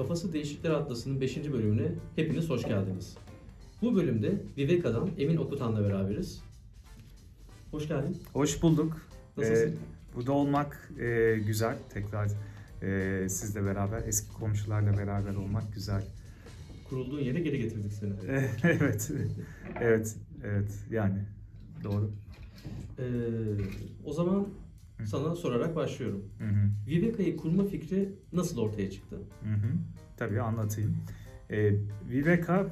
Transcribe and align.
Kafası 0.00 0.32
Değişikler 0.32 0.70
Atlası'nın 0.70 1.20
5. 1.20 1.52
bölümüne 1.52 1.88
hepiniz 2.16 2.50
hoş 2.50 2.62
geldiniz. 2.62 3.16
Bu 3.82 3.96
bölümde 3.96 4.42
Viveka'dan 4.56 5.10
Emin 5.18 5.36
Okutan'la 5.36 5.84
beraberiz. 5.84 6.42
Hoş 7.70 7.88
geldin. 7.88 8.16
Hoş 8.32 8.62
bulduk. 8.62 8.96
Nasılsın? 9.36 9.68
Ee, 9.68 9.74
burada 10.14 10.32
olmak 10.32 10.92
e, 11.00 11.38
güzel. 11.46 11.76
Tekrar 11.94 12.30
e, 12.82 13.28
sizle 13.28 13.64
beraber, 13.64 14.02
eski 14.06 14.32
komşularla 14.32 14.98
beraber 14.98 15.34
olmak 15.34 15.74
güzel. 15.74 16.02
Kurulduğun 16.88 17.20
yere 17.20 17.40
geri 17.40 17.58
getirdik 17.58 17.92
seni. 17.92 18.12
evet, 18.62 19.10
evet, 19.80 20.16
evet. 20.44 20.78
Yani 20.90 21.18
doğru. 21.84 22.10
Ee, 22.98 23.04
o 24.04 24.12
zaman 24.12 24.48
sana 25.06 25.34
sorarak 25.34 25.76
başlıyorum. 25.76 26.24
Hı 26.38 26.44
hı. 26.44 26.70
Viveka'yı 26.86 27.36
kurma 27.36 27.64
fikri 27.64 28.12
nasıl 28.32 28.58
ortaya 28.58 28.90
çıktı? 28.90 29.16
Hı 29.42 29.50
hı. 29.54 29.72
Tabii 30.16 30.40
anlatayım. 30.40 30.96
Ee, 31.50 31.72
Viveka 32.10 32.66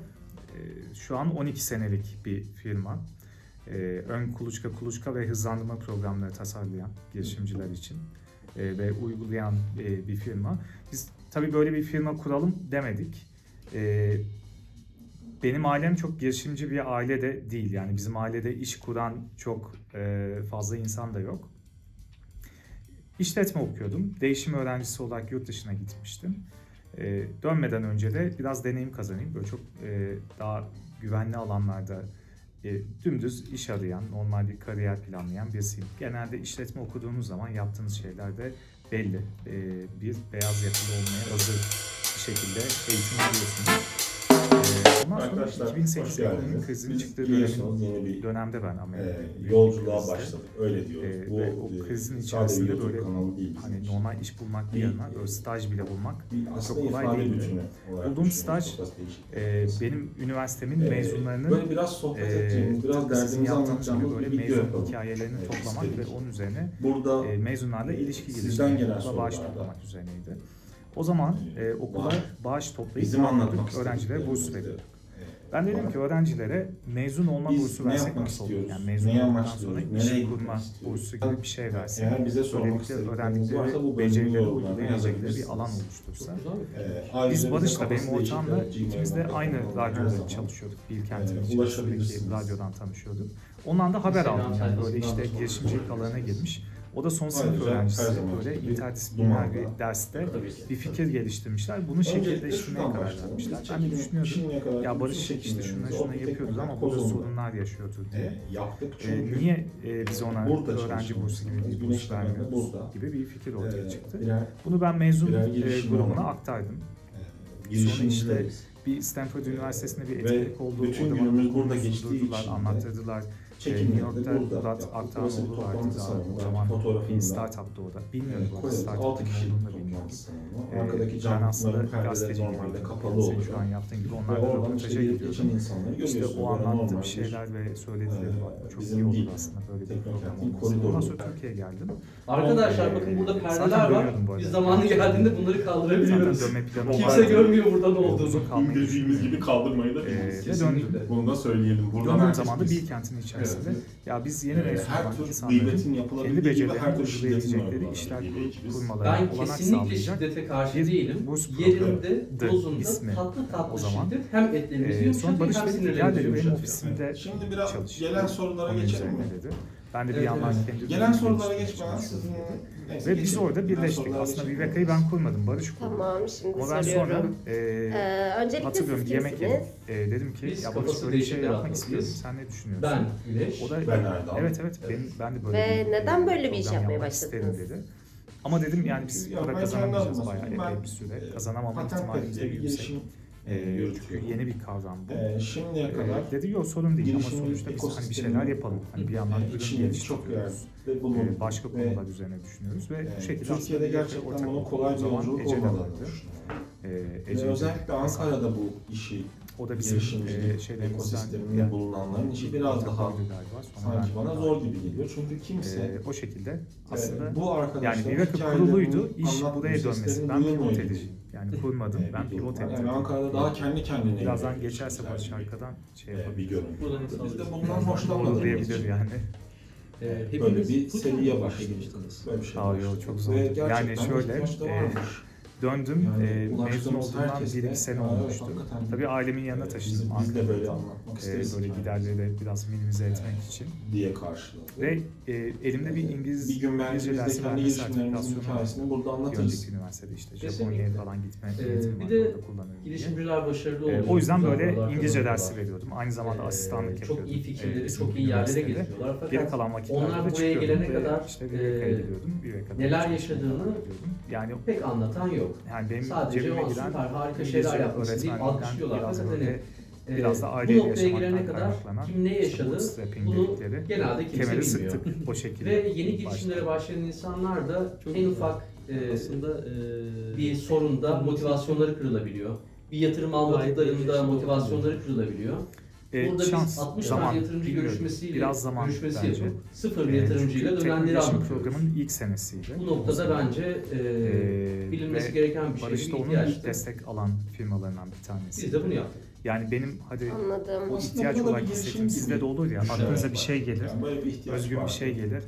e, 0.54 0.58
şu 0.94 1.18
an 1.18 1.36
12 1.36 1.64
senelik 1.64 2.16
bir 2.24 2.42
firma. 2.42 3.04
Ee, 3.66 3.72
ön 4.08 4.32
kuluçka, 4.32 4.72
kuluçka 4.72 5.14
ve 5.14 5.26
hızlandırma 5.26 5.78
programları 5.78 6.32
tasarlayan 6.32 6.90
girişimciler 7.12 7.70
için 7.70 7.96
e, 8.56 8.78
ve 8.78 8.92
uygulayan 8.92 9.54
e, 9.78 10.08
bir 10.08 10.16
firma. 10.16 10.58
Biz 10.92 11.08
tabii 11.30 11.52
böyle 11.52 11.72
bir 11.72 11.82
firma 11.82 12.16
kuralım 12.16 12.54
demedik. 12.70 13.26
Ee, 13.74 14.16
benim 15.42 15.66
ailem 15.66 15.96
çok 15.96 16.20
girişimci 16.20 16.70
bir 16.70 16.96
aile 16.96 17.22
de 17.22 17.50
değil. 17.50 17.72
Yani 17.72 17.96
bizim 17.96 18.16
ailede 18.16 18.54
iş 18.54 18.78
kuran 18.78 19.14
çok 19.36 19.74
e, 19.94 20.28
fazla 20.50 20.76
insan 20.76 21.14
da 21.14 21.20
yok. 21.20 21.50
İşletme 23.18 23.60
okuyordum. 23.60 24.14
Değişim 24.20 24.54
öğrencisi 24.54 25.02
olarak 25.02 25.32
yurt 25.32 25.48
dışına 25.48 25.72
gitmiştim. 25.72 26.36
Ee, 26.98 27.24
dönmeden 27.42 27.82
önce 27.82 28.14
de 28.14 28.38
biraz 28.38 28.64
deneyim 28.64 28.92
kazanayım. 28.92 29.34
Böyle 29.34 29.46
çok 29.46 29.60
e, 29.84 30.14
daha 30.38 30.68
güvenli 31.00 31.36
alanlarda 31.36 32.02
e, 32.64 32.80
dümdüz 33.04 33.52
iş 33.52 33.70
arayan, 33.70 34.10
normal 34.10 34.48
bir 34.48 34.60
kariyer 34.60 35.02
planlayan 35.02 35.52
birisiyim. 35.52 35.88
Genelde 35.98 36.38
işletme 36.38 36.82
okuduğunuz 36.82 37.26
zaman 37.26 37.48
yaptığınız 37.48 37.94
şeyler 37.94 38.38
de 38.38 38.52
belli. 38.92 39.22
E, 39.46 39.54
bir 40.00 40.16
beyaz 40.32 40.64
yakalı 40.64 40.92
olmaya 40.98 41.32
hazır 41.32 41.56
bir 42.14 42.20
şekilde 42.20 42.60
eğitim 42.60 43.18
alıyorsunuz. 43.20 43.97
E, 45.08 45.12
ondan 45.14 45.28
sonra 45.28 45.40
Arkadaşlar 45.40 45.66
2008 45.66 46.06
hoş 46.06 46.18
ekonomik 46.18 46.68
Biz 46.68 46.98
çıktığı 46.98 47.26
dönemin 47.26 47.76
yeni 47.76 48.04
bir 48.04 48.22
dönemde 48.22 48.62
ben 48.62 48.76
e, 48.76 48.80
Amerika'da 48.80 49.48
yolculuğa 49.50 49.98
krizde, 49.98 50.12
başladık. 50.12 50.46
Öyle 50.58 50.88
diyoruz. 50.88 51.08
e, 51.10 51.30
Bu 51.30 51.38
ve 51.38 51.52
o 51.52 51.74
e, 51.74 51.88
krizin 51.88 52.14
sadece 52.14 52.26
içerisinde 52.26 52.70
YouTube 52.72 52.92
böyle 52.92 53.02
kanalı 53.04 53.36
değil 53.36 53.56
hani 53.62 53.86
normal 53.86 54.20
iş 54.20 54.40
bulmak 54.40 54.74
bir 54.74 54.78
yana 54.78 55.14
böyle 55.14 55.26
staj 55.26 55.70
bile 55.70 55.82
bulmak 55.90 56.32
bir 56.32 56.44
çok 56.68 56.76
kolay 56.88 57.06
olarak 57.06 58.10
Bulduğum 58.10 58.30
staj, 58.30 58.78
e, 59.36 59.66
benim 59.80 60.10
üniversitemin 60.20 60.80
E, 60.80 60.90
mezunlarının 60.90 61.50
böyle 61.50 61.70
biraz 61.70 61.92
sohbet 61.92 62.30
e, 62.30 62.38
edeceğimiz, 62.38 62.84
biraz 62.84 63.10
derdimizi 63.10 63.52
anlatacağımız 63.52 64.14
böyle 64.14 64.26
bir 64.26 64.38
video 64.38 64.46
mezun 64.48 64.64
yapalım. 64.64 64.86
hikayelerini 64.86 65.36
e, 65.38 65.46
toplamak 65.46 65.98
ve 65.98 66.06
onun 66.16 66.28
üzerine 66.28 66.70
Burada 66.82 67.26
e, 67.26 67.36
mezunlarla 67.36 67.92
e, 67.92 67.96
ilişki 67.96 68.34
geliştirmek, 68.34 68.88
bağış 69.16 69.36
toplamak 69.36 69.76
üzerineydi. 69.84 70.36
O 70.96 71.02
zaman 71.04 71.36
e, 71.56 71.72
okula 71.74 72.12
Bağış- 72.44 72.70
toplayıp 72.70 72.96
bizim 73.02 73.24
anlatmak 73.24 73.74
öğrencilere 73.76 74.26
burs 74.26 74.54
veriyorduk. 74.54 74.97
Ben 75.52 75.66
dedim 75.66 75.90
ki 75.92 75.98
öğrencilere 75.98 76.70
mezun 76.86 77.26
olma 77.26 77.50
Biz 77.50 77.62
bursu 77.62 77.84
ne 77.84 77.92
versek 77.92 78.06
yapmak 78.06 78.24
nasıl 78.24 78.44
olur? 78.44 78.50
istiyoruz? 78.50 78.70
Yani 78.70 78.84
mezun 78.84 79.08
Neyi 79.08 79.18
olduktan 79.22 79.34
amaçlıyoruz? 79.40 79.62
sonra 79.80 79.92
Nereye 79.92 79.98
iş 79.98 80.20
gitmek 80.20 80.38
kurma 80.38 80.54
istiyoruz? 80.56 81.00
bursu 81.00 81.16
gibi 81.16 81.42
bir 81.42 81.46
şey 81.46 81.74
versek. 81.74 82.04
Eğer 82.04 82.26
bize 82.26 82.44
sormak 82.44 82.64
Böylelikle 82.66 82.94
istedikleriniz 82.94 83.54
varsa 83.54 83.62
öğrendikleri 83.62 83.82
bu 83.84 83.98
becerileri 83.98 84.24
bölümün 84.34 84.46
yorumlarına 84.46 84.76
uygulayabilecekleri 84.78 85.36
bir 85.36 85.44
alan 85.52 85.70
oluştursa. 85.70 86.32
Biz 87.30 87.30
bize 87.32 87.50
Barış'la 87.52 87.90
benim 87.90 88.08
ortağımla 88.08 88.64
ikimiz 88.64 89.16
de 89.16 89.26
aynı 89.26 89.58
radyoda 89.76 90.28
çalışıyorduk. 90.28 90.78
Bilkent'in 90.90 91.24
içerisindeki 91.26 91.58
ulaşabilirsiniz. 91.60 92.30
radyodan 92.30 92.72
tanışıyorduk. 92.72 93.26
Ondan 93.66 93.94
da 93.94 94.04
haber 94.04 94.26
aldım 94.26 94.52
yani 94.60 94.82
böyle 94.82 94.98
işte 94.98 95.10
sorun 95.24 95.38
girişimcilik 95.38 95.90
alanına 95.90 96.18
girmiş. 96.18 96.62
O 96.94 97.04
da 97.04 97.10
son 97.10 97.28
sınıf 97.28 97.52
Ayrıca 97.52 97.66
her 97.70 97.74
öğrencisi. 97.76 98.02
zaman 98.02 98.36
Böyle 98.38 98.62
bir 98.62 98.68
interdisipliner 98.68 99.54
bir 99.54 99.78
derste 99.78 100.26
Tabii 100.32 100.48
ki. 100.54 100.62
bir 100.70 100.76
fikir 100.76 101.06
geliştirmişler. 101.06 101.88
Bunu 101.88 102.04
şuradan 102.52 102.92
karar 102.92 103.14
vermişler. 103.28 103.58
Ben 103.70 103.82
de 103.82 103.90
düşünüyordum. 103.90 104.82
Ya 104.84 105.00
Barış 105.00 105.16
işte 105.18 105.34
şuna 105.34 105.42
çekimlerimizi 105.62 105.98
şuna 105.98 106.14
yapıyoruz 106.14 106.58
ama 106.58 106.80
burada 106.80 107.00
sorunlar 107.00 107.52
yaşıyordur 107.52 108.12
diye. 108.12 108.22
e, 108.22 108.52
yaptık 108.52 108.94
Ee, 108.94 109.02
çünkü 109.02 109.38
niye 109.38 109.66
e, 109.84 110.06
biz 110.06 110.22
ona 110.22 110.48
burada 110.48 110.72
öğrenci 110.72 111.22
bursu 111.22 111.44
gibi 111.44 111.52
bir 111.54 111.58
lazım. 111.62 111.72
burs 111.72 111.80
Güneş 111.80 112.06
temelde 112.06 112.28
vermiyoruz 112.28 112.52
burada. 112.72 112.90
gibi 112.94 113.12
bir 113.12 113.24
fikir 113.24 113.54
ortaya 113.54 113.86
e, 113.86 113.90
çıktı. 113.90 114.18
birer 114.22 114.46
Bunu 114.64 114.80
ben 114.80 114.98
mezun 114.98 115.28
birer 115.28 115.46
e, 115.46 115.50
girişim 115.50 115.90
grubuna 115.90 116.12
olan- 116.20 116.24
aktardım. 116.32 116.74
e, 116.76 117.18
işte 117.70 117.70
girişimcileriz. 117.82 118.64
Bir 118.86 119.00
Stanford 119.02 119.46
Üniversitesi'nde 119.46 120.08
bir 120.08 120.16
etkinlik 120.16 120.60
oldu. 120.60 120.82
bütün 120.82 121.04
Orada 121.04 121.16
günümüz 121.16 121.44
bana 121.46 121.54
burada 121.54 121.68
konuyu 121.68 121.82
geçtiği 121.82 122.16
için 122.16 122.32
de 122.32 122.36
anlattırdılar. 122.50 123.24
New 123.58 123.70
Çekimleri 123.78 123.96
de 123.98 124.00
York'ta 124.00 124.40
burada 124.40 124.60
Murat 124.60 124.82
yaptık. 124.94 125.18
Burası 125.22 125.42
bir 125.44 125.48
toplantı 125.48 125.98
daha. 125.98 126.06
salonu. 126.06 126.40
Zaman 126.42 126.68
bir 126.68 126.74
fotoğrafını 126.74 127.16
da 127.16 127.20
startup'tı 127.22 127.82
o 127.82 127.86
da. 127.94 127.98
Bilmiyorum 128.12 128.46
e, 128.58 128.62
bu 128.62 128.70
startup 128.70 129.04
6 129.04 129.24
ne 129.24 129.28
kişilik 129.28 129.52
da 129.52 129.56
toplantı 129.56 129.78
bilmiyorum. 129.78 130.10
salonu. 130.10 130.38
Ee, 130.74 130.80
Arkadaki 130.80 131.20
camların 131.20 131.86
perdeleri 131.86 132.44
normalde 132.44 132.82
kapalı 132.82 133.22
Senin 133.22 133.42
şu 133.42 133.58
an 133.58 133.64
yaptığın 133.64 133.98
gibi 133.98 134.08
Ve 134.12 134.16
onlarla 134.16 134.46
oradan 134.48 134.76
işte 134.76 134.88
röportaja 134.88 135.12
gidiyordum. 135.12 135.50
insanları 135.54 136.04
İşte 136.04 136.26
o 136.26 136.46
anlattığım 136.48 136.78
normal 136.86 137.02
bir- 137.02 137.06
şeyler 137.06 137.54
ve 137.54 137.76
söyledileri 137.76 138.30
Ee, 138.38 138.44
bak 138.44 138.70
çok 138.70 138.82
iyi 138.84 139.04
oldu 139.04 139.30
aslında 139.34 139.60
böyle 139.72 139.84
bir 139.90 139.96
program 140.02 140.36
olması. 140.42 140.86
Ondan 140.88 141.00
sonra 141.00 141.16
Türkiye'ye 141.32 141.56
geldim. 141.56 141.88
Arkadaşlar 142.28 142.86
Ee, 142.92 142.94
bakın 142.94 143.18
burada 143.18 143.38
perdeler 143.38 143.90
var. 143.90 144.06
Biz 144.38 144.48
zamanı 144.50 144.86
geldiğinde 144.86 145.38
bunları 145.38 145.64
kaldırabiliyoruz. 145.64 146.40
Kimse 146.98 147.24
görmüyor 147.24 147.64
burada 147.72 147.88
ne 147.92 147.98
olduğunu. 147.98 148.74
Dediğimiz 148.74 149.22
gibi 149.22 149.40
kaldırmayı 149.40 149.94
da 149.94 150.00
Ee, 150.02 150.06
biliriz. 150.06 150.62
ve 150.62 150.66
döndüm. 150.66 151.00
Bunu 151.08 151.26
da 151.30 151.36
söyleyelim. 151.36 151.92
Buradan 151.92 152.18
Döndüğüm 152.18 152.34
zaman 152.34 152.60
da 152.60 152.64
biz- 152.64 152.70
Bilkent'in 152.82 153.18
içerisinde 153.20 153.38
Evet. 153.66 153.76
ya 154.06 154.24
biz 154.24 154.44
yeni 154.44 154.60
Ee, 154.60 154.62
mezun 154.62 154.84
her 154.84 155.04
olan 155.04 155.14
insanların 155.28 155.60
kendi 156.24 156.44
becerilerini 156.44 156.96
uygulayabilecekleri 156.98 157.92
işler 157.92 158.22
bir 158.22 158.46
ekibiz. 158.46 158.74
kurmalarına 158.74 159.12
Ben 159.30 159.36
olanak 159.36 159.56
kesinlikle 159.58 159.84
sağlayacak. 159.84 160.14
şiddete 160.20 160.46
karşı 160.46 160.78
bir 160.78 160.86
değilim. 160.86 161.26
Yerinde, 161.58 162.26
dozunda, 162.40 162.80
ismi 162.80 163.14
tatlı 163.14 163.48
tatlı 163.48 163.74
o 163.74 163.78
zaman. 163.78 164.04
şiddet 164.04 164.22
hem 164.32 164.44
etlerimizi 164.56 165.04
Ee, 165.04 165.40
Barış 165.40 165.56
hem 165.56 165.68
sinirlerimizi 165.68 166.46
yumuşatıyor. 166.46 167.14
Şimdi 167.14 167.50
biraz 167.50 167.98
gelen 167.98 168.26
sorulara 168.26 168.74
geçelim 168.74 169.06
mi? 169.12 169.24
dedi. 169.38 169.48
Ben 169.94 170.08
de 170.08 170.12
bir 170.12 170.16
Evet, 170.16 170.26
yandan 170.26 170.52
evet. 170.56 170.66
kendi 170.66 170.88
Gelen 170.88 171.12
sorulara 171.12 171.54
geçmeden 171.58 171.96
sizin... 171.96 172.32
Neyse, 172.88 173.10
Ve 173.10 173.14
biz 173.14 173.22
geçelim. 173.22 173.42
orada 173.42 173.60
Gelen 173.60 173.76
birleştik. 173.76 174.06
Aslında 174.06 174.42
geçelim. 174.42 174.58
Viveka'yı 174.60 174.88
ben 174.88 175.10
kurmadım. 175.10 175.46
Barış 175.46 175.70
kurdu. 175.74 175.78
Tamam 175.80 176.28
şimdi 176.28 176.54
Ama 176.62 176.74
ben 176.74 176.82
sonra 176.82 177.00
soruyorum. 177.04 177.36
e, 177.46 177.52
Ee, 177.54 178.34
öncelikle 178.44 178.64
hatırlıyorum 178.66 179.02
siz 179.02 179.10
yemek 179.10 179.40
yedim. 179.42 179.60
E, 179.88 179.94
dedim 179.94 180.34
ki 180.34 180.46
Biz 180.46 180.62
ya 180.62 180.74
Barış 180.76 181.02
böyle 181.02 181.16
bir 181.16 181.22
şey 181.24 181.40
yapmak 181.40 181.74
istiyorum. 181.74 182.08
Sen 182.22 182.36
ne 182.36 182.48
düşünüyorsun? 182.48 182.90
Ben 183.26 183.32
Güneş. 183.32 183.62
O 183.62 183.70
da 183.70 183.80
Ben 183.86 184.04
Erdal. 184.04 184.36
evet 184.38 184.58
evet 184.62 184.78
ben, 184.88 184.98
ben 185.18 185.34
de 185.36 185.44
böyle 185.44 185.58
Ve 185.58 185.86
bir, 185.86 185.92
neden 185.92 186.26
böyle 186.26 186.52
bir 186.52 186.56
iş 186.58 186.72
yapmaya 186.72 187.00
başladınız? 187.00 187.58
dedi. 187.58 187.74
Ama 188.44 188.62
dedim 188.62 188.84
yani 188.86 189.08
biz 189.08 189.30
Ya 189.30 189.40
para 189.40 189.52
kazanamayacağız 189.60 190.26
bayağı 190.26 190.46
epey 190.46 190.82
bir 190.82 190.88
süre. 190.88 191.14
e, 191.16 191.30
Kazanamama 191.32 191.82
ihtimalimiz 191.82 192.36
de 192.40 192.42
bir 192.44 192.52
yüksek. 192.62 192.94
E, 193.48 193.54
e, 193.54 193.58
çünkü 193.58 193.70
yürütüyorum. 193.70 194.28
yeni 194.28 194.46
bir 194.46 194.58
kavram 194.58 194.98
bu. 195.08 195.12
E, 195.12 195.40
şimdiye 195.40 195.92
kadar 195.92 196.18
Ee, 196.18 196.30
dedi 196.30 196.50
yok 196.50 196.66
sorun 196.66 196.96
değil 196.96 197.14
ama 197.14 197.24
sonuçta 197.24 197.70
biz 197.70 197.98
hani 197.98 198.10
bir 198.10 198.14
şeyler 198.14 198.46
yapalım. 198.46 198.80
Hani 198.92 199.08
bir 199.08 199.12
yandan 199.12 199.42
e, 199.42 199.46
ürün 199.46 199.76
geliştiriyoruz. 199.76 200.64
Ee, 200.88 201.02
bulunduk. 201.02 201.40
başka 201.40 201.68
Ve, 201.68 201.72
konular 201.72 202.08
üzerine 202.08 202.42
düşünüyoruz 202.44 202.90
ve 202.90 202.96
e, 202.96 203.08
bu 203.18 203.20
şekilde 203.22 203.54
Türkiye'de 203.56 203.88
gerçekten 203.88 204.46
bunun 204.46 204.64
kolay 204.64 204.96
bir 204.96 205.02
yolculuk 205.02 205.46
olmadığını 205.46 206.06
düşünüyorum. 206.06 206.38
Ee, 206.84 206.88
Ve 206.88 207.32
Ece 207.32 207.46
özellikle 207.46 207.92
Ankara'da 207.92 208.56
bu 208.56 208.92
işi 208.92 209.24
o 209.58 209.68
da 209.68 209.78
bizim 209.78 209.96
e, 209.96 210.00
şeylerimizden 210.00 210.84
ekosisteminde 210.94 211.70
bulunanların 211.70 212.30
işi 212.30 212.52
biraz 212.52 212.86
daha 212.86 213.10
galiba. 213.10 213.62
Sanki 213.76 214.08
bana 214.16 214.34
zor 214.34 214.62
gibi 214.62 214.82
geliyor. 214.82 215.10
Çünkü 215.14 215.42
kimse 215.42 215.80
Ee, 215.80 216.08
o 216.08 216.12
şekilde 216.12 216.50
e, 216.50 216.58
aslında 216.90 217.34
bu 217.36 217.52
arkadaşların 217.52 218.10
yani 218.10 218.26
hikayelerini 218.26 218.66
kuruluydu, 218.66 219.10
iş 219.16 219.42
buraya 219.56 219.82
dönmesi. 219.84 220.00
seslerini 220.00 220.28
Ben 220.28 220.42
Yani 221.38 221.60
kurmadım, 221.60 222.02
E, 222.02 222.12
ben 222.12 222.30
bir 222.30 222.36
pivot 222.36 222.58
var. 222.60 222.64
ettim. 222.64 222.76
Yani 222.86 222.90
Ankara'da 222.90 223.32
daha 223.32 223.52
kendi 223.52 223.82
kendine 223.82 224.20
Birazdan 224.20 224.60
geçerse 224.60 225.02
işler 225.02 225.12
Barış 225.12 225.32
arkadan 225.32 225.74
şey 225.94 226.14
e, 226.14 226.16
bir 226.16 226.22
yapabilir. 226.22 226.48
görüntü. 226.50 226.80
Buradan 226.80 227.00
Biz 227.24 227.38
de 227.38 227.42
bundan 227.52 227.80
hoşlanmadığımız 227.80 228.42
Diyebilir 228.42 228.74
için 228.78 228.88
yani. 228.88 229.10
Ee, 230.02 230.40
böyle 230.40 230.68
bir 230.68 230.88
seriye 230.88 231.40
başladık. 231.40 231.68
geçtiniz. 231.80 232.22
Böyle 232.26 232.40
bir 232.42 232.46
şey 232.46 232.62
Aa, 232.62 232.64
yo, 232.64 232.74
başladık. 232.76 233.02
çok 233.06 233.20
zor. 233.20 233.34
Ve 233.34 233.52
Yani 233.56 233.96
şöyle, 233.96 234.18
ihtiyaç 234.32 234.60
da 234.60 234.66
e, 234.68 234.70
varmış. 234.82 235.22
Döndüm, 235.62 236.08
Yani 236.12 236.26
e, 236.26 236.64
mezun 236.64 236.94
olduğumdan 236.94 237.40
bir 237.56 237.62
de, 237.62 237.66
iki 237.68 237.76
sene 237.76 238.00
"Aa, 238.00 238.08
olmuştu. 238.08 238.46
Tabii 238.90 239.08
ailemin 239.08 239.42
e, 239.42 239.46
yanına 239.46 239.64
biz- 239.64 239.72
taşındım. 239.72 240.16
Biz 240.20 240.34
de 240.34 240.48
böyle 240.48 240.68
anlatmak 240.70 241.16
E, 241.16 241.18
isteriz. 241.18 241.56
böyle 241.56 241.68
giderleri 241.68 242.18
de 242.18 242.40
biraz 242.40 242.68
minimize 242.68 243.04
etmek 243.04 243.42
için. 243.48 243.66
diye 243.92 244.14
karşıladı. 244.14 244.64
Ve 244.80 244.98
e, 245.28 245.32
elimde 245.64 245.94
bir 245.94 246.02
İngiliz 246.02 246.48
bir 246.48 246.60
gün 246.60 246.72
İngilizce 246.72 247.10
biz 247.10 247.18
de 247.18 247.22
dersi 247.22 247.42
kendi 247.42 247.60
girişimlerimizin 247.60 248.40
hikayesini 248.40 248.90
burada 248.90 249.10
anlatırız. 249.12 249.68
Üniversitede 249.68 250.14
işte. 250.14 250.36
Japonya'ya 250.36 250.92
falan 250.92 251.22
gitme 251.22 251.48
Ee, 251.60 251.68
eğitimi 251.72 252.00
bir 252.00 252.10
de. 252.10 252.34
Girişimciler 252.84 253.46
başarılı 253.46 253.80
E, 253.80 253.84
oluyor. 253.84 254.04
o 254.08 254.16
yüzden 254.16 254.42
böyle 254.42 254.74
İngilizce 254.92 255.24
dersi 255.24 255.56
veriyordum. 255.56 255.88
Aynı 255.92 256.12
zamanda 256.12 256.42
Ee, 256.42 256.46
asistanlık 256.46 256.90
yapıyordum. 257.00 257.16
Çok 257.26 257.28
iyi 257.34 257.42
fikirleri, 257.42 257.84
e, 257.84 257.88
çok 257.88 258.18
iyi 258.18 258.28
yerlere 258.28 258.60
getiriyorlar. 258.60 259.30
Geri 259.30 259.48
kalan 259.48 259.74
vakitlerde 259.74 260.04
onlar 260.06 260.18
de 260.24 260.30
buraya 260.30 260.52
çıkıyordum 260.54 260.60
gelene 260.84 260.92
kadar, 260.92 261.24
işte 261.28 261.44
e, 261.44 261.48
gidiyordum. 261.48 262.30
Neler 262.78 263.08
yaşadığını. 263.10 263.62
Yani 264.30 264.52
pek 264.66 264.84
anlatan 264.84 265.28
yok. 265.28 265.47
Yok. 265.48 265.56
Yani 265.70 265.90
benim 265.90 266.02
Sadece 266.02 266.40
cebime 266.40 266.62
o 266.62 266.68
giren 266.68 266.86
süper 266.86 267.06
harika 267.06 267.44
şeyler 267.44 267.80
yapmışsın 267.80 268.22
deyip 268.22 268.42
alkışlıyorlar. 268.42 268.98
biraz 269.00 269.18
Fakat 269.18 269.32
hani, 269.32 269.58
e, 270.08 270.16
biraz 270.16 270.42
da 270.42 270.46
bu 270.46 270.50
aileyle 270.50 270.88
noktaya 270.88 271.08
gelene 271.08 271.46
kadar 271.46 271.72
kim 272.06 272.24
ne 272.24 272.38
yaşadı 272.38 272.78
bunu 273.26 273.56
genelde 273.88 274.26
kimse 274.28 274.44
kemeri 274.44 274.60
bilmiyor. 274.60 274.92
sıktık 274.92 275.28
o 275.28 275.34
şekilde. 275.34 275.70
Ve 275.70 275.88
yeni 275.94 276.16
girişimlere 276.16 276.66
başlayan 276.66 277.00
insanlar 277.02 277.68
da 277.68 277.98
Çok 278.04 278.16
en 278.16 278.22
güzel. 278.24 278.32
ufak 278.36 278.62
e, 278.88 279.12
Aslında 279.12 279.58
e, 279.58 280.36
bir 280.36 280.54
sorunda 280.54 281.20
motivasyonları 281.20 281.98
kırılabiliyor. 281.98 282.56
Bir 282.92 282.98
yatırım 282.98 283.34
almadıklarında 283.34 284.16
şey 284.16 284.26
motivasyonları 284.26 285.02
kırılabiliyor. 285.02 285.56
E, 286.14 286.30
Burada 286.30 286.44
şans, 286.44 286.66
biz 286.68 286.78
60 286.78 287.06
zaman, 287.06 287.24
tane 287.26 287.38
yatırımcı 287.38 287.66
bilmiyorum. 287.66 287.88
görüşmesiyle 287.90 288.34
biraz 288.34 288.62
zaman 288.62 288.86
görüşmesi 288.88 289.18
bence. 289.28 289.44
yapıp 289.44 289.60
sıfır 289.72 290.08
bir 290.08 290.12
E, 290.12 290.16
yatırımcıyla 290.16 290.70
çünkü 290.70 290.84
dönenleri 290.84 291.18
anlatıyoruz. 291.18 291.48
programının 291.48 291.94
ilk 291.96 292.12
senesiydi. 292.12 292.66
Bu 292.78 292.86
noktada 292.86 293.38
bence 293.38 293.62
e, 293.92 293.96
Ee, 293.98 294.92
bilinmesi 294.92 295.32
gereken 295.32 295.74
bir 295.74 295.78
şey, 295.80 295.88
Barış 295.88 296.12
da 296.12 296.16
onun 296.16 296.46
ilk 296.46 296.64
destek 296.64 297.08
alan 297.08 297.30
firmalarından 297.56 298.08
bir 298.20 298.26
tanesi. 298.26 298.62
Biz 298.66 298.72
de 298.72 298.84
bunu 298.84 298.94
yaptık. 298.94 299.22
Yani 299.44 299.70
benim 299.70 299.98
hadi 300.08 300.32
Anladım. 300.32 300.90
o 300.90 300.98
ihtiyaç 300.98 301.40
olarak 301.40 301.62
hissettiğim 301.62 302.10
sizde 302.10 302.40
de 302.40 302.44
olur 302.44 302.70
ya. 302.70 302.80
Evet, 302.80 302.90
Aklınıza 302.90 303.32
bir 303.32 303.36
şey 303.38 303.64
gelir. 303.64 303.90
Özgün 304.52 304.76
var. 304.76 304.86
bir 304.86 304.90
şey 304.90 305.14
gelir. 305.14 305.42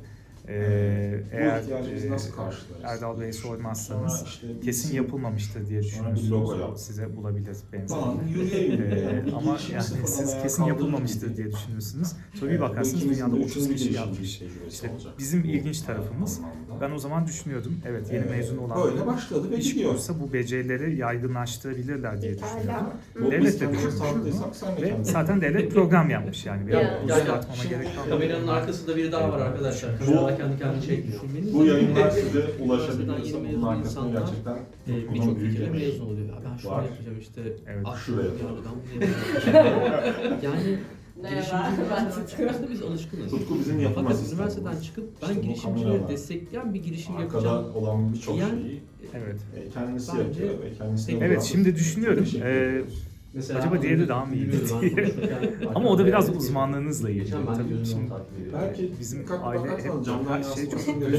Ee, 0.47 1.19
bu 1.31 1.35
eğer 1.35 1.61
ihtiyacı 1.61 1.95
biz 1.95 2.05
e, 2.05 2.09
nasıl 2.11 2.31
karşılarız? 2.35 2.83
Erdal 2.83 3.19
Bey'e 3.19 3.33
sormazsanız 3.33 4.13
Sonra 4.13 4.29
işte 4.29 4.47
kesin 4.47 4.83
bizim 4.89 5.03
yapılmamıştır 5.03 5.67
diye 5.67 5.83
Sonra 5.83 6.09
bir 6.11 6.15
düşünüyorsunuz. 6.15 6.31
logo 6.61 6.75
size 6.77 7.17
bulabilir 7.17 7.55
benzer. 7.73 7.87
falan. 7.99 8.17
Ee, 8.51 8.57
Yani 8.57 9.25
bir 9.27 9.33
ama 9.33 9.57
yani 9.73 9.83
siz 10.07 10.41
kesin 10.43 10.63
yapılmamıştır 10.63 11.37
diye 11.37 11.51
düşünürsünüz. 11.51 12.07
Sonra 12.39 12.51
bir 12.51 12.57
bu 12.57 12.61
bakarsınız 12.61 13.09
dünyada 13.09 13.31
de 13.35 13.39
30 13.45 13.57
üçüncü 13.57 13.75
kişi 13.75 13.93
yapmış. 13.93 14.37
tecrübesi 14.39 14.67
İşte 14.69 14.91
bizim 15.19 15.43
Bu 15.43 15.47
ilginç 15.47 15.81
tarafımız 15.81 16.39
ben 16.81 16.91
o 16.91 16.97
zaman 16.99 17.27
düşünüyordum. 17.27 17.77
Evet 17.87 18.11
yeni 18.13 18.25
Ee, 18.25 18.29
mezun 18.29 18.57
olan 18.57 18.83
Böyle 18.83 19.05
başladı 19.07 19.51
ve 19.51 19.57
iş 19.57 19.73
gidiyor. 19.73 19.91
kursa 19.91 20.19
bu 20.19 20.33
becerileri 20.33 20.95
yaygınlaştırabilirler 20.95 22.21
diye 22.21 22.33
düşünüyorum. 22.33 22.61
Pekala. 22.61 22.93
Bu 23.27 23.31
Devlet 23.31 23.45
biz 23.45 23.53
de 23.55 23.59
kendimiz 23.59 23.83
düşünmüş 23.85 23.99
sağladıysak 24.11 24.55
sen 24.55 24.77
de 24.77 24.81
Ve 24.81 24.87
kendin. 24.89 25.03
zaten 25.03 25.41
devlet 25.41 25.71
program 25.73 26.09
yapmış 26.09 26.45
yani. 26.45 26.67
Benim 26.67 26.79
Ya. 26.79 26.81
Yani 27.07 27.23
gerek 27.69 27.95
kalmadı. 27.95 28.09
Kameranın 28.09 28.47
arkasında 28.47 28.95
biri 28.97 29.11
daha 29.11 29.31
var 29.31 29.39
arkadaşlar. 29.39 29.89
Kameralar 30.37 30.59
kendi 30.59 30.81
kendini 30.81 30.81
çekmiyor. 30.85 31.53
Bu 31.53 31.65
yayınlar 31.65 32.09
size 32.09 32.45
ulaşabiliyorsa 32.63 33.37
bunun 33.53 33.63
arkasında 33.67 34.07
insanlar, 34.07 34.19
gerçekten 34.21 34.57
e, 34.87 35.05
çok 35.05 35.13
birçok 35.41 35.67
emek 35.67 35.71
mezun 35.71 36.05
oluyor. 36.05 36.27
Ben 36.51 36.57
şunu 36.57 36.71
var. 36.71 36.83
yapacağım 36.83 37.19
işte. 37.19 37.41
Evet. 37.67 37.81
ah, 37.85 37.97
Şuraya 38.05 38.27
ya 38.27 38.33
ben 38.41 38.73
bunu 38.99 39.05
yani 40.43 40.77
Merhaba, 41.21 41.71
ben 41.91 42.11
Tutku. 42.11 42.43
Aslında 42.49 42.71
biz 42.71 42.81
alışkınız. 42.81 43.31
Tutku 43.31 43.59
bizim 43.59 43.79
yapılması 43.79 44.17
Fakat 44.23 44.33
üniversiteden 44.33 44.81
çıkıp 44.81 45.09
ben 45.21 45.27
İşte 45.29 45.41
girişimcileri 45.41 46.07
destekleyen 46.07 46.73
bir 46.73 46.83
girişim 46.83 47.15
Arkada 47.15 47.47
yapacağım. 47.47 47.75
olan 47.75 48.13
birçok 48.13 48.37
Yani- 48.37 48.61
şeyi 48.61 48.81
Evet. 49.13 49.39
e, 49.57 49.69
kendisi 49.69 50.11
Bence- 50.11 50.21
yapıyor 50.23 50.49
ve 50.63 50.73
kendisi 50.77 51.17
Evet 51.21 51.43
şimdi 51.43 51.75
düşünüyorum. 51.75 52.25
Ee, 52.43 52.81
Mesela 53.33 53.59
Acaba 53.59 53.81
diğeri 53.81 54.07
daha 54.07 54.25
mı 54.25 54.35
iyiydi 54.35 54.57
diye. 54.81 55.11
ama 55.75 55.89
o 55.89 55.97
da 55.97 56.05
biraz 56.05 56.29
uzmanlığınızla 56.29 57.09
ilgili. 57.09 57.31
De 57.31 57.35
Tabii 57.45 57.85
şimdi. 57.85 58.11
Belki 58.53 58.91
bizim 58.99 59.25
aile 59.43 59.69
hep 59.83 60.05
camdan 60.05 60.37
her 60.37 60.43
şey 60.43 60.69
çok 60.69 60.87
bir 60.87 61.15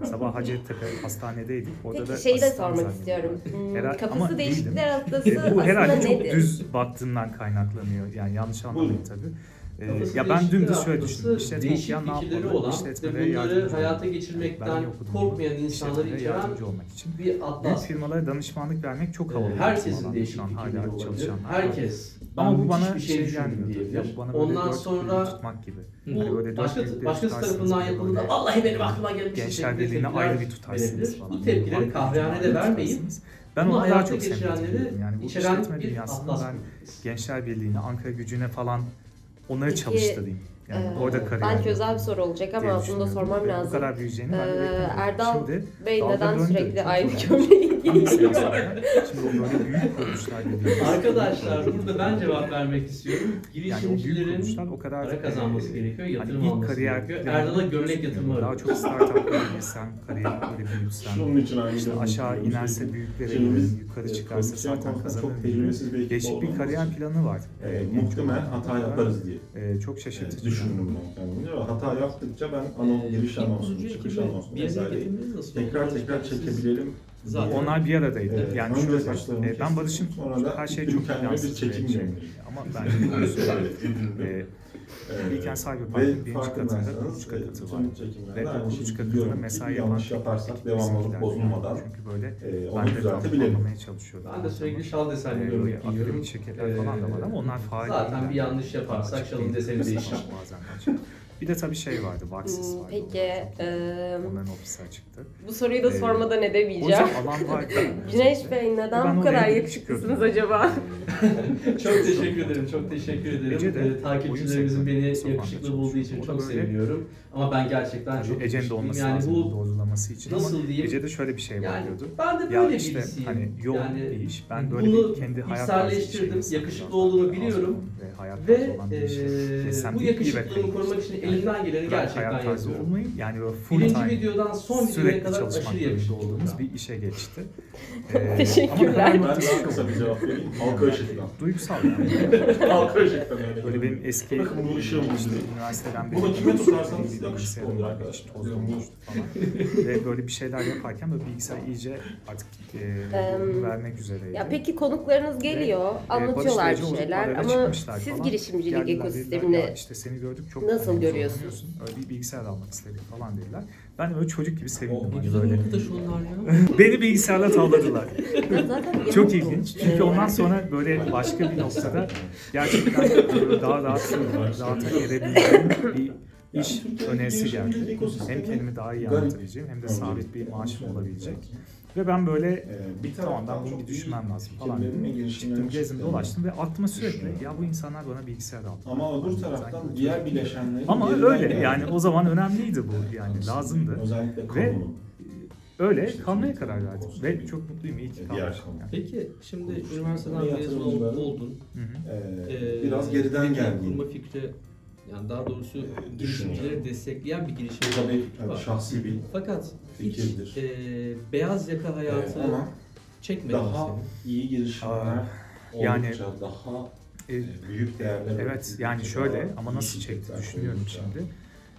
ben 0.00 0.06
sabah 0.06 0.34
Hacettepe 0.34 0.86
hastanedeydik. 1.02 1.72
Orada 1.84 2.00
da 2.00 2.12
Peki 2.12 2.22
şeyi 2.22 2.40
de 2.40 2.50
sormak 2.50 2.92
istiyorum. 2.92 3.40
Hmm, 3.52 3.76
Herhalde- 3.76 3.88
ama 4.06 4.12
kafası 4.14 4.38
değişikler 4.38 4.88
hastası 4.88 5.30
E, 5.30 5.54
bu 5.54 5.62
herhalde 5.62 6.02
çok 6.02 6.24
düz 6.24 6.72
baktığından 6.74 7.32
kaynaklanıyor. 7.32 8.12
Yani 8.14 8.34
yanlış 8.34 8.64
anlamayın 8.64 9.04
tabii. 9.08 9.32
Ee, 9.80 9.86
Kafası 9.86 10.16
ya 10.18 10.28
ben 10.28 10.50
dümdüz 10.50 10.84
şöyle 10.84 11.02
düşündüm. 11.02 11.36
İşletme 11.36 11.70
değişik 11.70 11.96
okuyan 11.96 12.20
ne 12.22 12.26
yapmalı? 12.26 12.58
olan 12.58 12.70
İşletmede 12.70 13.14
ve 13.14 13.30
bunları 13.30 13.70
hayata 13.70 14.06
geçirmekten 14.06 14.84
korkmayan 15.12 15.56
insanları 15.56 16.08
içeren 16.08 16.62
olmak 16.62 16.88
için. 16.94 17.12
bir 17.18 17.24
Büyük 17.24 17.42
atlas. 17.42 17.86
firmalara 17.86 18.26
danışmanlık 18.26 18.84
vermek 18.84 19.14
çok 19.14 19.34
havalı. 19.34 19.50
Ee, 19.50 19.54
bir 19.54 19.58
Herkesin 19.58 20.12
değişik 20.12 20.40
fikirleri 20.48 20.88
olabilir. 20.88 21.30
Herkes. 21.48 22.16
Ama 22.36 22.58
bu 22.58 22.68
bana 22.68 22.94
bir 22.94 23.00
şey, 23.00 23.28
şey 23.28 23.40
bu 24.14 24.16
bana 24.16 24.32
Ondan 24.32 24.72
sonra 24.72 25.16
büyük 25.16 25.26
tutmak 25.34 25.66
gibi. 25.66 25.80
bu 26.06 26.20
Hani 26.20 26.36
böyle 26.36 26.56
başka, 26.56 27.04
başkası 27.04 27.40
tarafından 27.40 27.82
yapıldığında 27.82 28.28
vallahi 28.28 28.64
benim 28.64 28.80
aklıma 28.80 29.10
gelmiş 29.10 29.34
Gençler 29.34 29.78
tepkiler 29.78 30.10
ayrı 30.14 30.40
bir 30.40 30.50
tutarsınız 30.50 31.18
falan. 31.18 31.32
Bu 31.32 31.42
tepkileri 31.42 31.92
kahvehanede 31.92 32.54
vermeyin. 32.54 33.08
Ben 33.56 33.66
ona 33.66 33.90
daha 33.90 34.04
çok 34.04 34.20
duyuyorum. 34.20 35.00
Yani 35.00 35.22
bu 35.22 35.26
işletme 35.26 35.78
bir 35.78 35.90
dünyasında 35.90 36.32
ben. 36.32 36.54
Gençler 37.04 37.46
Birliği'ne, 37.46 37.78
Ankara 37.78 38.10
gücüne 38.10 38.48
falan 38.48 38.80
onları 39.48 39.70
Peki, 39.70 39.82
çalıştırayım. 39.82 40.40
Yani 40.68 40.86
Ee, 40.86 40.98
orada 40.98 41.24
kariyer 41.24 41.40
Belki 41.56 41.68
özel 41.68 41.94
bir 41.94 41.98
soru 41.98 42.22
olacak 42.24 42.54
ama 42.54 42.82
bunu 42.88 43.00
da 43.00 43.06
sormam 43.06 43.40
Ve 43.40 43.44
Bu 43.44 43.48
lazım. 43.48 43.72
kadar 43.72 43.96
büyüyeceğini 43.96 44.32
ben 44.32 44.38
de 44.38 44.52
Ee, 44.52 44.54
beklemiyordum. 44.54 44.98
Erdal 44.98 45.32
Şimdi 45.46 45.64
Bey 45.86 46.02
neden 46.08 46.38
döndü. 46.38 46.48
sürekli 46.48 46.82
aynı 46.82 47.10
gömleği 47.28 47.82
giyiyor? 47.82 48.08
Şimdi 48.08 48.26
o 48.26 49.42
böyle 49.42 49.64
büyük 49.64 49.96
kuruluşlar. 49.96 50.42
Arkadaşlar 50.94 51.66
burada 51.66 51.98
ben 51.98 52.18
cevap 52.18 52.50
vermek 52.50 52.90
istiyorum. 52.90 53.24
Yani 53.28 53.34
o 53.34 53.54
büyük 53.54 54.02
Girişimcilerin 54.02 54.32
kuruluşlar 54.36 54.66
o 54.66 54.78
kadar 54.78 55.04
para 55.04 55.22
kazanması 55.22 55.68
e, 55.68 55.72
gerekiyor, 55.80 56.08
yatırım 56.08 56.40
hani 56.40 56.50
alması 56.50 56.68
kariyer 56.68 56.98
gerekiyor. 56.98 57.34
Erdal'a 57.34 57.62
gömlek 57.62 58.04
yatırımı 58.04 58.40
Daha 58.40 58.50
var. 58.50 58.58
çok 58.58 58.72
startuplara 58.72 59.40
girsen, 59.54 59.86
kariyer 60.06 60.32
böyle 60.42 60.68
büyütsen, 60.80 61.10
Şunun 61.14 61.36
için 61.36 61.58
aynı 61.60 61.76
işte 61.76 61.90
aşağı 62.00 62.44
inerse 62.44 62.92
büyüklere 62.92 63.34
gelir, 63.34 63.80
yukarı 63.80 64.06
e, 64.06 64.12
çıkarsa 64.12 64.40
prodüksiyon 64.48 64.76
zaten 64.76 64.92
konusunda 64.92 65.20
çok 65.20 65.30
kazanır. 65.30 65.42
tecrübesiz 65.42 65.92
bir 65.92 65.98
ekip 65.98 66.10
Değişik 66.10 66.42
bir 66.42 66.56
kariyer 66.56 66.86
planı 66.98 67.24
var. 67.24 67.40
e, 67.64 67.82
muhtemelen 68.02 68.40
hata 68.46 68.78
yaparız 68.78 69.16
diye 69.26 69.80
çok 69.80 70.00
şaşırtıcı. 70.00 70.50
Düşündüm 70.58 70.96
ben 70.96 71.14
kendimce 71.14 71.50
hata 71.50 71.94
yaptıkça 72.00 72.52
ben 72.52 72.82
anons, 72.82 73.10
giriş 73.10 73.32
İlk 73.32 73.38
anonsunu, 73.38 73.88
çıkış 73.88 74.18
anonsunu 74.18 74.52
oldu? 74.52 75.42
tekrar 75.54 75.90
tekrar 75.90 76.24
çekebilelim. 76.24 76.92
Zaten. 77.24 77.56
Onlar 77.56 77.84
bir 77.84 77.94
aradaydı. 77.94 78.34
Evet, 78.38 78.56
yani 78.56 78.74
önce 78.76 78.86
şöyle, 79.04 79.50
e, 79.50 79.60
ben 79.60 79.76
Barış'ın 79.76 80.08
her 80.56 80.66
şey 80.66 80.88
çok 80.90 81.06
plansız 81.06 81.62
ve 81.62 81.88
şey. 81.88 82.02
Ama 82.48 82.64
bence 82.74 83.10
konusu 83.10 83.40
Şöyle 83.40 83.68
edindim. 83.68 84.26
e, 84.26 84.46
Ee, 85.10 85.30
Bilken 85.30 85.54
Cyberpunk'ın 85.54 86.26
birinci 86.26 86.40
katında 86.54 86.98
kuluçka 87.04 87.36
katı 87.36 87.72
var. 87.72 87.80
Ve 88.36 88.48
aynı 88.48 88.68
kuluçka 88.68 89.02
katında 89.04 89.34
mesai 89.34 89.74
yapan 89.74 89.88
yanlış 89.90 90.10
yaparsak 90.10 90.64
devamlılık 90.64 91.20
bozulmadan 91.20 91.78
Çünkü 91.84 92.06
böyle 92.10 92.26
e, 92.26 92.68
onu 92.70 92.76
ben 92.80 92.86
de 92.86 92.96
düzeltebilelim. 92.96 93.54
anlamaya 93.56 93.76
çalışıyordum. 93.76 94.30
Ben 94.36 94.44
de 94.44 94.50
sürekli 94.50 94.84
şal 94.84 95.10
desenli 95.10 95.42
Ee, 95.44 95.46
gömlek 95.50 95.82
giyiyorum. 95.82 96.00
akademik 96.00 96.24
şirketler 96.24 96.76
falan 96.76 97.02
da 97.02 97.10
var 97.10 97.22
ama 97.24 97.36
onlar 97.36 97.58
faal 97.58 97.88
Zaten 97.88 98.30
bir 98.30 98.34
yanlış 98.34 98.74
yaparsak 98.74 99.26
şalın 99.26 99.54
deseni 99.54 99.84
değişir. 99.86 100.18
Bazen 100.40 100.58
açık. 100.76 101.00
Bir 101.40 101.46
de 101.48 101.54
tabii 101.56 101.74
şey 101.74 102.04
vardı, 102.04 102.24
Vaxis 102.30 102.72
Hmm, 102.74 102.80
vardı. 102.80 102.88
Peki, 102.90 103.18
e, 103.18 103.64
Onların 104.30 104.48
ofisi 104.52 104.82
açıktı. 104.82 105.26
bu 105.48 105.52
soruyu 105.52 105.82
da 105.82 105.88
Ee, 105.90 105.98
sormadan 105.98 106.38
O 106.38 106.44
edemeyeceğim. 106.44 106.84
yüzden 107.06 107.22
alan 107.22 107.48
vardı. 107.48 107.74
Güneş 108.12 108.50
Bey 108.50 108.72
neden 108.76 109.04
Ben 109.04 109.16
bu 109.16 109.20
oraya 109.20 109.30
kadar 109.30 109.48
gidip 109.48 109.56
yakışıklısınız 109.56 110.00
çıkıyordum. 110.02 110.22
acaba? 110.22 110.70
Çok 111.82 111.92
teşekkür 112.06 112.46
ederim, 112.46 112.66
çok 112.70 112.90
teşekkür 112.90 113.28
ederim. 113.32 113.52
Ece 113.52 113.74
de 113.74 113.80
Ee, 113.80 114.02
takipçilerimizin 114.02 114.86
beni 114.86 115.06
yakışıklı 115.32 115.72
bulduğu 115.72 115.98
için 115.98 116.18
O 116.18 116.22
da 116.22 116.26
çok 116.26 116.40
böyle- 116.40 116.52
seviniyorum. 116.52 117.08
Ama 117.34 117.52
ben 117.52 117.68
gerçekten 117.68 118.22
çok 118.22 118.24
Ece'nin 118.26 118.40
de 118.40 118.44
yakışıklıyım. 118.54 118.82
olması 118.84 119.00
Yani 119.00 119.14
lazım 119.16 119.34
bu 119.34 119.50
doğrulaması 119.52 120.12
için 120.14 120.32
nasıl 120.32 120.56
ama 120.58 120.66
diyeyim? 120.66 120.86
Ece'de 120.86 121.08
şöyle 121.08 121.36
bir 121.36 121.40
şey 121.40 121.58
var 121.58 121.62
yani 121.64 121.86
diyordu. 121.86 122.08
ben 122.18 122.38
de 122.50 122.54
Ya 122.54 122.62
böyle 122.62 122.76
işte 122.76 122.98
birisiyim. 122.98 123.26
hani 123.26 123.50
yoğun 123.62 123.78
yani 123.78 124.00
bir 124.10 124.20
iş. 124.20 124.44
Ben 124.50 124.70
böyle 124.70 124.86
bunu 124.86 125.08
bir 125.14 125.20
kendi 125.20 125.42
hayat 125.42 125.66
tarzı 125.66 125.96
bir 125.96 125.96
içselleştirdim, 126.02 126.28
şeyle 126.30 126.42
sanırım 126.42 126.62
yakışıklı 126.62 126.96
olduğunu 126.96 127.32
biliyorum. 127.32 127.76
Ve 128.02 128.10
hayat 128.16 128.38
Ve 128.48 128.56
tarzı 128.56 128.72
olan 128.72 128.90
bir 128.90 129.02
işi. 129.02 129.20
eee, 129.20 129.64
Ve 129.66 129.72
sen 129.72 129.94
bu 129.94 129.98
bir 130.00 130.04
iyi 130.04 130.08
yakışıklığımı 130.08 130.46
bekleyin. 130.46 130.72
korumak 130.72 131.04
için 131.04 131.22
elimden 131.28 131.64
geleni 131.64 131.88
gerçekten 131.88 132.32
yapıyorum. 132.32 132.74
olmayı 132.86 133.06
yani 133.16 133.40
böyle 133.40 133.52
full 133.56 133.78
Birinci 133.78 133.94
time 133.94 134.10
videodan 134.10 134.52
son 134.52 134.74
videoya 134.76 134.92
sürekli 134.94 135.22
kadar 135.24 135.38
çalışmak 135.38 135.66
aşırı 135.74 135.82
yakışıklı 135.90 136.14
olduğumuz 136.16 136.58
bir 136.58 136.74
işe 136.74 136.96
geçti. 136.96 137.40
Ee, 138.14 138.36
Teşekkürler. 138.36 139.04
ama 139.14 139.14
Ben 139.14 139.42
daha 139.42 139.62
kısa 139.68 139.88
bir 139.88 139.94
cevap 139.94 140.22
vereyim. 140.22 140.50
Halka 140.60 140.86
ışıktan. 140.86 141.28
duygusal 141.40 141.76
yani. 141.84 142.36
Halka 142.68 143.00
ışıktan 143.00 143.38
öyle. 143.50 143.64
Böyle 143.64 143.82
benim 143.82 144.00
eski 144.04 144.38
Bakın 144.38 144.68
bu 144.72 144.76
ışığım 144.76 145.04
işte 145.16 145.30
üniversiteden 145.54 146.12
Bunu 146.12 146.24
beri 146.24 146.32
kime 146.34 146.46
böyle 146.46 146.58
tutarsanız 146.58 147.20
bir 147.22 147.26
yakışıklı 147.26 147.66
olur 147.68 147.84
arkadaşlar. 147.84 148.32
Ve 149.86 150.04
böyle 150.04 150.26
bir 150.26 150.32
şeyler 150.32 150.60
yaparken 150.60 151.12
böyle 151.12 151.26
bilgisayar 151.26 151.58
iyice 151.66 151.98
artık 152.28 152.46
e, 152.74 153.62
vermek 153.62 153.98
üzereydi. 154.00 154.36
Ya 154.36 154.46
peki 154.50 154.74
konuklarınız 154.74 155.38
geliyor, 155.42 155.94
e, 155.94 156.12
anlatıyorlar 156.12 156.76
bir 156.76 156.96
şeyler 156.96 157.28
ama 157.34 157.72
siz 157.98 158.22
girişimcilik 158.22 158.88
ekosistemini 158.88 159.56
"Ya 159.56 159.70
işte 159.74 159.94
seni 159.94 160.18
gördük 160.20 160.44
çok 160.54 160.62
nasıl 160.62 160.86
hani 160.92 161.00
seviyorsun. 161.28 161.68
Öyle 161.80 161.96
bir 162.02 162.08
bilgisayar 162.08 162.44
almak 162.44 162.72
istedik 162.72 163.00
falan 163.10 163.36
dediler. 163.36 163.64
Ben 163.98 164.10
de 164.10 164.14
böyle 164.16 164.28
çocuk 164.28 164.58
gibi 164.58 164.68
sevindim. 164.68 165.00
Oh, 165.00 165.08
ne 165.08 165.14
hani 165.14 165.22
güzel 165.22 165.40
arkadaş 165.40 165.82
onlar 165.88 166.20
ya. 166.20 166.68
Beni 166.78 167.00
bilgisayarla 167.00 167.50
tavladılar. 167.50 168.04
Çok 169.14 169.34
ilginç. 169.34 169.76
Çünkü 169.82 170.02
ondan 170.02 170.28
sonra 170.28 170.68
böyle 170.72 171.12
başka 171.12 171.50
bir 171.50 171.58
noktada 171.58 172.08
gerçekten 172.52 173.10
daha 173.62 173.82
rahat, 173.82 174.12
rahata 174.60 174.90
erebildiğim 174.90 175.68
bir 175.96 176.12
iş 176.60 176.82
önerisi 177.08 177.50
geldi. 177.50 177.98
Hem 178.28 178.44
kendimi 178.44 178.76
daha 178.76 178.94
iyi 178.94 179.08
anlatabileceğim 179.08 179.68
hem 179.68 179.82
de 179.82 179.88
sabit 179.88 180.34
bir 180.34 180.48
maaşım 180.48 180.90
olabilecek. 180.90 181.36
Ve 181.96 182.06
ben 182.06 182.26
böyle 182.26 182.50
ee, 182.50 183.02
bir 183.04 183.14
tamam 183.14 183.46
bunu 183.64 183.78
bir 183.78 183.86
düşünmem 183.86 184.30
lazım 184.30 184.52
falan. 184.58 184.82
Çıktım 185.28 185.68
gezdim 185.68 186.00
dolaştım 186.00 186.44
ve 186.44 186.52
aklıma 186.52 186.88
sürekli 186.88 187.44
ya 187.44 187.58
bu 187.58 187.64
insanlar 187.64 188.06
bana 188.08 188.26
bilgisayar 188.26 188.64
aldı. 188.64 188.80
Ama 188.86 189.20
öbür 189.20 189.30
yani 189.30 189.40
taraftan 189.40 189.96
diğer 189.96 190.26
bileşenleri 190.26 190.84
Ama 190.88 191.10
öyle 191.12 191.48
geldi. 191.48 191.62
yani 191.62 191.86
o 191.86 191.98
zaman 191.98 192.26
önemliydi 192.26 192.82
bu 192.88 193.14
yani 193.16 193.46
lazımdı. 193.46 193.98
Özellikle 194.02 194.54
ve. 194.54 194.74
Öyle 195.78 196.08
işte 196.08 196.22
kalmaya 196.22 196.54
karar 196.54 196.86
verdim 196.86 197.08
ve 197.22 197.46
çok 197.46 197.70
mutluyum 197.70 197.98
iyi 197.98 198.12
ki 198.12 198.22
e, 198.22 198.26
kalmışım. 198.26 198.64
Yani. 198.80 198.90
Peki 198.90 199.32
şimdi 199.42 199.84
üniversiteden 199.96 200.44
mezun 200.44 200.80
oldun. 200.80 201.58
Ee, 202.10 202.52
ee, 202.52 202.82
biraz 202.82 203.10
geriden 203.10 203.54
geldin. 203.54 203.90
Kurma 203.90 204.10
fikri 204.10 204.50
yani 205.12 205.28
daha 205.28 205.46
doğrusu 205.46 205.78
ee, 205.78 206.16
girişimcileri 206.18 206.84
destekleyen 206.84 207.48
bir 207.48 207.52
girişim 207.56 207.78
Tabii, 207.96 208.24
yani 208.40 208.58
şahsi 208.64 209.04
bir 209.04 209.14
Fakat 209.32 209.72
fikirdir. 209.98 210.46
hiç 210.46 210.56
e, 210.56 211.32
beyaz 211.32 211.68
yaka 211.68 211.88
ee, 211.88 211.92
hayatı 211.92 212.38
Ee, 212.38 212.44
çekmedi 213.22 213.52
daha 213.52 213.64
mesela. 213.88 213.96
iyi 214.26 214.48
girişimler 214.48 215.24
yani- 215.80 216.12
daha 216.40 216.88
e, 217.28 217.36
e, 217.36 217.42
büyük 217.68 217.98
değerler 217.98 218.38
Evet 218.38 218.76
yani 218.78 219.04
şöyle 219.04 219.48
ama 219.56 219.74
nasıl 219.74 220.00
çekti 220.00 220.32
düşünüyorum 220.38 220.80
kurulacak. 220.80 221.04
şimdi. 221.14 221.26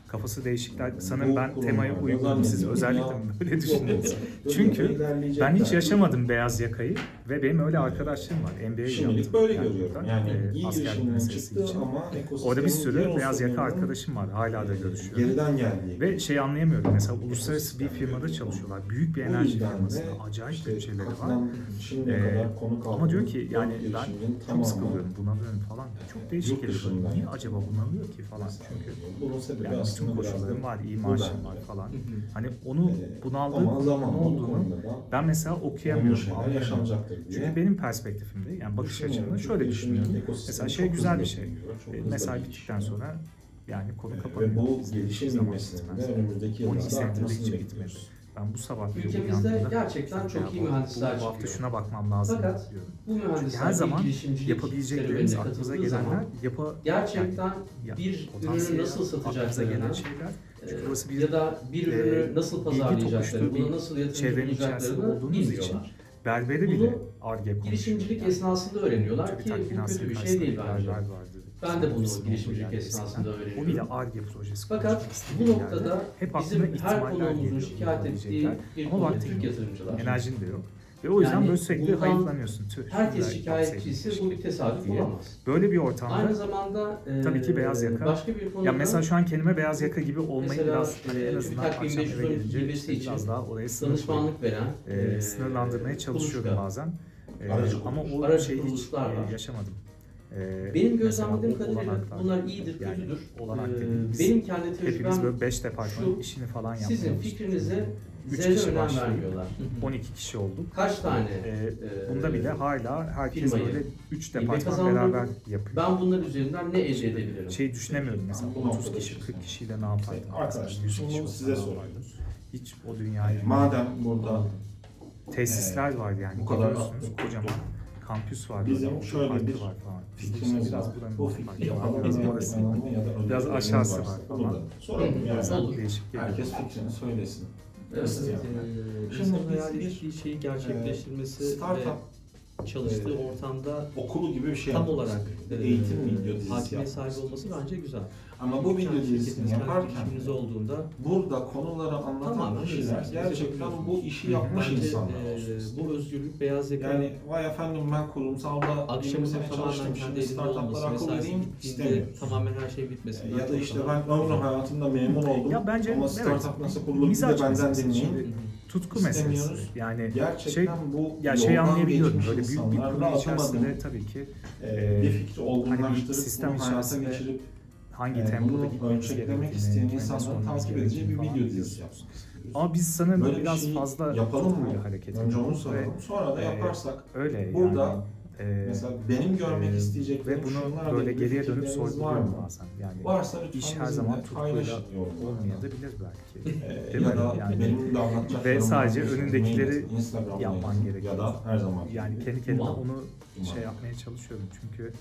Kafası 0.07 0.45
değişikler. 0.45 0.91
Sanırım 1.00 1.36
ben 1.36 1.50
kurumlarda 1.53 1.67
temaya 1.67 2.00
uygun 2.01 2.43
siz 2.43 2.67
özellikle 2.67 3.13
böyle 3.39 3.62
düşündünüz. 3.62 4.15
Böyle 4.45 4.55
Çünkü 4.55 5.00
Ben 5.39 5.55
hiç 5.55 5.71
yaşamadım 5.71 6.29
beyaz 6.29 6.59
yakayı. 6.59 6.95
Ve 7.29 7.43
benim 7.43 7.59
öyle 7.59 7.79
arkadaşlarım 7.79 8.43
var. 8.43 8.51
NBA 8.69 8.88
Şimdilik 8.88 9.33
böyle 9.33 9.53
yani 9.53 9.67
görüyorum. 9.67 10.05
Yani 10.07 10.29
e, 10.29 10.53
iyi 10.53 10.69
girişimlerin 10.69 11.27
çıktı 11.27 11.63
için. 11.63 11.81
ama 11.81 12.12
Orada 12.43 12.63
bir 12.63 12.69
sürü 12.69 13.15
beyaz 13.17 13.41
yaka 13.41 13.62
arkadaşım 13.62 14.15
var. 14.15 14.29
Hala 14.29 14.67
da 14.67 14.75
görüşüyorum. 14.75 15.24
Geriden 15.24 15.57
geldi. 15.57 15.98
Ve 16.00 16.19
şey 16.19 16.39
anlayamıyorum. 16.39 16.91
Mesela 16.93 17.13
uluslararası 17.13 17.79
bir 17.79 17.88
firmada 17.88 18.29
çalışıyorlar. 18.29 18.89
Büyük 18.89 19.15
bir 19.15 19.24
enerji 19.24 19.57
firmasında. 19.59 20.03
Acayip 20.27 20.55
işte 20.57 20.75
bütçeleri 20.75 21.00
var. 21.07 21.38
Ee, 22.07 22.48
ama 22.86 23.09
diyor 23.09 23.25
ki 23.25 23.48
yani 23.51 23.74
ben 23.93 24.05
çok 24.55 24.67
sıkılıyorum. 24.67 25.13
Bunalıyorum 25.17 25.59
falan. 25.69 25.88
Çok 26.13 26.31
değişik 26.31 26.62
geliyor. 26.62 26.79
Niye 27.13 27.27
acaba 27.27 27.55
bunalıyor 27.71 28.05
ki 28.05 28.21
falan. 28.21 28.50
Çünkü 28.69 29.63
yani 29.63 29.83
bütün 29.93 30.15
koşullarım 30.15 30.63
var. 30.63 30.79
iyi 30.79 30.98
maaşım 30.98 31.45
var 31.45 31.57
falan. 31.67 31.89
Hani 32.33 32.48
onu 32.65 32.91
bunaldığım 33.24 33.65
ne 33.65 34.05
olduğunu 34.05 34.65
ben 35.12 35.25
mesela 35.25 35.55
okuyamıyorum. 35.55 36.53
Yaşanacaktır. 36.53 37.18
Çünkü 37.33 37.55
benim 37.55 37.77
perspektifimde 37.77 38.53
yani 38.53 38.77
bakış 38.77 39.01
açımda 39.01 39.38
şöyle 39.38 39.67
düşünüyorum. 39.67 40.23
Mesela 40.27 40.69
şey 40.69 40.88
güzel 40.88 41.19
bir 41.19 41.25
şey. 41.25 41.43
E, 41.93 42.01
mesai 42.09 42.43
bittikten 42.43 42.79
sonra 42.79 43.15
yani 43.67 43.97
konu 43.97 44.19
kapanıyor. 44.23 44.51
Ve 44.51 44.55
bu 44.55 44.81
gelişim 44.93 45.38
ümmetinde 45.38 46.13
önümüzdeki 46.15 46.63
yıllarda 46.63 46.81
12 46.81 46.95
senedir 46.95 47.29
hiç 47.29 47.45
gitmedi. 47.45 47.93
Ben 48.39 48.53
bu 48.53 48.57
sabah 48.57 48.97
ülkemizde 48.97 49.65
gerçekten 49.69 50.27
çok 50.27 50.53
iyi 50.53 50.61
mühendisler 50.61 51.11
çıkıyor. 51.11 51.31
Bu 51.31 51.35
hafta 51.35 51.47
şuna 51.47 51.73
bakmam 51.73 52.11
lazım 52.11 52.38
Fakat 52.41 52.71
diyorum. 52.71 52.88
bu 53.07 53.13
mühendisler 53.13 53.49
Çünkü 53.49 53.57
her 53.57 53.71
zaman 53.71 54.03
yapabileceklerimiz 54.47 55.35
aklımıza 55.35 55.75
gelenler 55.75 56.23
yapa, 56.43 56.75
gerçekten 56.83 57.53
yani, 57.85 57.97
bir 57.97 58.29
ürünü 58.43 58.81
nasıl 58.81 59.05
satacaklarına 59.05 59.89
e, 59.89 59.93
çünkü 59.93 60.85
burası 60.88 61.09
bir, 61.09 61.21
ya 61.21 61.31
da 61.31 61.59
bir 61.73 61.88
e, 61.88 61.95
ürünü 61.95 62.35
nasıl 62.35 62.63
pazarlayacaklarını, 62.63 63.51
bunu 63.53 63.71
nasıl 63.71 63.97
yatırımcı 63.97 64.51
olacaklarını 64.51 65.31
bilmiyorlar 65.31 65.95
berberi 66.29 66.67
Bunu 66.67 66.71
bile 66.71 66.98
arge 67.21 67.53
girişimcilik 67.63 68.21
yani. 68.21 68.29
esnasında 68.29 68.79
öğreniyorlar 68.79 69.27
Tabii 69.27 69.43
ki 69.43 69.77
bu 69.77 69.86
kötü 69.86 70.09
bir 70.09 70.15
şey 70.15 70.39
değil 70.41 70.59
bence. 70.67 70.91
Ben 71.62 71.81
de 71.81 71.95
bunu 71.95 72.05
girişimcilik 72.25 72.74
esnasında 72.74 73.29
öğreniyorum. 73.29 73.63
O 73.63 73.67
bile 73.67 73.81
ARGE 73.81 74.21
projesi. 74.21 74.67
Fakat 74.67 75.05
bu 75.39 75.51
noktada 75.51 76.01
hep 76.19 76.33
bizim 76.39 76.77
her 76.81 77.00
konuğumuzun 77.00 77.59
şikayet 77.59 78.05
ettiği 78.05 78.50
bir 78.77 78.89
konu 78.89 79.19
Türk 79.19 79.43
yatırımcılar. 79.43 80.00
Enerjin 80.00 80.41
de 80.41 80.45
yok. 80.45 80.62
Ve 81.03 81.09
o 81.09 81.21
yüzden 81.21 81.35
yani 81.35 81.47
böyle 81.47 81.57
sürekli 81.57 81.95
hayıflanıyorsun. 81.95 82.65
Herkes 82.89 83.33
şikayetçisi 83.33 84.25
bu 84.25 84.31
bir 84.31 84.41
tesadüf 84.41 84.85
diye. 84.85 85.01
olamaz. 85.01 85.39
Böyle 85.47 85.71
bir 85.71 85.77
ortamda 85.77 86.13
Aynı 86.13 86.35
zamanda 86.35 87.01
e, 87.07 87.21
tabii 87.21 87.41
ki 87.41 87.57
beyaz 87.57 87.83
yaka. 87.83 88.05
Başka 88.05 88.35
bir 88.35 88.53
konuda, 88.53 88.67
ya 88.67 88.73
mesela 88.73 89.01
şu 89.01 89.15
an 89.15 89.25
kelime 89.25 89.57
beyaz 89.57 89.81
yaka 89.81 90.01
gibi 90.01 90.19
olmayı 90.19 90.49
mesela, 90.49 90.67
biraz 90.67 90.97
hani 91.07 91.23
en 91.23 91.33
e, 91.33 91.37
azından 91.37 91.63
akşam 91.63 91.85
eve 91.85 92.27
gelince 92.27 92.67
işte 92.67 92.93
için 92.93 93.11
biraz 93.11 93.27
daha 93.27 93.45
orayı 93.45 93.69
danışmanlık 93.81 94.43
veren 94.43 94.67
e, 94.87 94.95
e 94.95 95.21
sınırlandırmaya 95.21 95.97
çalışıyorum 95.97 96.57
bazen. 96.57 96.93
E, 97.41 97.51
ama 97.85 98.03
o 98.13 98.23
aracı 98.23 98.45
şeyi 98.45 98.63
hiç 98.63 98.89
e, 98.93 99.31
yaşamadım. 99.31 99.73
E, 100.37 100.71
benim 100.73 100.97
gözlemlediğim 100.97 101.57
kadarıyla 101.57 101.95
bunlar 102.23 102.43
iyidir, 102.43 102.79
yani, 102.79 102.95
kötüdür. 102.95 103.19
Olanak 103.39 103.69
ee, 103.69 104.19
benim 104.19 104.41
kendi 104.41 104.77
tecrübem 104.77 104.93
Hepimiz 104.93 105.23
böyle 105.23 105.41
5 105.41 105.63
departman 105.63 106.19
işini 106.19 106.47
falan 106.47 106.75
yapmıyoruz. 106.75 106.99
Sizin 106.99 107.19
fikrinize 107.19 107.89
3 108.31 108.41
Zerre 108.41 108.55
kişi 108.55 108.69
önem 108.69 108.89
12 109.81 110.13
kişi 110.13 110.38
olduk. 110.38 110.75
Kaç 110.75 110.99
tane? 110.99 111.29
Ee, 111.29 111.49
e, 111.49 112.15
bunda 112.15 112.33
bile 112.33 112.49
hala 112.49 113.13
herkes 113.13 113.53
böyle 113.53 113.83
3 114.11 114.33
departman 114.33 114.59
kazandım. 114.59 114.95
beraber 114.95 115.27
yapıyor. 115.47 115.75
Ben 115.75 115.99
bunlar 115.99 116.19
üzerinden 116.19 116.73
ne 116.73 116.79
elde 116.79 116.93
şey, 116.93 117.09
edebilirim? 117.09 117.51
Şey 117.51 117.73
düşünemiyorum 117.73 118.23
mesela 118.27 118.49
Bu 118.55 118.69
30 118.69 118.91
kişi, 118.91 119.19
40 119.19 119.41
kişiyle 119.43 119.81
ne 119.81 119.85
yapardım? 119.85 120.05
Şey, 120.05 120.41
arkadaşlar 120.41 120.83
bunu 121.01 121.27
size 121.27 121.51
ne 121.51 121.55
sorayım. 121.55 122.03
Hiç 122.53 122.75
o 122.89 122.99
dünyayı... 122.99 123.45
Madem 123.45 123.88
burada 123.99 124.43
Tesisler 125.31 125.91
ee, 125.91 125.97
var 125.97 126.11
yani. 126.11 126.39
Bu 126.39 126.45
kadar 126.45 126.73
kadar 126.73 126.91
kocaman. 127.23 127.53
Kampüs 128.07 128.49
var. 128.49 128.65
Bizim 128.65 128.91
böyle, 128.91 129.01
şöyle 129.01 129.29
parkı 129.29 129.47
bir 129.47 129.53
var 129.53 129.73
falan. 129.85 130.01
fikrimiz 130.17 130.67
biraz 130.67 130.88
var, 130.88 130.95
buranın 130.95 131.17
var, 132.27 132.41
biraz 133.29 133.47
aşağısı 133.47 133.99
var 134.01 134.19
falan. 134.27 134.57
Soralım 134.79 135.25
yani. 135.25 135.53
Olur. 135.53 135.77
Değişik. 135.77 136.03
Herkes 136.13 136.53
fikrini 136.53 136.91
söylesin. 136.91 137.47
Evet. 137.98 138.22
evet. 138.25 138.39
Ee, 139.12 139.15
Şimdi 139.15 139.38
hayal 139.50 139.75
ettiği 139.75 140.12
şeyi 140.12 140.39
gerçekleştirmesi 140.39 141.43
startup 141.43 141.98
ve 142.62 142.65
çalıştığı 142.65 143.13
ortamda 143.17 143.91
okulu 143.96 144.34
gibi 144.34 144.48
bir 144.48 144.55
şey 144.55 144.74
tam 144.74 144.89
olarak 144.89 145.22
e, 145.51 145.55
eğitim 145.55 145.98
e, 146.00 146.05
video 146.05 146.55
hakimiyet 146.55 146.89
sahibi 146.89 147.19
olması 147.19 147.48
bence 147.62 147.75
güzel. 147.75 148.01
Ama 148.39 148.63
bu 148.63 148.77
video 148.77 149.01
dizisini 149.01 149.51
yaparken 149.51 150.31
olduğunda 150.31 150.75
burada 151.00 151.46
konuları 151.46 151.96
anlatan 151.96 152.34
tamam, 152.34 152.65
kişiler 152.65 153.08
gerçekten 153.12 153.72
bu 153.88 154.00
işi 154.00 154.31
yapmış 154.31 154.67
Bence, 154.72 154.88
insanlar. 154.88 155.10
E, 155.10 155.79
bu 155.79 155.93
özgürlük 155.93 156.41
beyaz 156.41 156.72
yaka. 156.72 156.88
Yani 156.88 157.12
vay 157.27 157.46
efendim 157.46 157.81
ben 157.91 158.08
kurumsalda 158.08 158.88
akşam 158.88 159.25
sene 159.25 159.50
çalıştım 159.55 159.96
şimdi 159.96 160.24
startuplara 160.24 160.86
akıl 160.86 161.08
vereyim 161.08 161.43
istemiyorum. 161.63 162.13
Tamamen 162.19 162.53
her 162.53 162.69
şey 162.69 162.89
bitmesin. 162.89 163.31
E, 163.31 163.41
ya 163.41 163.50
da 163.50 163.55
işte 163.55 163.79
ben 163.88 164.10
ömrü 164.10 164.34
hayatımda 164.34 164.89
memur 164.89 165.24
oldum. 165.24 165.51
Ya 165.51 165.67
bence 165.67 165.96
ama 165.96 166.08
startup 166.08 166.46
evet, 166.50 166.60
nasıl 166.60 166.86
kurulur 166.86 167.10
bir 167.10 167.22
de 167.22 167.41
benden 167.41 167.75
dinleyin 167.75 168.36
tutku 168.67 169.00
meselesi. 169.00 169.53
Yani 169.75 170.01
şey, 170.01 170.12
gerçekten 170.12 170.65
şey, 170.65 170.93
bu 170.93 171.17
ya 171.22 171.38
şey 171.38 171.60
anlayabiliyorum. 171.60 172.22
Böyle 172.27 172.48
büyük 172.48 172.72
bir 172.72 172.77
kurulu 172.77 173.17
içerisinde 173.17 173.77
tabii 173.77 174.05
ki 174.05 174.25
e, 174.63 175.01
bir 175.01 175.12
fikri 175.12 175.41
olgunlaştırıp 175.41 175.89
hani 175.89 176.10
bir 176.10 176.13
sistem 176.13 176.50
bunu 176.50 176.65
hayata 176.65 176.98
geçirip 176.98 177.41
hangi 177.99 178.19
yani 178.19 178.29
tempoda 178.29 178.65
gitmemiz 178.65 179.15
gerektiğini 179.15 179.51
isteyen 179.51 179.89
insanların 179.89 180.45
takip 180.45 180.77
edeceği 180.77 181.09
bir 181.09 181.19
video 181.21 181.45
dizisi 181.45 181.81
yapsın. 181.81 182.07
Ama 182.53 182.73
biz 182.73 182.87
sanırım 182.87 183.21
Böyle 183.21 183.41
biraz 183.41 183.67
bir 183.67 183.73
fazla 183.73 184.13
yapalım 184.15 184.59
mı? 184.59 184.77
hareket 184.83 185.17
Önce 185.17 185.37
onu 185.37 185.55
soralım. 185.55 185.93
Ve, 185.95 186.01
sonra 186.01 186.35
da 186.35 186.41
e, 186.41 186.45
yaparsak 186.45 187.03
e, 187.15 187.17
öyle 187.17 187.53
burada 187.53 188.05
yani, 188.39 188.51
e, 188.51 188.65
mesela 188.67 188.93
benim 189.09 189.37
görmek 189.37 189.73
e, 189.73 189.77
isteyecek 189.77 190.27
ve 190.27 190.43
bunu 190.43 190.91
böyle 190.91 191.13
geriye 191.13 191.47
dönüp 191.47 191.67
sorguluyorum 191.67 192.35
bazen. 192.43 192.65
Yani 192.81 193.05
varsa 193.05 193.37
iş 193.53 193.75
her 193.75 193.85
zaman 193.85 194.23
tutkuyla 194.23 194.79
olmayabilir 195.21 195.91
belki. 195.99 196.65
e, 196.65 196.93
ya 196.93 197.09
mi? 197.09 197.17
da 197.17 197.35
yani, 197.39 197.59
benim 197.59 197.95
de 197.95 197.99
anlatacaklarım 197.99 198.57
ve 198.57 198.61
sadece 198.61 199.01
önündekileri 199.01 199.85
yapman 200.39 200.83
gerekiyor. 200.83 201.13
Ya 201.13 201.19
da 201.19 201.35
her 201.45 201.57
zaman. 201.57 201.87
Yani 201.93 202.19
kendi 202.19 202.43
kendine 202.43 202.69
onu 202.69 203.03
şey 203.53 203.63
yapmaya 203.63 203.95
çalışıyorum 203.95 204.45
çünkü 204.61 204.93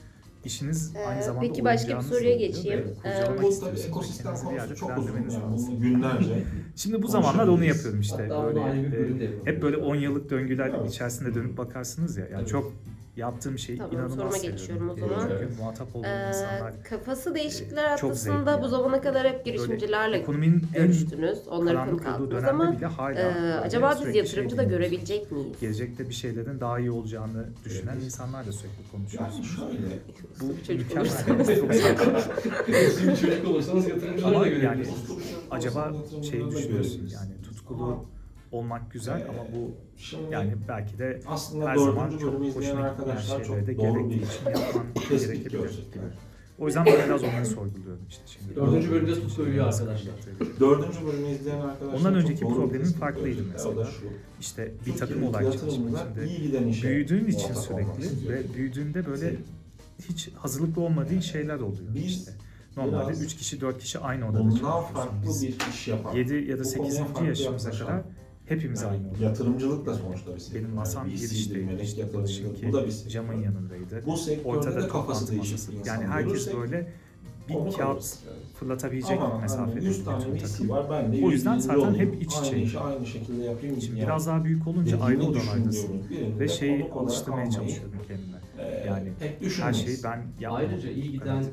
işiniz 0.49 0.93
ee, 0.97 1.07
aynı 1.07 1.23
zamanda 1.23 1.47
Peki 1.47 1.65
başka 1.65 1.99
bir 1.99 2.03
soruya 2.03 2.37
geçeyim. 2.37 2.95
Ee, 3.05 3.09
ekosistem 3.09 4.35
konusu 4.35 4.77
çok 4.77 4.99
uzun 4.99 5.15
yani. 5.15 5.81
Günlerce. 5.81 6.45
Şimdi 6.77 7.03
bu 7.03 7.09
zamanlar 7.09 7.49
onu 7.49 7.65
yapıyorum 7.65 8.01
işte. 8.01 8.23
Hatta 8.23 8.47
böyle, 8.47 8.61
e, 9.25 9.31
hep 9.45 9.63
böyle 9.63 9.77
10 9.77 9.95
yıllık 9.95 10.31
döngüler 10.31 10.73
evet. 10.81 10.91
içerisinde 10.91 11.35
dönüp 11.35 11.59
bakarsınız 11.59 12.17
ya. 12.17 12.25
Yani 12.25 12.39
evet. 12.39 12.49
çok 12.49 12.73
yaptığım 13.19 13.59
şey 13.59 13.77
tamam, 13.77 13.93
inanılmaz 13.93 14.17
soruma 14.17 14.37
geçiyorum 14.37 14.91
o 14.91 14.97
zaman. 14.97 15.29
Çünkü 15.29 15.49
muhatap 15.61 15.97
olduğum 15.97 16.07
ee, 16.07 16.29
insanlar. 16.29 16.85
Kafası 16.85 17.31
e, 17.31 17.35
değişikler 17.35 17.85
atlasında 17.85 18.63
bu 18.63 18.69
zamana 18.69 19.01
kadar 19.01 19.29
hep 19.29 19.45
girişimcilerle 19.45 20.13
Böyle, 20.13 20.23
ekonominin 20.23 20.63
görüştünüz. 20.75 21.49
Onları 21.49 21.91
konu 21.91 21.97
kaldınız 21.97 22.45
ama 22.45 22.77
bile 22.77 22.87
hala 22.87 23.21
e, 23.21 23.55
acaba 23.55 23.97
biz 24.01 24.05
şey 24.05 24.15
yatırımcı 24.15 24.57
şey 24.57 24.59
da 24.59 24.63
görebilecek 24.63 25.33
miyiz? 25.33 25.61
Gelecekte 25.61 26.09
bir 26.09 26.15
şeylerin 26.15 26.61
daha 26.61 26.79
iyi 26.79 26.91
olacağını 26.91 27.47
düşünen 27.65 27.93
evet. 27.93 28.05
insanlarla 28.05 28.53
sürekli 28.53 28.91
konuşuyoruz. 28.93 29.35
Yani 29.35 29.47
şöyle. 29.47 29.99
Bu 30.41 30.47
mükemmel. 30.73 31.09
çocuk 33.21 33.49
olursanız 33.49 33.89
yatırımcılarla 33.89 34.49
görebilirsiniz. 34.49 35.09
Yani, 35.09 35.21
acaba 35.51 35.93
şeyi 36.31 36.51
düşünüyorsun 36.51 37.09
yani 37.13 37.43
tutkulu 37.43 38.07
olmak 38.53 38.93
güzel 38.93 39.21
ee, 39.21 39.29
ama 39.29 39.39
bu 39.55 39.71
şimdi 39.97 40.33
yani 40.33 40.55
belki 40.69 40.99
de 40.99 41.21
aslında 41.27 41.69
her 41.69 41.77
zaman 41.77 42.19
çok 42.19 42.57
hoşuna 42.57 42.81
arkadaşlar 42.81 43.45
çok 43.45 43.67
de 43.67 43.77
doğru 43.77 44.11
bir 44.11 44.15
için 44.15 44.45
yapman 44.47 44.87
gerekebilir. 45.11 45.89
O 46.59 46.67
yüzden 46.67 46.87
ben 46.87 46.95
biraz 47.07 47.23
onları 47.23 47.47
sorguluyorum 47.47 48.07
işte 48.09 48.23
şimdi. 48.27 48.57
Dördüncü 48.57 48.91
bölümde 48.91 49.15
su 49.15 49.37
koyuyor 49.37 49.67
arkadaşlar. 49.67 50.15
Dördüncü 50.61 51.07
bölümü 51.07 51.29
izleyen 51.29 51.61
arkadaşlar 51.61 51.99
Ondan 51.99 52.15
önceki 52.15 52.41
problemin 52.41 52.93
farklıydı 52.93 53.43
mesela. 53.53 53.89
İşte 54.41 54.73
bir 54.87 54.97
takım 54.97 55.23
olarak 55.23 55.53
çalışmak 55.53 56.07
içinde. 56.17 56.89
Büyüdüğün 56.89 57.27
için 57.27 57.55
sürekli 57.55 58.29
ve 58.29 58.55
büyüdüğünde 58.55 59.07
böyle 59.07 59.37
hiç 60.09 60.31
hazırlıklı 60.35 60.83
olmadığın 60.83 61.21
şeyler 61.21 61.59
oluyor 61.59 61.95
işte. 61.95 62.33
Normalde 62.77 63.13
3 63.13 63.37
kişi 63.37 63.61
4 63.61 63.79
kişi 63.79 63.99
aynı 63.99 64.29
odada 64.29 64.43
çalışıyorsun. 64.43 65.13
Biz 65.27 65.43
7 66.15 66.51
ya 66.51 66.59
da 66.59 66.65
8. 66.65 67.01
yaşımıza 67.27 67.71
kadar 67.71 68.03
hepimiz 68.49 68.83
yani 68.83 68.91
aynı 68.93 69.09
odada. 69.11 69.25
Yatırımcılık 69.25 69.87
da 69.87 69.95
sonuçta 69.95 70.35
bir 70.35 70.41
sektör. 70.41 70.61
Benim 70.61 70.75
masam 70.75 71.09
Yani 71.09 71.17
girişteydi. 71.17 71.65
melek 71.67 71.85
İşte 71.85 72.01
yatırımcılık, 72.01 72.69
bu 72.69 72.73
da 72.73 72.87
bir 72.87 72.91
sektör. 72.91 73.11
camın 73.11 73.43
yanındaydı. 73.43 74.03
Bu 74.07 74.17
sektörde 74.17 74.49
Ortada 74.49 74.83
de 74.83 74.89
kafası 74.89 75.33
değişik 75.33 75.69
bir 75.69 75.75
Yani 75.75 75.81
insan 75.81 76.13
herkes 76.13 76.29
görürsek 76.33 76.57
böyle 76.57 76.93
bir 77.49 77.55
kağıt 77.55 77.79
yani. 77.79 78.37
fırlatabilecek 78.55 79.21
Ama 79.21 79.39
mesafede 79.41 79.75
hani 79.75 79.85
100 79.85 80.05
tane 80.05 80.25
VC 80.35 80.39
takım. 80.47 80.69
var 80.69 80.87
ben 80.91 81.13
de 81.13 81.25
O 81.27 81.31
yüzden 81.31 81.55
100 81.55 81.65
zaten 81.65 81.81
olayım. 81.81 81.97
hep 81.97 82.23
iç 82.23 82.33
Aynı 82.37 82.47
içeyim. 82.47 82.67
işi 82.67 82.79
aynı 82.79 83.07
şekilde 83.07 83.43
yapayım. 83.45 83.81
Şimdi 83.81 83.99
yani. 83.99 84.07
biraz 84.07 84.27
daha 84.27 84.45
büyük 84.45 84.67
olunca 84.67 85.01
ayrı 85.01 85.23
odalardasın. 85.23 85.91
Ve 86.39 86.49
şeyi 86.49 86.85
alıştırmaya 86.93 87.51
çalışıyorum 87.51 87.93
kendime. 88.09 88.39
e, 88.59 88.87
Yani 88.87 89.09
Her 89.61 89.73
şeyi 89.73 89.97
ben 90.05 90.23
yapmam. 90.41 90.61
Ayrıca 90.61 90.91
iyi 90.91 91.13
giden 91.13 91.45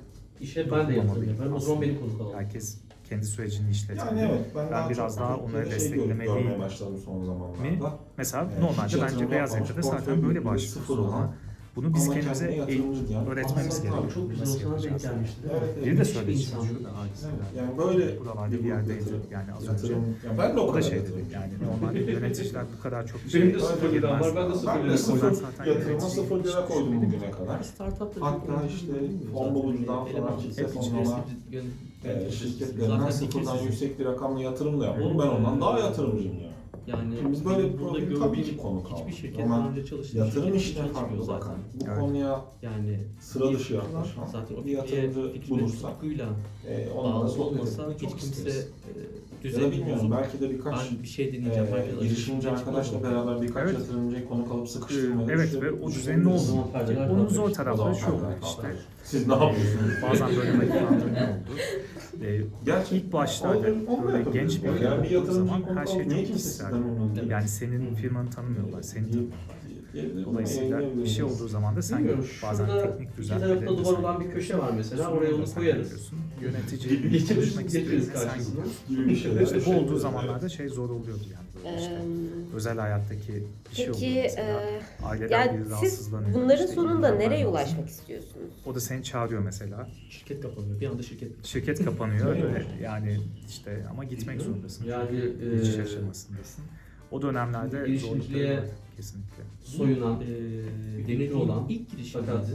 işe 0.41 0.71
ben 0.71 0.87
de 0.89 0.93
yatırım 0.93 1.23
yaparım. 1.29 1.53
O 1.53 1.59
zaman 1.59 1.81
beni 1.81 1.99
konuk 1.99 2.21
alalım. 2.21 2.37
Herkes 2.37 2.77
kendi 3.09 3.25
sürecini 3.25 3.71
işletiyor. 3.71 4.07
Yani 4.07 4.19
evet 4.31 4.45
ben, 4.55 4.71
daha 4.71 4.89
biraz 4.89 5.17
daha 5.19 5.35
Türkiye'de 5.35 5.51
onları 5.57 5.65
şey 5.65 5.79
desteklemeliyim. 5.79 6.39
görmeye 6.39 6.59
başladım 6.59 6.97
son 7.05 7.25
zamanlarda. 7.25 8.00
Mesela 8.17 8.43
Evet, 8.43 8.53
hiç 8.53 8.62
normalde 8.95 9.12
bence 9.13 9.31
beyaz 9.31 9.53
yakada 9.55 9.81
zaten 9.81 10.24
böyle 10.24 10.39
olan 10.39 11.12
ama 11.13 11.33
bunu 11.75 11.93
biz 11.93 12.03
ama 12.03 12.13
kendimize 12.13 12.67
diyen- 12.67 13.25
öğretmemiz 13.27 13.81
gerekiyor. 13.81 14.12
Çok 14.13 14.29
güzel 14.29 14.45
sana 14.45 14.83
denk 14.83 15.01
gelmişti. 15.01 15.43
değil 15.43 15.53
mi? 15.53 15.59
Evet, 15.62 15.69
evet. 15.75 15.85
Biri 15.85 15.97
de 15.97 16.05
söyledi 16.05 16.38
şimdi 16.38 16.65
yani 17.57 17.77
böyle 17.77 18.19
Buralarda 18.19 18.51
bir 18.51 18.63
yerdeydi 18.63 19.03
yani 19.31 19.53
az 19.53 19.62
önce. 19.63 19.71
yatırım, 19.71 20.05
ya 20.25 20.38
ben 20.38 20.55
de 20.55 20.59
o 20.59 20.63
O 20.63 20.67
da 20.67 20.71
kadar 20.71 20.81
şey 20.81 20.91
dedi 21.00 21.01
yatırım. 21.09 21.27
yani 21.33 21.53
normalde 21.67 22.12
yöneticiler 22.12 22.63
bu 22.77 22.83
kadar 22.83 23.07
çok 23.07 23.21
Benim 23.33 23.47
de 23.47 23.51
şey 23.51 23.59
sıfır 23.59 23.91
liram 23.93 24.19
var. 24.21 24.31
Ben 24.35 24.50
de 24.50 24.55
sıfır 24.55 24.75
Ben 24.83 24.88
var. 25.21 25.31
Zaten 25.31 25.65
yatırıma 25.71 26.00
sıfır 26.00 26.43
lira 26.43 26.65
koydum 26.65 27.01
bugüne 27.01 27.31
kadar. 27.31 27.62
Hatta 28.19 28.63
işte 28.67 28.93
fon 29.33 29.55
bulucudan 29.55 30.05
falan 30.05 30.38
hisse 30.38 30.67
fonlama 30.67 31.25
e, 32.05 32.31
şirketlerine 32.31 33.12
sıfırdan 33.12 33.57
yüksek 33.57 34.00
bir 34.00 34.05
rakamla 34.05 34.41
yatırım 34.41 34.81
da 34.81 34.85
yapmadım. 34.85 35.19
Ben 35.19 35.27
ondan 35.27 35.62
daha 35.62 35.79
yatırımcıyım 35.79 36.39
ya. 36.39 36.50
Yani 36.88 37.15
Şimdi 37.17 37.31
biz 37.31 37.45
böyle 37.45 37.74
bir 37.74 37.79
burada 37.79 38.19
tabii 38.19 38.43
ki 38.43 38.57
konu 38.57 38.83
kaldı. 38.83 38.95
Hiçbir 39.01 39.13
şirket 39.13 39.45
Ama 39.45 39.57
daha 39.59 39.69
önce 39.69 39.85
çalıştığı 39.85 40.17
Yatırım 40.17 40.43
şirket 40.45 40.62
işine 40.62 40.75
çalışmıyor 40.77 41.09
farklı 41.09 41.24
zaten. 41.25 41.39
bakan, 41.41 41.55
bu 41.81 41.85
Evet. 41.88 42.00
konuya 42.00 42.41
Yani 42.62 43.00
sıra 43.19 43.51
dışı 43.53 43.74
yaklaşan 43.74 44.25
zaten 44.31 44.55
o 44.55 44.65
bir 44.65 44.77
fikriye, 44.81 45.01
yatırımcı 45.03 45.33
fikrine 45.33 45.59
bulursak 45.59 45.91
tutkuyla 45.91 46.25
e, 46.69 46.89
onunla 46.89 47.15
bağlı 47.25 47.43
olmasa 47.43 47.81
etmeyi 47.81 47.93
hiç 47.93 48.01
çok 48.01 48.19
kimse 48.19 48.27
isteriz. 48.27 48.57
e, 48.57 49.47
Ya 49.47 49.53
da 49.53 49.57
düzeni 49.57 49.71
bilmiyorum 49.71 50.00
bozup 50.03 50.12
belki 50.17 50.39
de 50.41 50.50
birkaç 50.50 50.91
ben 50.91 51.03
bir 51.03 51.07
şey 51.07 51.27
deneyeceğim. 51.33 51.67
e, 52.01 52.03
girişimci 52.03 52.50
arkadaşla 52.50 53.03
beraber 53.03 53.41
birkaç 53.41 53.63
Evet. 53.63 53.74
yatırımcıyı 53.79 54.27
konuk 54.27 54.51
alıp 54.51 54.65
Ee, 54.65 54.69
sıkıştırmaya 54.69 55.27
Evet 55.31 55.62
ve 55.62 55.71
o 55.71 55.88
düzenin 55.88 56.25
O 56.25 56.38
zaman 56.38 56.63
oldu. 56.63 56.71
perdeler 56.74 57.09
Onun 57.09 57.27
zor 57.27 57.50
zaman 57.75 57.93
şu 57.93 58.05
işte. 58.43 58.62
Siz 59.03 59.27
ne 59.27 59.33
yapıyorsunuz? 59.33 59.91
Bazen 60.12 60.29
böyle 60.38 60.51
hayıflandığım 60.51 61.15
Ee, 62.25 62.41
Gerçekten 62.65 62.98
ilk 62.98 63.12
onu 63.88 64.08
da 64.08 64.13
böyle 64.13 64.32
genç 64.32 64.63
bir 64.63 64.79
Yani 64.82 65.03
bir 65.03 65.10
zaman 65.32 65.63
her 65.75 65.86
şey 65.86 66.03
çok 66.10 66.25
kişisel. 66.25 66.74
Yani 67.29 67.48
senin 67.48 67.96
firmanı 67.96 68.29
tanımıyorlar, 68.29 68.82
seni 68.82 69.12
tanımıyorlar. 69.13 69.34
Dolayısıyla 70.25 70.82
bir 70.98 71.08
şey 71.08 71.24
olduğu 71.24 71.48
zaman 71.48 71.75
da 71.75 71.82
sen 71.82 72.08
bazen 72.44 72.67
teknik 72.67 73.10
iki 73.10 73.17
düzenlemeleri 73.17 73.65
tarafta 73.65 73.84
duvar 73.84 73.98
olan 74.00 74.20
bir 74.20 74.32
köşe 74.32 74.58
var 74.58 74.72
mesela. 74.77 75.12
Oraya 75.12 75.36
onu 75.36 75.53
koyarız. 75.53 76.12
Yönetici 76.42 77.10
getiririz 77.12 77.60
istediğinde 77.65 78.06
sen 78.18 78.39
gidiyorsun. 78.39 79.10
İşte 79.44 79.65
bu 79.65 79.75
olduğu 79.80 79.98
zamanlarda 79.98 80.50
şey 80.50 80.70
zor 80.70 80.89
oluyordu 80.89 81.24
yani. 81.34 81.46
Böyle 81.65 81.77
işte 81.82 81.92
Eee, 81.94 82.56
özel 82.56 82.77
hayattaki 82.77 83.44
bir 83.72 83.75
şey 83.75 83.86
Peki 83.86 83.92
oluyor 83.98 84.24
mesela. 84.24 84.62
Aileden 85.04 85.39
yani 85.48 85.54
biri 85.58 85.63
siz 85.63 85.72
rahatsızlanıyor. 85.72 86.34
bunların 86.34 86.63
işte 86.63 86.75
sonunda 86.75 87.10
nereye 87.12 87.39
lazım. 87.44 87.51
ulaşmak 87.54 87.89
istiyorsunuz? 87.89 88.50
O 88.65 88.75
da 88.75 88.80
seni 88.80 89.04
çağırıyor 89.04 89.42
mesela. 89.42 89.89
Şirket 90.10 90.42
kapanıyor. 90.42 90.80
Bir 90.80 90.88
anda 90.88 91.04
şirket 91.04 91.46
Şirket 91.46 91.86
kapanıyor 91.86 92.27
Öyle 92.36 92.65
yani 92.84 93.18
işte 93.50 93.86
ama 93.92 94.04
gitmek 94.04 94.41
zorundasın. 94.41 94.86
Yani, 94.86 95.10
Çünkü 95.10 95.56
geçiş 95.58 95.76
eee, 95.76 95.84
aşamasındasın. 95.84 96.63
O 97.12 97.21
dönemlerde 97.21 97.98
zorlukları 97.98 98.58
var 98.58 98.63
kesinlikle. 98.98 99.43
soyunan, 99.63 100.21
e, 100.21 101.06
Fikri 101.08 101.34
olan, 101.34 101.65
ilk 101.69 101.91
girişimde 101.91 102.24
fakat 102.26 102.48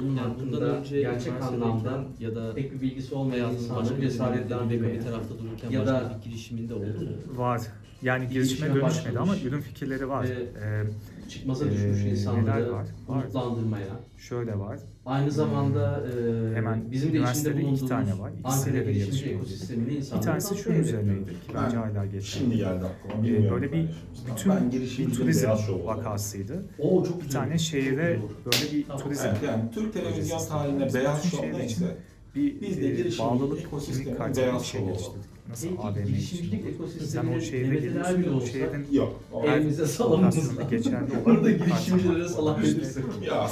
bunun 0.00 0.16
yani 0.16 0.34
bundan 0.40 0.62
önce 0.62 1.00
gerçek 1.00 1.32
anlamda 1.42 2.04
ya 2.20 2.34
da 2.34 2.54
pek 2.54 2.72
bir 2.72 2.80
bilgisi 2.80 3.14
olmayan 3.14 3.54
insanların 3.54 4.00
cesaretlendirmeye 4.00 4.94
bir 4.94 5.02
tarafta 5.02 5.38
dururken 5.38 5.70
ya 5.70 5.80
başka 5.80 5.94
da- 5.94 6.18
bir 6.18 6.24
girişiminde 6.30 6.74
oldu 6.74 6.84
mu? 6.84 7.38
Var. 7.38 7.62
Yani 8.02 8.28
girişime 8.28 8.74
dönüşmedi 8.74 9.18
ama 9.18 9.36
ürün 9.36 9.60
fikirleri 9.60 10.08
var. 10.08 10.24
Ve 10.24 10.28
Ee, 10.64 10.84
çıkmaza 11.30 11.64
düşmüş 11.70 11.98
Eee, 12.04 12.10
insanları? 12.10 12.72
Var. 12.72 12.86
umutlandırmaya, 13.08 14.00
şöyle 14.18 14.58
var. 14.58 14.78
Aynı 15.06 15.30
zamanda 15.30 16.04
eee, 16.06 16.54
Hemen 16.56 16.90
bizim 16.90 17.08
de 17.08 17.10
içinde 17.12 17.18
üniversitede 17.18 17.54
iki 17.54 17.62
bulunduğumuz 17.62 17.88
tane 17.88 18.18
var. 18.18 18.30
İkisiyle 18.40 18.78
Ankara 18.78 18.86
de 18.86 18.92
girişimci 18.92 19.16
yarışmaya 19.18 19.30
ekosistemini 19.36 19.88
Bir 19.90 19.96
insanlara 19.96 20.24
tanesi 20.24 20.54
ederim. 20.70 20.82
üzerineydi 20.82 21.30
ki 21.30 21.36
bence 21.54 21.76
hala 21.76 22.04
geçerli. 22.06 22.22
Şimdi 22.24 22.56
geldi 22.56 22.84
aklıma. 22.84 23.14
Ee, 23.20 23.22
Bilmiyorum 23.22 23.50
böyle 23.50 23.72
ben 23.72 23.78
bir 23.82 23.88
şimdi. 24.14 24.32
bütün 24.36 24.52
ben 24.52 24.72
bir 24.72 25.14
turizm 25.14 25.46
beyaz 25.46 25.70
oldum. 25.70 25.86
vakasıydı. 25.86 26.64
Oo 26.78 27.04
çok 27.04 27.18
Bir 27.20 27.24
güzel. 27.26 27.40
tane 27.40 27.58
şehire 27.58 28.18
Olur. 28.20 28.30
böyle 28.44 28.72
bir 28.78 28.86
Tamam. 28.86 29.02
turizm 29.02 29.26
Evet, 29.28 29.38
yani 29.46 29.70
Türk 29.74 29.92
televizyon 29.92 30.46
tarihinde 30.48 30.94
beyaz 30.94 31.18
bütün 31.24 31.28
şov 31.28 31.38
şehir 31.42 31.52
için 31.52 31.60
neyse 31.84 31.96
bir 32.34 32.60
Biz 32.60 32.76
de 32.76 32.86
e, 32.86 32.90
girişimcilik 32.90 33.18
bağlılık 33.20 33.60
ekosisteminin 33.60 34.02
kimlik 34.04 34.18
kartı 34.18 34.40
beyaz 34.40 34.64
şey 34.64 34.80
şovu 34.80 34.88
geliştirdik. 34.90 35.33
Nasıl 35.54 35.68
AVM 35.78 36.06
girişimcilik 36.06 36.60
için. 36.60 36.62
Sen 36.62 36.74
ekosisteminin 36.74 37.38
o 37.38 37.40
şehre 37.40 37.70
bile 37.72 38.30
o 38.30 38.34
olsa 38.36 38.46
şehrin 38.46 38.86
yok. 38.92 39.20
O- 39.32 39.42
her 39.46 39.56
elimize 39.56 39.86
geçerli 40.70 40.96
olan 40.96 41.24
Orada 41.36 41.46
bir 41.48 41.58
girişimcilere 41.58 42.22
var. 42.22 42.28
salam 42.28 42.62
verirsek. 42.62 43.04
Ya 43.30 43.48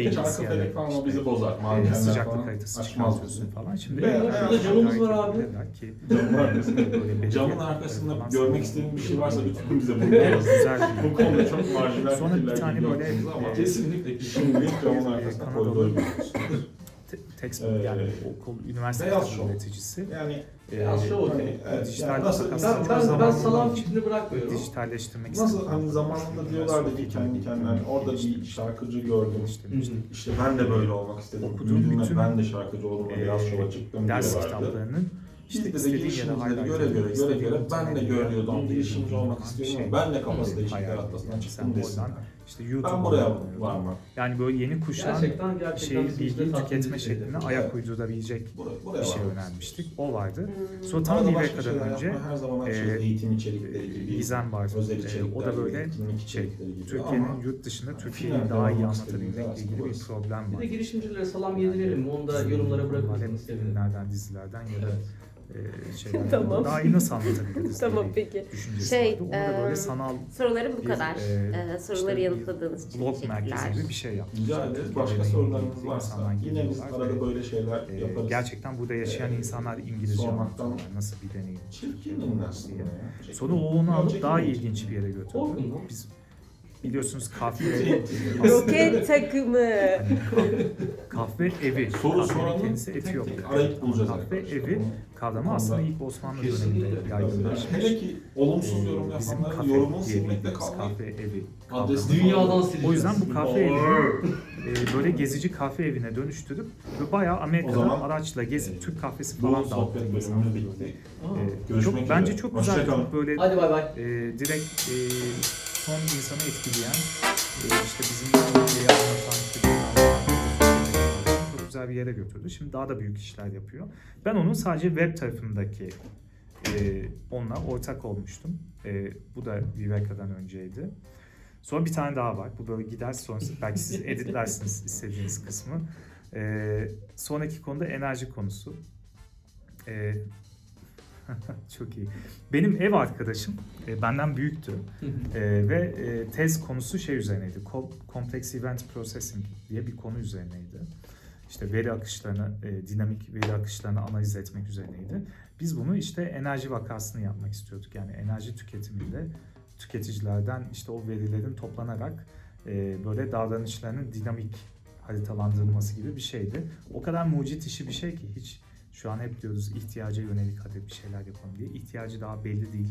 ilgisi 0.00 0.14
Çarkıfelek 0.16 0.64
yani. 0.64 0.72
falan 0.72 0.86
o 0.90 0.92
İşte, 0.92 1.06
bizi 1.06 1.24
bozar. 1.24 1.58
e, 1.58 1.62
Madenler 1.62 1.92
sıcaklık 1.94 2.32
falan 2.34 2.44
haritası 2.46 2.80
açmaz 2.80 2.92
çıkartıyorsun 3.14 3.42
bizi. 3.44 3.54
falan. 3.54 3.76
Şimdi 3.76 4.02
Ve 4.02 4.06
en- 4.06 4.20
şurada 4.20 4.62
camımız 4.62 5.00
var 5.00 5.10
abi. 5.28 5.38
Ki, 5.80 5.94
Camın 6.10 6.34
arkasında, 6.34 7.30
camın 7.30 7.58
arkasında 7.58 8.12
görmek 8.14 8.32
sanırım. 8.32 8.62
istediğin 8.62 8.96
bir 8.96 9.02
şey 9.02 9.20
varsa 9.20 9.40
lütfen 9.40 9.80
bize 9.80 9.94
bunu 9.94 10.14
yazın. 10.14 10.52
güzel 10.58 10.80
bir 11.04 11.10
Bu 11.10 11.16
konuda 11.16 11.48
çok 11.48 11.74
marjinal 11.74 12.16
Sonra 12.16 12.34
bir 12.34 12.40
fikirler 12.40 12.56
tane 12.56 12.74
geliyor 12.74 12.92
böyle, 13.00 13.14
ama 13.36 13.48
e, 13.48 13.54
kesinlikle 13.54 14.20
şimdi 14.20 14.70
camın 14.84 15.12
arkasına 15.12 15.44
Kanadalı- 15.44 15.64
koridor 15.64 15.86
görüyorsunuz. 15.88 16.32
Te- 17.44 17.48
text 17.48 17.64
Ee, 17.64 17.86
yani 17.86 18.02
okul, 18.40 18.54
üniversite 18.68 19.10
üreticisi. 19.48 20.06
Yani 20.12 20.42
e, 20.72 20.78
Beyaz 20.78 21.08
şov 21.08 21.18
okey. 21.18 21.30
hani, 21.32 21.56
evet, 21.68 21.86
dijital 21.86 22.08
yani 22.08 22.24
nasıl 22.24 22.50
Ben, 22.50 22.88
ben, 22.88 23.20
ben 23.20 23.30
salam 23.30 23.74
fikrini 23.74 24.04
bırakmıyorum. 24.06 24.54
dijitalleştirmek 24.54 25.30
Nasıl 25.30 25.44
istedim. 25.58 25.66
hani 25.68 25.90
zamanında 25.90 26.50
diyorlardı 26.50 26.96
ki 26.96 27.08
kendi 27.08 27.44
kendine 27.44 27.68
hani 27.68 27.80
orada 27.88 28.12
bir 28.12 28.44
şarkıcı 28.44 28.98
gördüm. 28.98 29.40
İşte 30.12 30.32
ben 30.44 30.58
de 30.58 30.70
böyle 30.70 30.90
olmak 30.90 31.20
istedim. 31.20 31.48
Okuduğum 31.54 31.90
bütün, 31.90 32.16
ben 32.18 32.38
de 32.38 32.44
şarkıcı 32.44 32.88
oldum 32.88 33.08
ve 33.08 33.14
e, 33.14 33.18
beyaz 33.20 33.42
şova 33.42 33.70
çıktım 33.70 34.08
Ders 34.08 34.32
diyorlardı. 34.32 34.56
kitaplarının 34.64 35.08
işte 35.48 35.64
Biz 35.64 35.64
de, 35.64 35.72
de 35.72 35.76
istediğin 35.76 35.98
yere 35.98 36.08
girişimcileri 36.08 36.64
göre 36.64 36.86
göre 36.86 37.14
göre 37.14 37.38
göre 37.38 37.60
ben 37.72 37.96
de 37.96 38.00
görüyordum 38.04 38.68
girişimci 38.68 39.14
olmak 39.14 39.44
istiyorum 39.44 39.76
şey. 39.76 39.92
ben 39.92 40.14
de 40.14 40.24
değişiklik 40.24 40.72
Hayal 40.72 40.88
yaratmasından 40.88 41.40
çıktım 41.40 41.72
Sen 41.74 41.82
desinler. 41.82 42.06
İşte 42.46 42.64
YouTube'a 42.64 42.96
Ben 42.96 43.04
buraya 43.04 43.24
bağlanıyordun. 43.24 43.60
varmak. 43.60 43.96
Yani 44.16 44.38
böyle 44.38 44.56
yeni 44.56 44.80
kuşağın 44.80 45.20
Gerçekten 45.20 45.58
gerçekten 45.58 45.86
şeyi 45.86 46.06
bizi 46.08 46.18
de 46.18 46.20
bilgiyi 46.24 46.52
tatmin 46.52 46.68
tüketme 46.68 46.96
edici. 46.96 47.04
şekline 47.08 47.38
ayak 47.38 47.74
uydurabilecek 47.74 48.56
Buraya, 48.58 48.70
bir 48.80 48.84
buraya 48.86 49.04
şey 49.04 49.20
varmak 49.22 49.32
önermiştik. 49.32 49.92
O 49.98 50.12
vardı. 50.12 50.50
Hmm. 50.80 50.88
Sonra 50.88 51.02
tam 51.02 51.16
Arada 51.18 51.30
bir 51.30 51.34
başka 51.34 51.56
kadar 51.56 51.70
şeyler 51.70 51.86
önce 51.86 52.14
her 52.28 52.36
zaman 52.36 52.66
e. 52.66 52.98
Eğitim 53.00 53.32
içerikleri 53.32 53.92
gibi. 53.92 54.16
Gizem 54.16 54.52
var. 54.52 54.70
Özel 54.76 54.96
E, 54.96 54.98
içerikler 54.98 55.36
o 55.40 55.46
da 55.46 55.50
gibi, 55.50 55.62
böyle 55.62 55.80
etkinlik 55.80 56.10
şey, 56.10 56.44
içerikleri 56.44 56.74
gibi. 56.74 56.86
Türkiye'nin 56.86 57.24
Ama 57.28 57.42
yurt 57.44 57.64
dışında 57.64 57.90
yani 57.90 58.00
Türkiye'yi 58.00 58.34
finalde 58.36 58.50
daha 58.50 58.70
iyi 58.70 58.74
olmak 58.76 58.88
anlatabilmekle 58.94 59.28
istediğimiz 59.30 59.62
ilgili 59.62 59.84
bir 59.84 59.98
problem 60.06 60.44
Bir 60.50 60.54
var. 60.56 60.62
de 60.62 60.66
girişimcilere 60.66 61.24
salam 61.24 61.56
yedirelim. 61.56 62.08
Onu 62.10 62.28
da 62.28 62.42
yorumlara 62.42 62.90
bırakırsanız 62.90 63.22
Hep 63.32 63.40
sevinirim. 63.40 63.66
filmlerden, 63.66 64.10
dizilerden 64.10 64.62
ya 64.66 64.82
da 64.82 64.86
Evet. 64.86 65.04
E, 65.54 65.92
şeylerden 65.98 66.30
Tamam. 66.30 66.64
daha 66.64 66.82
iyi 66.82 66.92
nasıl 66.92 67.14
anlatabiliriz? 67.14 67.78
Tamam 67.78 68.06
peki. 68.14 68.44
Şey, 68.88 69.12
vardı. 69.12 69.22
Onu 69.24 69.30
da 69.32 69.58
böyle 69.58 69.68
eee, 69.68 69.76
sanal 69.76 70.14
Sorularım 70.36 70.72
bu 70.78 70.82
bir, 70.82 70.86
kadar. 70.86 71.14
e, 71.74 71.78
soruları 71.78 72.10
işte 72.10 72.20
yanıtladığınız 72.22 72.86
için 72.88 73.00
blog 73.00 73.28
merkezi 73.28 73.50
teşekkürler. 73.54 73.74
gibi 73.80 73.88
bir 73.88 73.94
şey 73.94 74.14
yaptık. 74.16 74.38
Rica 74.40 74.66
ederiz. 74.66 74.96
Başka 74.96 75.14
ilgili 75.16 75.28
sorularınız 75.28 75.86
varsa 75.86 76.32
yine 76.44 76.70
biz 76.70 76.80
arada 76.80 77.20
böyle 77.20 77.42
şeyler 77.42 77.88
e, 77.88 77.96
yaparız. 77.96 78.28
gerçekten 78.28 78.78
burada 78.78 78.94
yaşayan 78.94 79.32
Ee, 79.32 79.36
insanlar 79.36 79.78
İngilizce 79.78 80.28
anlatıyorlar. 80.28 80.80
Nasıl 80.94 81.16
bir 81.22 81.38
deneyim? 81.40 81.60
Çirkinin 81.70 82.38
aslında 82.48 82.76
ya. 82.78 83.34
Sonra 83.34 83.52
o 83.54 83.58
onu 83.78 83.94
alıp 83.96 84.08
Çirkin 84.10 84.22
daha 84.22 84.40
ilginç 84.40 84.88
bir 84.90 84.94
yere 84.94 85.10
götürdü. 85.10 85.38
Biz 85.88 86.08
biliyorsunuz 86.84 87.30
kahve 87.38 88.02
Roket 88.48 89.06
takımı. 89.06 89.58
kahve 91.08 91.52
evi. 91.64 91.90
Soru 92.02 92.12
Kahvenin 92.26 92.26
soranı 92.40 92.60
kendisi 92.62 92.84
tek 92.86 92.94
tek 92.94 93.06
Etiyopya. 93.06 93.48
arayıp 93.48 93.82
bulacağız 93.82 94.08
Kahve 94.08 94.22
arkadaşlar. 94.22 94.56
evi 94.56 94.78
kavramı 95.14 95.54
aslında 95.54 95.80
ilk 95.80 96.02
Osmanlı 96.02 96.42
döneminde 96.42 96.86
Yani 97.10 97.22
yaygınlaşmış. 97.22 97.72
hele 97.72 97.98
ki 97.98 98.16
olumsuz 98.36 98.84
yorum 98.84 99.12
Ee, 99.12 99.18
bizim 99.18 99.32
yapanlar 99.38 99.56
kafe 99.56 99.68
yorumunu 99.72 100.04
diye 100.06 100.16
silmekle 100.20 100.52
kalmayıp 100.52 100.98
kahve 100.98 101.06
evi 101.06 101.44
Adres 101.72 102.06
kavramı. 102.06 102.20
Dünyadan 102.22 102.62
sileceğiz. 102.62 102.88
O 102.88 102.92
yüzden 102.92 103.14
bu 103.28 103.34
kahve 103.34 103.60
evini 103.60 103.76
e, 104.68 104.96
böyle 104.96 105.10
gezici 105.10 105.52
kahve 105.52 105.86
evine 105.86 106.16
dönüştürüp 106.16 106.66
ve 107.00 107.12
bayağı 107.12 107.36
O 107.36 107.40
Amerika'da 107.40 107.74
zaman, 107.74 108.00
araçla 108.00 108.42
gezip 108.42 108.76
e, 108.76 108.80
Türk 108.80 109.00
kahvesi 109.00 109.42
bu 109.42 109.46
falan 109.52 109.62
sohbet 109.62 109.94
bölümümüz 110.02 110.24
insanlara 110.24 110.54
bitti. 110.54 110.66
böyle. 110.80 110.90
Aa, 110.90 111.36
E, 111.40 111.68
Görüşmek 111.68 111.98
çok, 111.98 112.10
bence 112.10 112.32
üzere. 112.32 112.36
çok 112.42 112.58
güzel, 112.58 112.86
kalın. 112.86 113.06
böyle 113.12 113.36
Hadi 113.36 113.56
bay 113.56 113.70
bay. 113.70 113.82
e, 113.96 114.04
direkt 114.38 114.90
e, 114.90 114.94
son 115.86 116.00
insanı 116.00 116.42
etkileyen 116.42 116.98
e, 117.62 117.66
işte 117.84 118.02
bizim 118.02 118.32
Türkiye'yi 118.32 118.88
anlatan 118.88 119.38
çok 121.50 121.66
güzel 121.66 121.88
bir 121.88 121.94
yere 121.94 122.12
götürdü. 122.12 122.50
Şimdi 122.50 122.72
daha 122.72 122.88
da 122.88 123.00
büyük 123.00 123.18
işler 123.18 123.46
yapıyor. 123.46 123.88
Ben 124.24 124.34
onun 124.34 124.52
sadece 124.52 124.88
web 124.88 125.16
tarafındaki 125.16 125.88
e, 126.68 127.04
onunla 127.30 127.54
ortak 127.68 128.04
olmuştum. 128.04 128.58
E, 128.84 129.12
bu 129.34 129.44
da 129.44 129.60
Viveka'dan 129.78 130.34
önceydi. 130.34 130.90
Sonra 131.62 131.84
bir 131.84 131.92
tane 131.92 132.16
daha 132.16 132.38
var. 132.38 132.50
Bu 132.58 132.68
böyle 132.68 132.88
gider 132.88 133.12
sonrası 133.12 133.52
belki 133.62 133.78
siz 133.78 134.00
editlersiniz 134.00 134.82
istediğiniz 134.86 135.44
kısmı. 135.44 135.80
E, 136.34 136.88
sonraki 137.16 137.62
konuda 137.62 137.86
enerji 137.86 138.32
konusu. 138.32 138.76
E, 139.88 140.14
çok 141.78 141.96
iyi. 141.96 142.08
Benim 142.52 142.82
ev 142.82 142.92
arkadaşım 142.92 143.54
e, 143.88 144.02
benden 144.02 144.36
büyüktü 144.36 144.72
E, 145.34 145.68
ve 145.68 145.80
e, 145.80 146.30
tez 146.30 146.60
konusu 146.60 146.98
şey 146.98 147.16
üzerineydi. 147.16 147.58
Co- 147.58 147.90
Complex 148.12 148.54
Event 148.54 148.94
Processing 148.94 149.44
diye 149.68 149.86
bir 149.86 149.96
konu 149.96 150.18
üzerineydi. 150.18 150.78
İşte 151.50 151.72
veri 151.72 151.92
akışlarını, 151.92 152.54
e, 152.66 152.88
dinamik 152.88 153.34
veri 153.34 153.52
akışlarını 153.52 154.00
analiz 154.00 154.36
etmek 154.36 154.68
üzerineydi. 154.68 155.22
Biz 155.60 155.78
bunu 155.80 155.96
işte 155.96 156.22
enerji 156.22 156.70
vakasını 156.70 157.22
yapmak 157.22 157.52
istiyorduk. 157.52 157.94
Yani 157.94 158.12
enerji 158.12 158.56
tüketiminde 158.56 159.26
tüketicilerden 159.78 160.62
işte 160.72 160.92
o 160.92 161.08
verilerin 161.08 161.54
toplanarak 161.54 162.26
e, 162.66 162.96
böyle 163.04 163.32
davranışlarının 163.32 164.12
dinamik 164.12 164.54
haritalandırılması 165.02 165.94
gibi 165.96 166.16
bir 166.16 166.20
şeydi. 166.20 166.62
O 166.94 167.02
kadar 167.02 167.26
mucit 167.26 167.66
işi 167.66 167.86
bir 167.88 167.92
şey 167.92 168.14
ki 168.14 168.26
hiç 168.36 168.60
şu 168.94 169.10
an 169.10 169.20
hep 169.20 169.42
diyoruz 169.42 169.76
ihtiyaca 169.76 170.22
yönelik 170.22 170.58
hadi 170.58 170.86
bir 170.86 170.92
şeyler 170.92 171.26
yapalım 171.26 171.58
diye. 171.58 171.68
İhtiyacı 171.68 172.20
daha 172.20 172.44
belli 172.44 172.72
değil. 172.72 172.88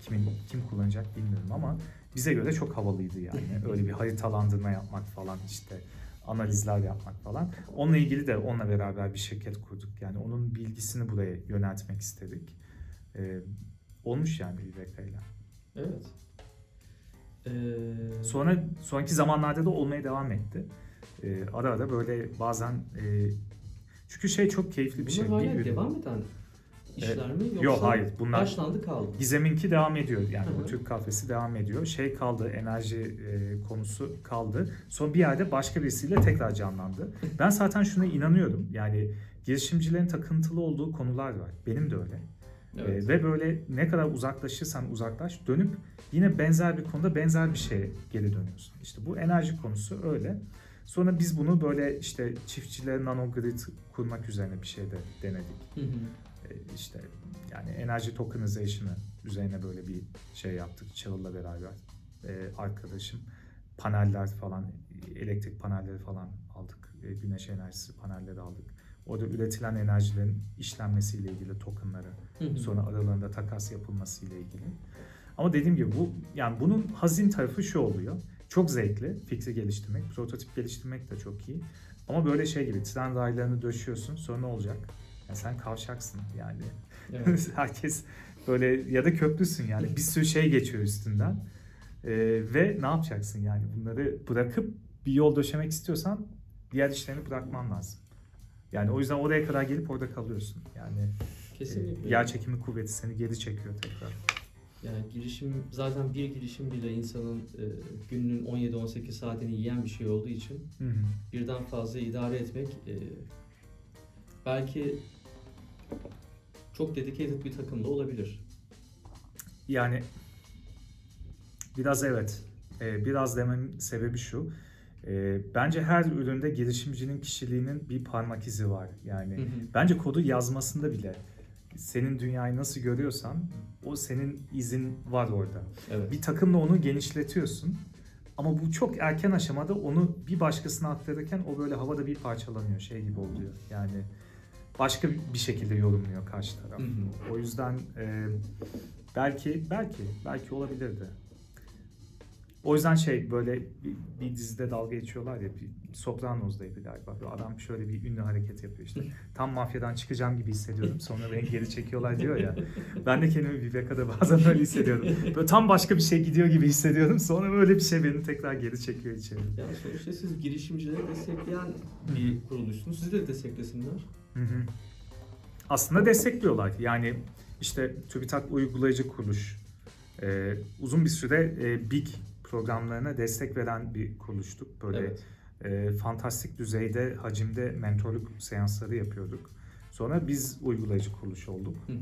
Kimin 0.00 0.30
kim 0.48 0.66
kullanacak 0.66 1.16
bilmiyorum 1.16 1.52
ama 1.52 1.76
bize 2.16 2.34
göre 2.34 2.52
çok 2.52 2.76
havalıydı 2.76 3.20
yani. 3.20 3.60
Öyle 3.70 3.86
bir 3.86 3.90
haritalandırma 3.90 4.70
yapmak 4.70 5.06
falan 5.06 5.38
işte 5.46 5.80
analizler 6.26 6.78
yapmak 6.78 7.14
falan. 7.16 7.52
Onunla 7.76 7.96
ilgili 7.96 8.26
de 8.26 8.36
onunla 8.36 8.68
beraber 8.68 9.14
bir 9.14 9.18
şirket 9.18 9.60
kurduk. 9.62 9.90
Yani 10.00 10.18
onun 10.18 10.54
bilgisini 10.54 11.08
buraya 11.08 11.36
yöneltmek 11.48 12.00
istedik. 12.00 12.56
Ee, 13.16 13.40
olmuş 14.04 14.40
yani 14.40 14.60
ile. 14.60 15.20
Evet. 15.76 16.06
Ee, 17.46 18.22
Sonra 18.22 18.64
sonraki 18.82 19.14
zamanlarda 19.14 19.64
da 19.64 19.70
olmaya 19.70 20.04
devam 20.04 20.32
etti. 20.32 20.64
Ee, 21.22 21.44
ara 21.52 21.72
ara 21.72 21.90
böyle 21.90 22.38
bazen 22.38 22.72
e, 22.72 23.30
çünkü 24.10 24.28
şey 24.28 24.48
çok 24.48 24.72
keyifli 24.72 24.98
bir 25.06 25.12
bunlar 25.28 25.40
şey. 25.40 25.48
hala 25.48 25.58
Bir 25.58 25.64
ürün- 25.64 25.72
devam 25.72 25.92
eden 25.96 26.18
işler 26.96 27.26
mi? 27.26 27.42
Yoksa 27.44 27.62
Yok, 27.64 27.78
hayır, 27.82 28.08
bunlar- 28.18 28.40
başlandı 28.42 28.82
kaldı. 28.84 29.08
Gizem'inki 29.18 29.70
devam 29.70 29.96
ediyor. 29.96 30.20
Yani 30.30 30.46
Hı 30.46 30.50
hı. 30.54 30.62
o 30.62 30.66
Türk 30.66 30.86
kafesi 30.86 31.28
devam 31.28 31.56
ediyor. 31.56 31.86
Şey 31.86 32.14
kaldı, 32.14 32.48
enerji 32.48 32.96
e, 33.30 33.62
konusu 33.68 34.16
kaldı. 34.22 34.70
Sonra 34.88 35.14
bir 35.14 35.18
yerde 35.18 35.50
başka 35.52 35.82
birisiyle 35.82 36.14
tekrar 36.20 36.54
canlandı. 36.54 37.08
Ben 37.38 37.50
zaten 37.50 37.82
şuna 37.82 38.04
inanıyorum. 38.04 38.66
Yani 38.72 39.10
girişimcilerin 39.46 40.06
takıntılı 40.06 40.60
olduğu 40.60 40.92
konular 40.92 41.30
var. 41.30 41.50
Benim 41.66 41.90
de 41.90 41.96
öyle. 41.96 42.20
Evet. 42.78 43.04
E, 43.04 43.08
ve 43.08 43.22
böyle 43.24 43.60
ne 43.68 43.88
kadar 43.88 44.04
uzaklaşırsan 44.04 44.90
uzaklaş 44.92 45.40
dönüp 45.46 45.70
yine 46.12 46.38
benzer 46.38 46.78
bir 46.78 46.84
konuda 46.84 47.14
benzer 47.14 47.52
bir 47.52 47.58
şeye 47.58 47.90
geri 48.12 48.32
dönüyorsun. 48.32 48.74
İşte 48.82 49.00
bu 49.06 49.18
enerji 49.18 49.56
konusu 49.62 50.00
öyle. 50.12 50.36
Sonra 50.86 51.18
biz 51.18 51.38
bunu 51.38 51.60
böyle 51.60 51.98
işte 51.98 52.34
çiftçilere 52.46 53.04
nanogrid 53.04 53.60
kurmak 53.92 54.28
üzerine 54.28 54.62
bir 54.62 54.66
şey 54.66 54.90
de 54.90 54.96
denedik. 55.22 55.74
Hı 55.74 55.80
hı. 55.80 55.84
E, 56.50 56.74
işte 56.74 57.00
yani 57.50 57.70
enerji 57.70 58.14
tokenization'ı 58.14 58.96
üzerine 59.24 59.62
böyle 59.62 59.88
bir 59.88 60.02
şey 60.34 60.54
yaptık 60.54 60.94
Çağıl'la 60.94 61.34
beraber. 61.34 61.72
E, 62.24 62.50
arkadaşım 62.58 63.20
paneller 63.78 64.26
falan, 64.26 64.64
elektrik 65.16 65.60
panelleri 65.60 65.98
falan 65.98 66.28
aldık. 66.54 66.94
E, 67.02 67.12
güneş 67.14 67.48
enerjisi 67.48 67.96
panelleri 67.96 68.40
aldık. 68.40 68.64
Orada 69.06 69.26
üretilen 69.26 69.74
enerjilerin 69.74 70.42
işlenmesiyle 70.58 71.32
ilgili 71.32 71.58
tokenları, 71.58 72.08
Hı 72.38 72.44
hı. 72.44 72.56
sonra 72.56 72.82
aralarında 72.86 73.30
takas 73.30 73.72
yapılmasıyla 73.72 74.36
ilgili. 74.36 74.64
Ama 75.38 75.52
dediğim 75.52 75.76
gibi 75.76 75.92
bu 75.92 76.10
yani 76.34 76.60
bunun 76.60 76.86
hazin 76.86 77.30
tarafı 77.30 77.62
şu 77.62 77.78
oluyor. 77.78 78.20
Çok 78.50 78.70
zevkli 78.70 79.16
fikri 79.26 79.54
geliştirmek, 79.54 80.10
prototip 80.16 80.56
geliştirmek 80.56 81.10
de 81.10 81.16
çok 81.16 81.48
iyi. 81.48 81.60
Ama 82.08 82.26
böyle 82.26 82.46
şey 82.46 82.66
gibi 82.66 82.82
tren 82.82 83.14
raylarını 83.14 83.62
döşüyorsun 83.62 84.16
sonra 84.16 84.38
ne 84.38 84.46
olacak? 84.46 84.76
Yani 85.28 85.36
sen 85.36 85.58
kavşaksın 85.58 86.20
yani. 86.38 86.62
Evet. 87.12 87.50
Herkes 87.54 88.04
böyle 88.48 88.66
ya 88.66 89.04
da 89.04 89.14
köprüsün 89.14 89.66
yani 89.66 89.96
bir 89.96 90.00
sürü 90.00 90.24
şey 90.24 90.50
geçiyor 90.50 90.82
üstünden. 90.82 91.44
Ee, 92.04 92.10
ve 92.54 92.78
ne 92.80 92.86
yapacaksın 92.86 93.42
yani 93.42 93.64
bunları 93.76 94.18
bırakıp 94.28 94.74
bir 95.06 95.12
yol 95.12 95.36
döşemek 95.36 95.70
istiyorsan 95.70 96.26
diğer 96.72 96.90
işlerini 96.90 97.26
bırakman 97.26 97.70
lazım. 97.70 98.00
Yani 98.72 98.90
o 98.90 98.98
yüzden 98.98 99.14
oraya 99.14 99.46
kadar 99.46 99.62
gelip 99.62 99.90
orada 99.90 100.10
kalıyorsun. 100.10 100.62
Yani 100.76 101.10
Kesinlikle. 101.58 102.08
e, 102.08 102.10
yer 102.10 102.26
çekimi 102.26 102.60
kuvveti 102.60 102.92
seni 102.92 103.16
geri 103.16 103.38
çekiyor 103.38 103.74
tekrar. 103.82 104.39
Yani 104.82 104.98
girişim 105.12 105.54
zaten 105.72 106.14
bir 106.14 106.34
girişim 106.34 106.70
bile 106.72 106.92
insanın 106.92 107.38
e, 107.38 107.64
gününün 108.10 108.46
17-18 108.46 109.12
saatini 109.12 109.56
yiyen 109.56 109.84
bir 109.84 109.90
şey 109.90 110.08
olduğu 110.08 110.28
için 110.28 110.58
Hı 110.78 110.84
hı. 110.84 110.94
birden 111.32 111.64
fazla 111.64 111.98
idare 112.00 112.36
etmek 112.36 112.68
e, 112.68 112.94
belki 114.46 114.98
çok 116.74 116.96
dedicated 116.96 117.44
bir 117.44 117.52
takımda 117.52 117.88
olabilir. 117.88 118.40
Yani 119.68 120.02
biraz 121.78 122.04
evet. 122.04 122.42
Ee, 122.80 123.04
biraz 123.04 123.36
dememin 123.36 123.78
sebebi 123.78 124.18
şu. 124.18 124.52
Ee, 125.06 125.40
bence 125.54 125.82
her 125.82 126.04
üründe 126.04 126.50
girişimcinin 126.50 127.20
kişiliğinin 127.20 127.88
bir 127.88 128.04
parmak 128.04 128.46
izi 128.46 128.70
var. 128.70 128.88
Yani 129.04 129.36
Hı 129.36 129.42
hı. 129.42 129.46
bence 129.74 129.98
kodu 129.98 130.20
yazmasında 130.20 130.92
bile 130.92 131.14
senin 131.76 132.18
dünyayı 132.18 132.56
nasıl 132.56 132.80
görüyorsan 132.80 133.36
o 133.84 133.96
senin 133.96 134.42
izin 134.54 134.98
var 135.10 135.28
orada. 135.28 135.62
Evet. 135.90 136.12
Bir 136.12 136.22
takımla 136.22 136.58
onu 136.58 136.80
genişletiyorsun. 136.80 137.78
Ama 138.38 138.58
bu 138.58 138.72
çok 138.72 138.98
erken 138.98 139.30
aşamada 139.30 139.74
onu 139.74 140.16
bir 140.28 140.40
başkasına 140.40 140.88
aktarırken 140.88 141.42
o 141.54 141.58
böyle 141.58 141.74
havada 141.74 142.06
bir 142.06 142.14
parçalanıyor, 142.14 142.80
şey 142.80 143.02
gibi 143.02 143.20
oluyor. 143.20 143.50
Yani 143.70 144.02
başka 144.78 145.08
bir 145.34 145.38
şekilde 145.38 145.74
yorumluyor 145.74 146.26
karşı 146.26 146.56
taraf. 146.62 146.80
Hı 146.80 146.84
hı. 146.84 147.32
O 147.32 147.38
yüzden 147.38 147.74
e, 147.96 148.26
belki 149.16 149.62
belki 149.70 150.02
belki 150.24 150.54
olabilirdi. 150.54 151.04
O 152.64 152.74
yüzden 152.74 152.94
şey 152.94 153.30
böyle 153.30 153.54
bir, 153.56 153.96
bir 154.20 154.36
dizide 154.36 154.70
dalga 154.70 154.96
geçiyorlar 154.96 155.40
ya 155.40 155.48
bir 155.48 155.94
Sopranos'daydı 155.94 156.82
galiba. 156.82 157.16
Böyle 157.20 157.30
adam 157.30 157.60
şöyle 157.60 157.88
bir 157.88 158.04
ünlü 158.04 158.20
hareket 158.20 158.64
yapıyor 158.64 158.88
işte. 158.88 159.04
Tam 159.34 159.50
mafyadan 159.50 159.94
çıkacağım 159.94 160.38
gibi 160.38 160.50
hissediyorum. 160.50 161.00
Sonra 161.00 161.32
beni 161.32 161.50
geri 161.50 161.70
çekiyorlar 161.70 162.18
diyor 162.18 162.36
ya. 162.36 162.56
Ben 163.06 163.22
de 163.22 163.28
kendimi 163.28 163.60
Viveka'da 163.60 164.08
bazen 164.08 164.46
öyle 164.48 164.60
hissediyorum. 164.60 165.06
Böyle 165.36 165.46
tam 165.46 165.68
başka 165.68 165.96
bir 165.96 166.00
şey 166.00 166.24
gidiyor 166.24 166.48
gibi 166.48 166.66
hissediyorum. 166.66 167.18
Sonra 167.18 167.52
böyle 167.52 167.74
bir 167.74 167.80
şey 167.80 168.04
beni 168.04 168.22
tekrar 168.22 168.54
geri 168.54 168.80
çekiyor 168.80 169.16
içeri. 169.16 169.40
Yani 169.58 169.74
sonuçta 169.82 170.12
siz 170.12 170.40
girişimcileri 170.40 171.08
destekleyen 171.08 171.74
bir 172.16 172.48
kuruluşsunuz. 172.48 172.98
Sizi 172.98 173.12
de 173.12 173.26
desteklesinler. 173.26 174.06
Hı 174.34 174.40
hı. 174.40 174.66
Aslında 175.70 176.06
destekliyorlar. 176.06 176.72
Yani 176.78 177.14
işte 177.60 177.94
TÜBİTAK 178.08 178.52
uygulayıcı 178.52 179.08
kuruluş. 179.08 179.60
Ee, 180.22 180.54
uzun 180.80 181.04
bir 181.04 181.10
süre 181.10 181.54
e, 181.60 181.90
BIG 181.90 182.08
programlarına 182.50 183.16
destek 183.16 183.56
veren 183.56 183.94
bir 183.94 184.18
kuruluştuk. 184.18 184.82
Böyle 184.82 184.98
Evet. 184.98 185.24
e, 185.64 185.96
fantastik 185.96 186.58
düzeyde, 186.58 187.14
hacimde 187.14 187.70
mentorluk 187.70 188.28
seansları 188.38 188.96
yapıyorduk. 188.96 189.50
Sonra 189.90 190.28
biz 190.28 190.58
uygulayıcı 190.62 191.12
kuruluş 191.12 191.48
olduk. 191.48 191.76
Hı 191.86 191.92
hı. 191.92 191.98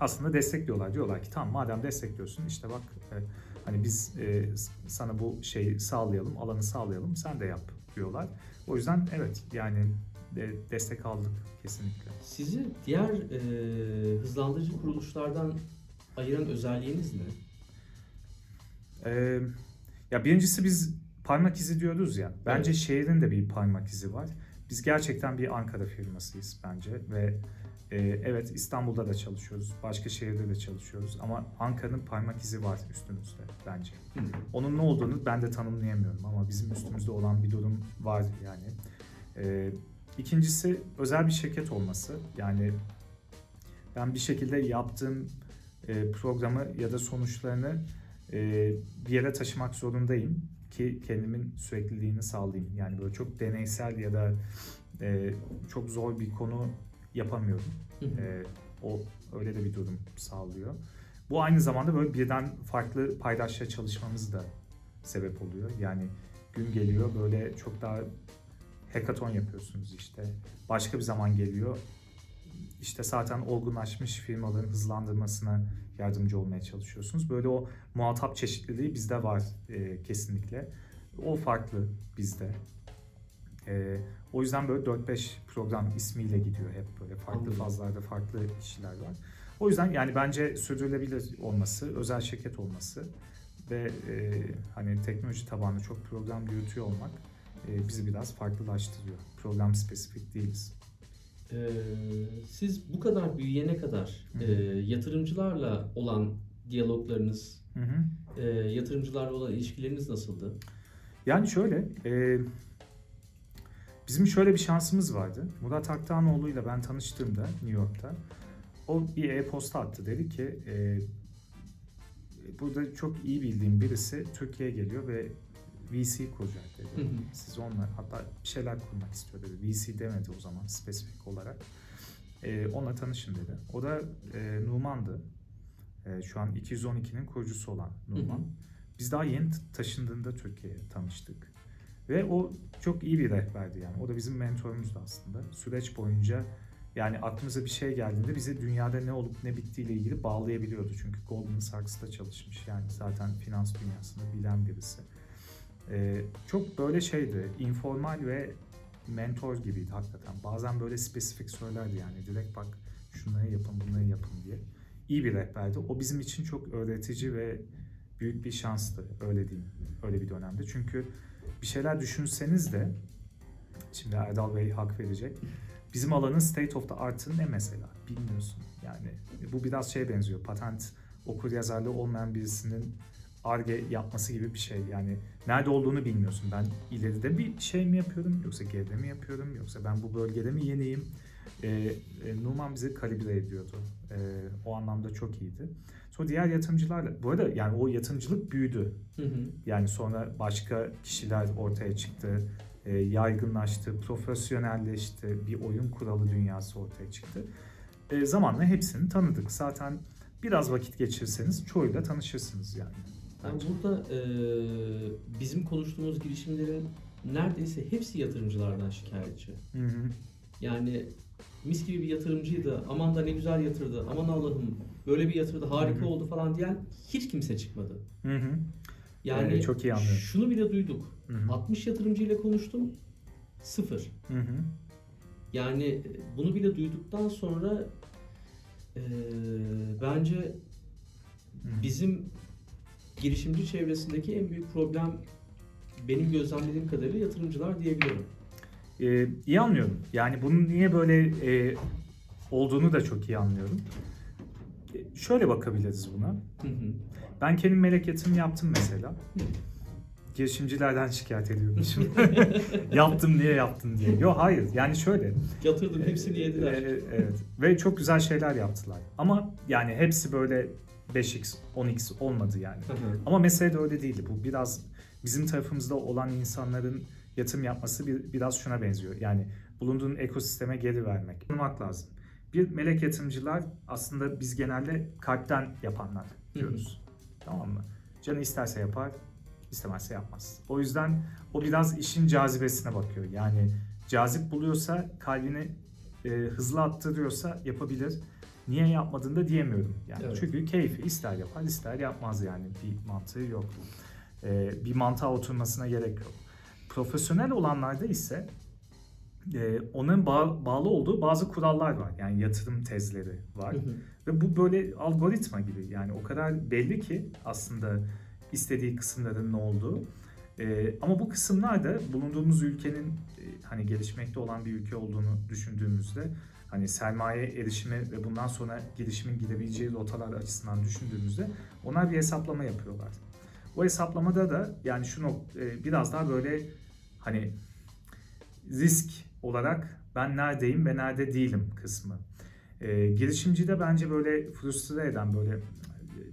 Aslında 0.00 0.32
destekliyorlar. 0.32 0.94
Diyorlar 0.94 1.22
ki 1.22 1.30
tamam 1.30 1.52
madem 1.52 1.82
destekliyorsun 1.82 2.46
işte 2.46 2.68
bak 2.68 2.82
e, 3.12 3.16
hani 3.64 3.84
biz 3.84 4.18
e, 4.18 4.48
sana 4.86 5.18
bu 5.18 5.38
şeyi 5.42 5.80
sağlayalım, 5.80 6.38
alanı 6.38 6.62
sağlayalım 6.62 7.16
sen 7.16 7.40
de 7.40 7.46
yap 7.46 7.72
diyorlar. 7.96 8.28
O 8.66 8.76
yüzden 8.76 9.08
evet 9.14 9.44
yani 9.52 9.86
de, 10.34 10.54
destek 10.70 11.06
aldık 11.06 11.32
kesinlikle. 11.62 12.10
Sizi 12.22 12.66
diğer 12.86 13.10
e, 13.10 14.18
hızlandırıcı 14.18 14.80
kuruluşlardan 14.82 15.54
ayıran 16.16 16.46
özelliğiniz 16.46 17.14
ne? 17.14 17.45
Ee, 19.06 19.40
Ya 20.10 20.24
birincisi 20.24 20.64
biz 20.64 20.94
parmak 21.24 21.56
izi 21.56 21.80
diyoruz 21.80 22.16
ya. 22.18 22.32
Bence 22.46 22.70
Evet. 22.70 22.80
şehrin 22.80 23.20
de 23.20 23.30
bir 23.30 23.48
parmak 23.48 23.86
izi 23.88 24.14
var. 24.14 24.28
Biz 24.70 24.82
gerçekten 24.82 25.38
bir 25.38 25.58
Ankara 25.58 25.86
firmasıyız 25.86 26.60
bence 26.64 26.90
ve 27.10 27.34
e, 27.90 27.96
evet 28.00 28.50
İstanbul'da 28.54 29.08
da 29.08 29.14
çalışıyoruz, 29.14 29.74
başka 29.82 30.08
şehirde 30.08 30.48
de 30.48 30.56
çalışıyoruz 30.56 31.18
ama 31.22 31.46
Ankara'nın 31.58 31.98
parmak 31.98 32.42
izi 32.42 32.64
var 32.64 32.80
üstümüzde 32.90 33.42
bence. 33.66 33.92
Hı. 34.14 34.20
Onun 34.52 34.76
ne 34.76 34.80
olduğunu 34.80 35.26
ben 35.26 35.42
de 35.42 35.50
tanımlayamıyorum 35.50 36.24
ama 36.24 36.48
bizim 36.48 36.72
üstümüzde 36.72 37.10
olan 37.10 37.42
bir 37.42 37.50
durum 37.50 37.80
var 38.00 38.24
yani. 38.44 38.66
E, 39.36 39.72
ikincisi 40.18 40.80
özel 40.98 41.26
bir 41.26 41.32
şirket 41.32 41.72
olması. 41.72 42.16
Yani 42.36 42.72
ben 43.96 44.14
bir 44.14 44.18
şekilde 44.18 44.56
yaptığım 44.58 45.28
e, 45.88 46.10
programı 46.12 46.66
ya 46.78 46.92
da 46.92 46.98
sonuçlarını 46.98 47.82
bir 49.06 49.10
yere 49.10 49.32
taşımak 49.32 49.74
zorundayım 49.74 50.42
ki 50.70 51.02
kendimin 51.06 51.54
sürekliliğini 51.56 52.22
sağlayayım. 52.22 52.76
Yani 52.76 52.98
böyle 52.98 53.12
çok 53.12 53.40
deneysel 53.40 53.98
ya 53.98 54.12
da 54.12 54.32
e, 55.00 55.34
çok 55.68 55.88
zor 55.88 56.20
bir 56.20 56.30
konu 56.30 56.68
yapamıyorum. 57.14 57.72
E, 58.02 58.42
o 58.82 59.00
öyle 59.38 59.54
de 59.54 59.64
bir 59.64 59.74
durum 59.74 59.98
sağlıyor. 60.16 60.74
Bu 61.30 61.42
aynı 61.42 61.60
zamanda 61.60 61.94
böyle 61.94 62.14
birden 62.14 62.56
farklı 62.56 63.18
paydaşla 63.18 63.68
çalışmamız 63.68 64.32
da 64.32 64.44
sebep 65.02 65.42
oluyor. 65.42 65.70
Yani 65.80 66.06
gün 66.52 66.72
geliyor 66.72 67.10
böyle 67.14 67.56
çok 67.56 67.82
daha 67.82 68.00
hackathon 68.92 69.30
yapıyorsunuz 69.30 69.94
işte. 69.94 70.24
Başka 70.68 70.98
bir 70.98 71.02
zaman 71.02 71.36
geliyor. 71.36 71.78
İşte 72.86 73.02
zaten 73.02 73.40
olgunlaşmış 73.40 74.18
firmaların 74.18 74.68
hızlandırmasına 74.68 75.62
yardımcı 75.98 76.38
olmaya 76.38 76.62
çalışıyorsunuz. 76.62 77.30
Böyle 77.30 77.48
o 77.48 77.68
muhatap 77.94 78.36
çeşitliliği 78.36 78.94
bizde 78.94 79.22
var 79.22 79.42
e, 79.68 80.02
kesinlikle. 80.02 80.68
O 81.24 81.36
farklı 81.36 81.88
bizde. 82.18 82.54
E, 83.66 84.00
o 84.32 84.42
yüzden 84.42 84.68
böyle 84.68 84.84
4-5 84.84 85.30
program 85.46 85.92
ismiyle 85.96 86.38
gidiyor 86.38 86.70
hep 86.70 87.00
böyle 87.00 87.16
farklı 87.16 87.40
Anladım. 87.40 87.58
fazlarda 87.58 88.00
farklı 88.00 88.46
işler 88.62 88.88
var. 88.90 89.16
O 89.60 89.68
yüzden 89.68 89.90
yani 89.90 90.14
bence 90.14 90.56
sürdürülebilir 90.56 91.38
olması, 91.38 91.96
özel 91.98 92.20
şirket 92.20 92.58
olması 92.58 93.08
ve 93.70 93.90
e, 94.08 94.42
hani 94.74 95.02
teknoloji 95.02 95.46
tabanlı 95.46 95.80
çok 95.80 96.04
program 96.04 96.46
yürütüyor 96.46 96.86
olmak 96.86 97.10
e, 97.68 97.88
bizi 97.88 98.06
biraz 98.06 98.34
farklılaştırıyor. 98.34 99.18
Program 99.42 99.74
spesifik 99.74 100.34
değiliz. 100.34 100.72
Ee, 101.52 101.56
siz 102.48 102.92
bu 102.92 103.00
kadar 103.00 103.38
büyüyene 103.38 103.76
kadar 103.76 104.26
Hı. 104.32 104.44
e, 104.44 104.52
yatırımcılarla 104.80 105.92
olan 105.94 106.34
diyaloglarınız, 106.70 107.60
Hı 107.74 107.80
hı. 107.80 108.04
e, 108.40 108.44
yatırımcılarla 108.70 109.32
olan 109.32 109.52
ilişkileriniz 109.52 110.08
nasıldı? 110.08 110.52
Yani 111.26 111.48
şöyle, 111.48 111.88
e, 112.04 112.38
bizim 114.08 114.26
şöyle 114.26 114.52
bir 114.52 114.58
şansımız 114.58 115.14
vardı. 115.14 115.48
Murat 115.62 115.90
Aktanoğlu 115.90 116.48
ile 116.48 116.66
ben 116.66 116.80
tanıştığımda 116.80 117.42
New 117.42 117.70
York'ta, 117.70 118.14
o 118.88 119.02
bir 119.16 119.28
e-posta 119.30 119.80
attı. 119.80 120.06
Dedi 120.06 120.28
ki, 120.28 120.58
e, 120.66 120.98
burada 122.60 122.94
çok 122.94 123.24
iyi 123.24 123.42
bildiğim 123.42 123.80
birisi 123.80 124.24
Türkiye'ye 124.38 124.74
geliyor 124.74 125.08
ve 125.08 125.26
VC 125.92 126.30
kuracak 126.30 126.64
dedi. 126.78 127.08
Siz 127.32 127.58
onunla 127.58 127.88
hatta 127.96 128.24
bir 128.42 128.48
şeyler 128.48 128.78
kurmak 128.90 129.12
istiyor 129.12 129.42
dedi. 129.42 129.52
VC 129.62 129.98
demedi 129.98 130.30
o 130.36 130.40
zaman 130.40 130.66
spesifik 130.66 131.26
olarak. 131.26 131.56
E, 132.42 132.66
onunla 132.66 132.94
tanışın 132.94 133.34
dedi. 133.34 133.52
O 133.72 133.82
da 133.82 134.00
e, 134.34 134.60
Numan'dı. 134.66 135.20
E, 136.06 136.22
şu 136.22 136.40
an 136.40 136.56
212'nin 136.56 137.26
kurucusu 137.26 137.72
olan 137.72 137.90
Numan. 138.08 138.38
Hı 138.38 138.42
hı. 138.42 138.46
Biz 138.98 139.12
daha 139.12 139.24
yeni 139.24 139.50
taşındığında 139.72 140.36
Türkiye'ye 140.36 140.78
tanıştık. 140.90 141.52
Ve 142.08 142.24
o 142.24 142.52
çok 142.80 143.02
iyi 143.02 143.18
bir 143.18 143.30
rehberdi 143.30 143.78
yani. 143.78 144.02
O 144.02 144.08
da 144.08 144.16
bizim 144.16 144.36
mentorumuzdu 144.36 144.98
aslında. 145.04 145.42
Süreç 145.52 145.96
boyunca 145.96 146.44
yani 146.96 147.18
aklımıza 147.18 147.64
bir 147.64 147.70
şey 147.70 147.96
geldiğinde 147.96 148.34
bizi 148.34 148.60
dünyada 148.60 149.00
ne 149.00 149.12
olup 149.12 149.44
ne 149.44 149.56
bittiğiyle 149.56 149.92
ilgili 149.94 150.22
bağlayabiliyordu. 150.22 150.94
Çünkü 151.02 151.20
Goldman 151.28 151.58
Sachs'ta 151.58 152.10
çalışmış. 152.10 152.68
Yani 152.68 152.90
zaten 152.90 153.34
finans 153.34 153.74
dünyasını 153.80 154.24
bilen 154.34 154.66
birisi. 154.66 155.00
Ee, 155.90 156.24
çok 156.46 156.78
böyle 156.78 157.00
şeydi, 157.00 157.50
informal 157.58 158.26
ve 158.26 158.50
mentor 159.08 159.56
gibiydi 159.56 159.90
hakikaten. 159.90 160.34
Bazen 160.44 160.80
böyle 160.80 160.96
spesifik 160.98 161.50
söylerdi 161.50 161.96
yani 161.96 162.26
direkt 162.26 162.56
bak 162.56 162.66
şunları 163.12 163.50
yapın 163.50 163.80
bunları 163.80 164.04
yapın 164.04 164.30
diye. 164.44 164.58
İyi 165.08 165.24
bir 165.24 165.34
rehberdi. 165.34 165.78
O 165.78 166.00
bizim 166.00 166.20
için 166.20 166.44
çok 166.44 166.74
öğretici 166.74 167.34
ve 167.34 167.60
büyük 168.20 168.44
bir 168.44 168.52
şanstı 168.52 169.04
öyle 169.20 169.48
diyeyim. 169.48 169.70
Öyle 170.02 170.20
bir 170.20 170.28
dönemde. 170.28 170.64
Çünkü 170.66 171.06
bir 171.62 171.66
şeyler 171.66 172.00
düşünseniz 172.00 172.72
de 172.72 172.88
şimdi 173.92 174.16
Erdal 174.16 174.56
Bey 174.56 174.70
hak 174.70 175.00
verecek. 175.00 175.36
Bizim 175.94 176.12
alanın 176.12 176.38
state 176.38 176.78
of 176.78 176.88
the 176.88 176.94
art'ı 176.94 177.38
ne 177.38 177.46
mesela? 177.46 177.88
Bilmiyorsun. 178.08 178.62
Yani 178.84 179.10
bu 179.52 179.64
biraz 179.64 179.92
şeye 179.92 180.08
benziyor. 180.08 180.40
Patent 180.40 180.92
okur 181.26 181.52
yazarlığı 181.52 181.90
olmayan 181.90 182.34
birisinin 182.34 182.94
ARGE 183.46 183.84
yapması 183.90 184.32
gibi 184.32 184.54
bir 184.54 184.58
şey. 184.58 184.78
Yani 184.90 185.16
nerede 185.46 185.70
olduğunu 185.70 186.04
bilmiyorsun. 186.04 186.50
Ben 186.52 186.66
ileride 186.96 187.38
bir 187.38 187.60
şey 187.60 187.86
mi 187.86 187.96
yapıyorum 187.96 188.40
yoksa 188.44 188.64
geride 188.64 188.96
mi 188.96 189.08
yapıyorum 189.08 189.56
yoksa 189.56 189.84
ben 189.84 190.02
bu 190.02 190.14
bölgede 190.14 190.50
mi 190.50 190.66
yeniyim? 190.66 191.04
Ee, 191.62 191.68
e, 192.24 192.36
Numan 192.42 192.74
bizi 192.74 192.94
kalibre 192.94 193.36
ediyordu. 193.36 193.76
Ee, 194.10 194.16
o 194.64 194.74
anlamda 194.74 195.10
çok 195.14 195.42
iyiydi. 195.42 195.68
Sonra 196.10 196.28
diğer 196.28 196.46
yatırımcılarla, 196.46 197.22
bu 197.22 197.30
arada 197.30 197.48
yani 197.48 197.76
o 197.76 197.88
yatırımcılık 197.88 198.52
büyüdü. 198.52 198.92
Hı 199.16 199.22
hı. 199.22 199.40
Yani 199.66 199.88
sonra 199.88 200.28
başka 200.38 200.88
kişiler 201.04 201.48
ortaya 201.56 201.96
çıktı, 201.96 202.48
e, 202.84 202.96
yaygınlaştı, 202.96 204.00
profesyonelleşti, 204.00 205.38
bir 205.46 205.60
oyun 205.60 205.90
kuralı 205.90 206.28
dünyası 206.28 206.78
ortaya 206.78 207.10
çıktı. 207.10 207.44
E, 208.10 208.26
zamanla 208.26 208.64
hepsini 208.64 209.08
tanıdık. 209.08 209.50
Zaten 209.52 209.98
biraz 210.42 210.70
vakit 210.70 210.98
geçirseniz 210.98 211.66
çoğuyla 211.66 212.02
tanışırsınız 212.02 212.76
yani. 212.76 212.94
Bence. 213.54 213.66
burada 213.68 214.02
e, 214.14 214.18
bizim 215.40 215.64
konuştuğumuz 215.64 216.20
girişimlerin 216.20 216.88
neredeyse 217.24 217.90
hepsi 217.90 218.18
yatırımcılardan 218.18 218.90
şikayetçi. 218.90 219.52
Hı 219.72 219.86
hı. 219.86 220.10
Yani 220.60 221.06
mis 221.64 221.86
gibi 221.86 222.02
bir 222.02 222.08
yatırımcıydı, 222.08 222.84
aman 222.88 223.14
da 223.14 223.22
ne 223.22 223.30
güzel 223.30 223.64
yatırdı, 223.64 224.06
aman 224.10 224.28
Allah'ım 224.28 224.78
böyle 225.06 225.28
bir 225.28 225.34
yatırdı, 225.34 225.66
harika 225.66 226.00
Hı 226.00 226.04
hı. 226.04 226.06
oldu 226.06 226.26
falan 226.26 226.56
diyen 226.56 226.78
hiç 227.08 227.28
kimse 227.28 227.58
çıkmadı. 227.58 227.98
Hı 228.22 228.36
hı. 228.36 228.58
Yani 229.24 229.52
Evet, 229.52 229.62
çok 229.62 229.84
iyi 229.84 229.94
anlıyorum. 229.94 230.18
şunu 230.18 230.50
bile 230.50 230.72
duyduk. 230.72 231.12
Hı 231.26 231.36
hı. 231.36 231.52
60 231.52 231.86
yatırımcıyla 231.86 232.36
konuştum, 232.36 232.92
sıfır. 233.62 234.10
Hı 234.28 234.38
hı. 234.38 234.64
Yani 235.52 235.84
e, 235.84 236.02
bunu 236.36 236.54
bile 236.54 236.76
duyduktan 236.76 237.28
sonra 237.28 237.88
e, 238.96 239.02
bence 240.02 240.36
Hı 240.36 241.68
hı. 241.68 241.82
bizim 241.82 242.24
girişimci 243.16 243.66
çevresindeki 243.66 244.34
en 244.34 244.48
büyük 244.48 244.72
problem 244.72 245.12
benim 246.08 246.32
gözlemlediğim 246.32 246.88
kadarıyla 246.88 247.18
yatırımcılar 247.18 247.80
diyebilirim. 247.80 248.22
Ee, 249.00 249.28
iyi 249.46 249.60
anlıyorum. 249.60 249.98
Yani 250.12 250.42
bunun 250.42 250.68
niye 250.68 250.92
böyle 250.92 251.22
e, 251.50 251.74
olduğunu 252.50 252.92
da 252.92 253.00
çok 253.00 253.28
iyi 253.28 253.38
anlıyorum. 253.38 253.80
E, 254.94 255.16
şöyle 255.16 255.48
bakabiliriz 255.48 256.10
buna. 256.16 256.28
Hı 256.62 256.68
hı. 256.68 256.92
Ben 257.40 257.56
kendim 257.56 257.80
melek 257.80 258.08
yatırım 258.08 258.36
yaptım 258.36 258.72
mesela. 258.74 259.14
Girişimcilerden 260.36 261.08
şikayet 261.08 261.50
ediyormuşum. 261.50 262.14
yaptım 262.92 263.38
niye 263.38 263.54
yaptın 263.54 263.98
diye. 263.98 264.16
Yok 264.16 264.36
hayır 264.38 264.74
yani 264.74 264.96
şöyle. 264.96 265.34
Yatırdım 265.64 266.02
hepsini 266.02 266.38
yediler. 266.38 266.72
E, 266.72 267.00
evet 267.14 267.42
ve 267.60 267.78
çok 267.78 267.98
güzel 267.98 268.20
şeyler 268.20 268.54
yaptılar. 268.54 268.98
Ama 269.18 269.54
yani 269.68 269.94
hepsi 269.94 270.32
böyle 270.32 270.68
5x 271.14 271.56
10x 271.76 272.18
olmadı 272.20 272.58
yani. 272.58 272.82
Hı 272.82 272.92
hı. 272.92 273.20
Ama 273.26 273.38
mesele 273.38 273.72
de 273.72 273.78
öyle 273.78 274.00
değildi. 274.02 274.24
Bu 274.28 274.44
biraz 274.44 274.86
bizim 275.24 275.46
tarafımızda 275.46 275.94
olan 275.94 276.30
insanların 276.32 277.04
yatırım 277.36 277.64
yapması 277.64 278.06
bir, 278.06 278.32
biraz 278.32 278.58
şuna 278.58 278.82
benziyor. 278.82 279.16
Yani 279.20 279.46
bulunduğun 279.80 280.16
ekosisteme 280.16 280.76
geri 280.76 281.06
vermek. 281.06 281.48
Tanımak 281.48 281.80
lazım. 281.80 282.08
Bir 282.54 282.70
melek 282.70 283.02
yatırımcılar 283.02 283.64
aslında 283.88 284.40
biz 284.40 284.56
genelde 284.56 285.06
kalpten 285.20 285.68
yapanlar 285.82 286.26
diyoruz. 286.54 287.00
Tamam 287.40 287.68
mı? 287.70 287.84
Canı 288.22 288.40
isterse 288.40 288.80
yapar, 288.80 289.12
istemezse 289.76 290.14
yapmaz. 290.14 290.58
O 290.68 290.78
yüzden 290.80 291.22
o 291.54 291.62
biraz 291.62 291.98
işin 291.98 292.26
cazibesine 292.26 292.94
bakıyor. 292.94 293.24
Yani 293.24 293.70
cazip 294.08 294.50
buluyorsa, 294.50 295.06
kalbini 295.18 295.68
e, 296.24 296.28
hızlı 296.30 296.82
attırıyorsa 296.82 297.60
yapabilir. 297.64 298.14
Niye 298.68 298.86
yapmadığını 298.88 299.36
da 299.36 299.48
diyemiyorum. 299.48 299.96
Yani 300.08 300.22
Evet. 300.26 300.36
çünkü 300.40 300.64
keyfi 300.64 301.02
ister 301.02 301.32
yapar, 301.36 301.62
ister 301.62 301.98
yapmaz 301.98 302.42
yani 302.42 302.66
bir 302.82 303.08
mantığı 303.08 303.40
yok. 303.40 303.64
E, 304.42 304.70
bir 304.84 304.94
mantığa 304.94 305.32
oturmasına 305.32 305.88
gerek 305.88 306.18
yok. 306.18 306.32
Profesyonel 306.88 307.50
olanlarda 307.50 308.06
ise 308.06 308.46
e, 309.54 309.78
onun 309.94 310.26
bağ- 310.26 310.64
bağlı 310.64 310.88
olduğu 310.88 311.20
bazı 311.22 311.48
kurallar 311.48 311.90
var. 311.90 312.10
Yani 312.18 312.40
yatırım 312.40 312.84
tezleri 312.84 313.36
var. 313.56 313.74
Hı 313.74 313.78
hı. 313.78 313.94
Ve 314.26 314.40
bu 314.40 314.56
böyle 314.56 314.94
algoritma 314.94 315.60
gibi 315.60 315.86
yani 315.90 316.12
o 316.12 316.22
kadar 316.22 316.70
belli 316.70 317.00
ki 317.00 317.26
aslında 317.44 317.98
istediği 318.56 318.96
kısımların 318.96 319.52
ne 319.52 319.56
olduğu. 319.56 320.02
E, 320.58 320.94
ama 321.02 321.18
bu 321.18 321.28
kısımlar 321.28 321.84
da 321.84 322.12
bulunduğumuz 322.12 322.62
ülkenin 322.62 323.06
e, 323.06 323.44
hani 323.62 323.86
gelişmekte 323.86 324.40
olan 324.40 324.64
bir 324.64 324.72
ülke 324.72 324.96
olduğunu 324.96 325.38
düşündüğümüzde 325.50 326.28
hani 326.70 326.88
sermaye 326.88 327.46
erişimi 327.46 328.12
ve 328.12 328.24
bundan 328.24 328.46
sonra 328.46 328.82
girişimin 328.96 329.38
gidebileceği 329.38 329.92
rotalar 329.92 330.32
açısından 330.32 330.82
düşündüğümüzde 330.82 331.50
onlar 331.84 332.10
bir 332.10 332.16
hesaplama 332.16 332.64
yapıyorlar. 332.64 333.08
O 333.76 333.84
hesaplamada 333.84 334.50
da 334.50 334.74
yani 334.84 335.06
şu 335.06 335.22
nok- 335.22 335.58
e, 335.60 335.84
biraz 335.84 336.12
daha 336.12 336.28
böyle 336.28 336.62
hani 337.18 337.52
risk 338.70 339.10
olarak 339.42 340.00
ben 340.14 340.36
neredeyim 340.36 340.86
ve 340.86 340.96
nerede 340.96 341.34
değilim 341.34 341.70
kısmı. 341.82 342.18
E, 342.80 343.08
girişimcide 343.08 343.80
bence 343.80 344.10
böyle 344.10 344.50
frustre 344.50 345.06
eden 345.06 345.34
böyle 345.36 345.58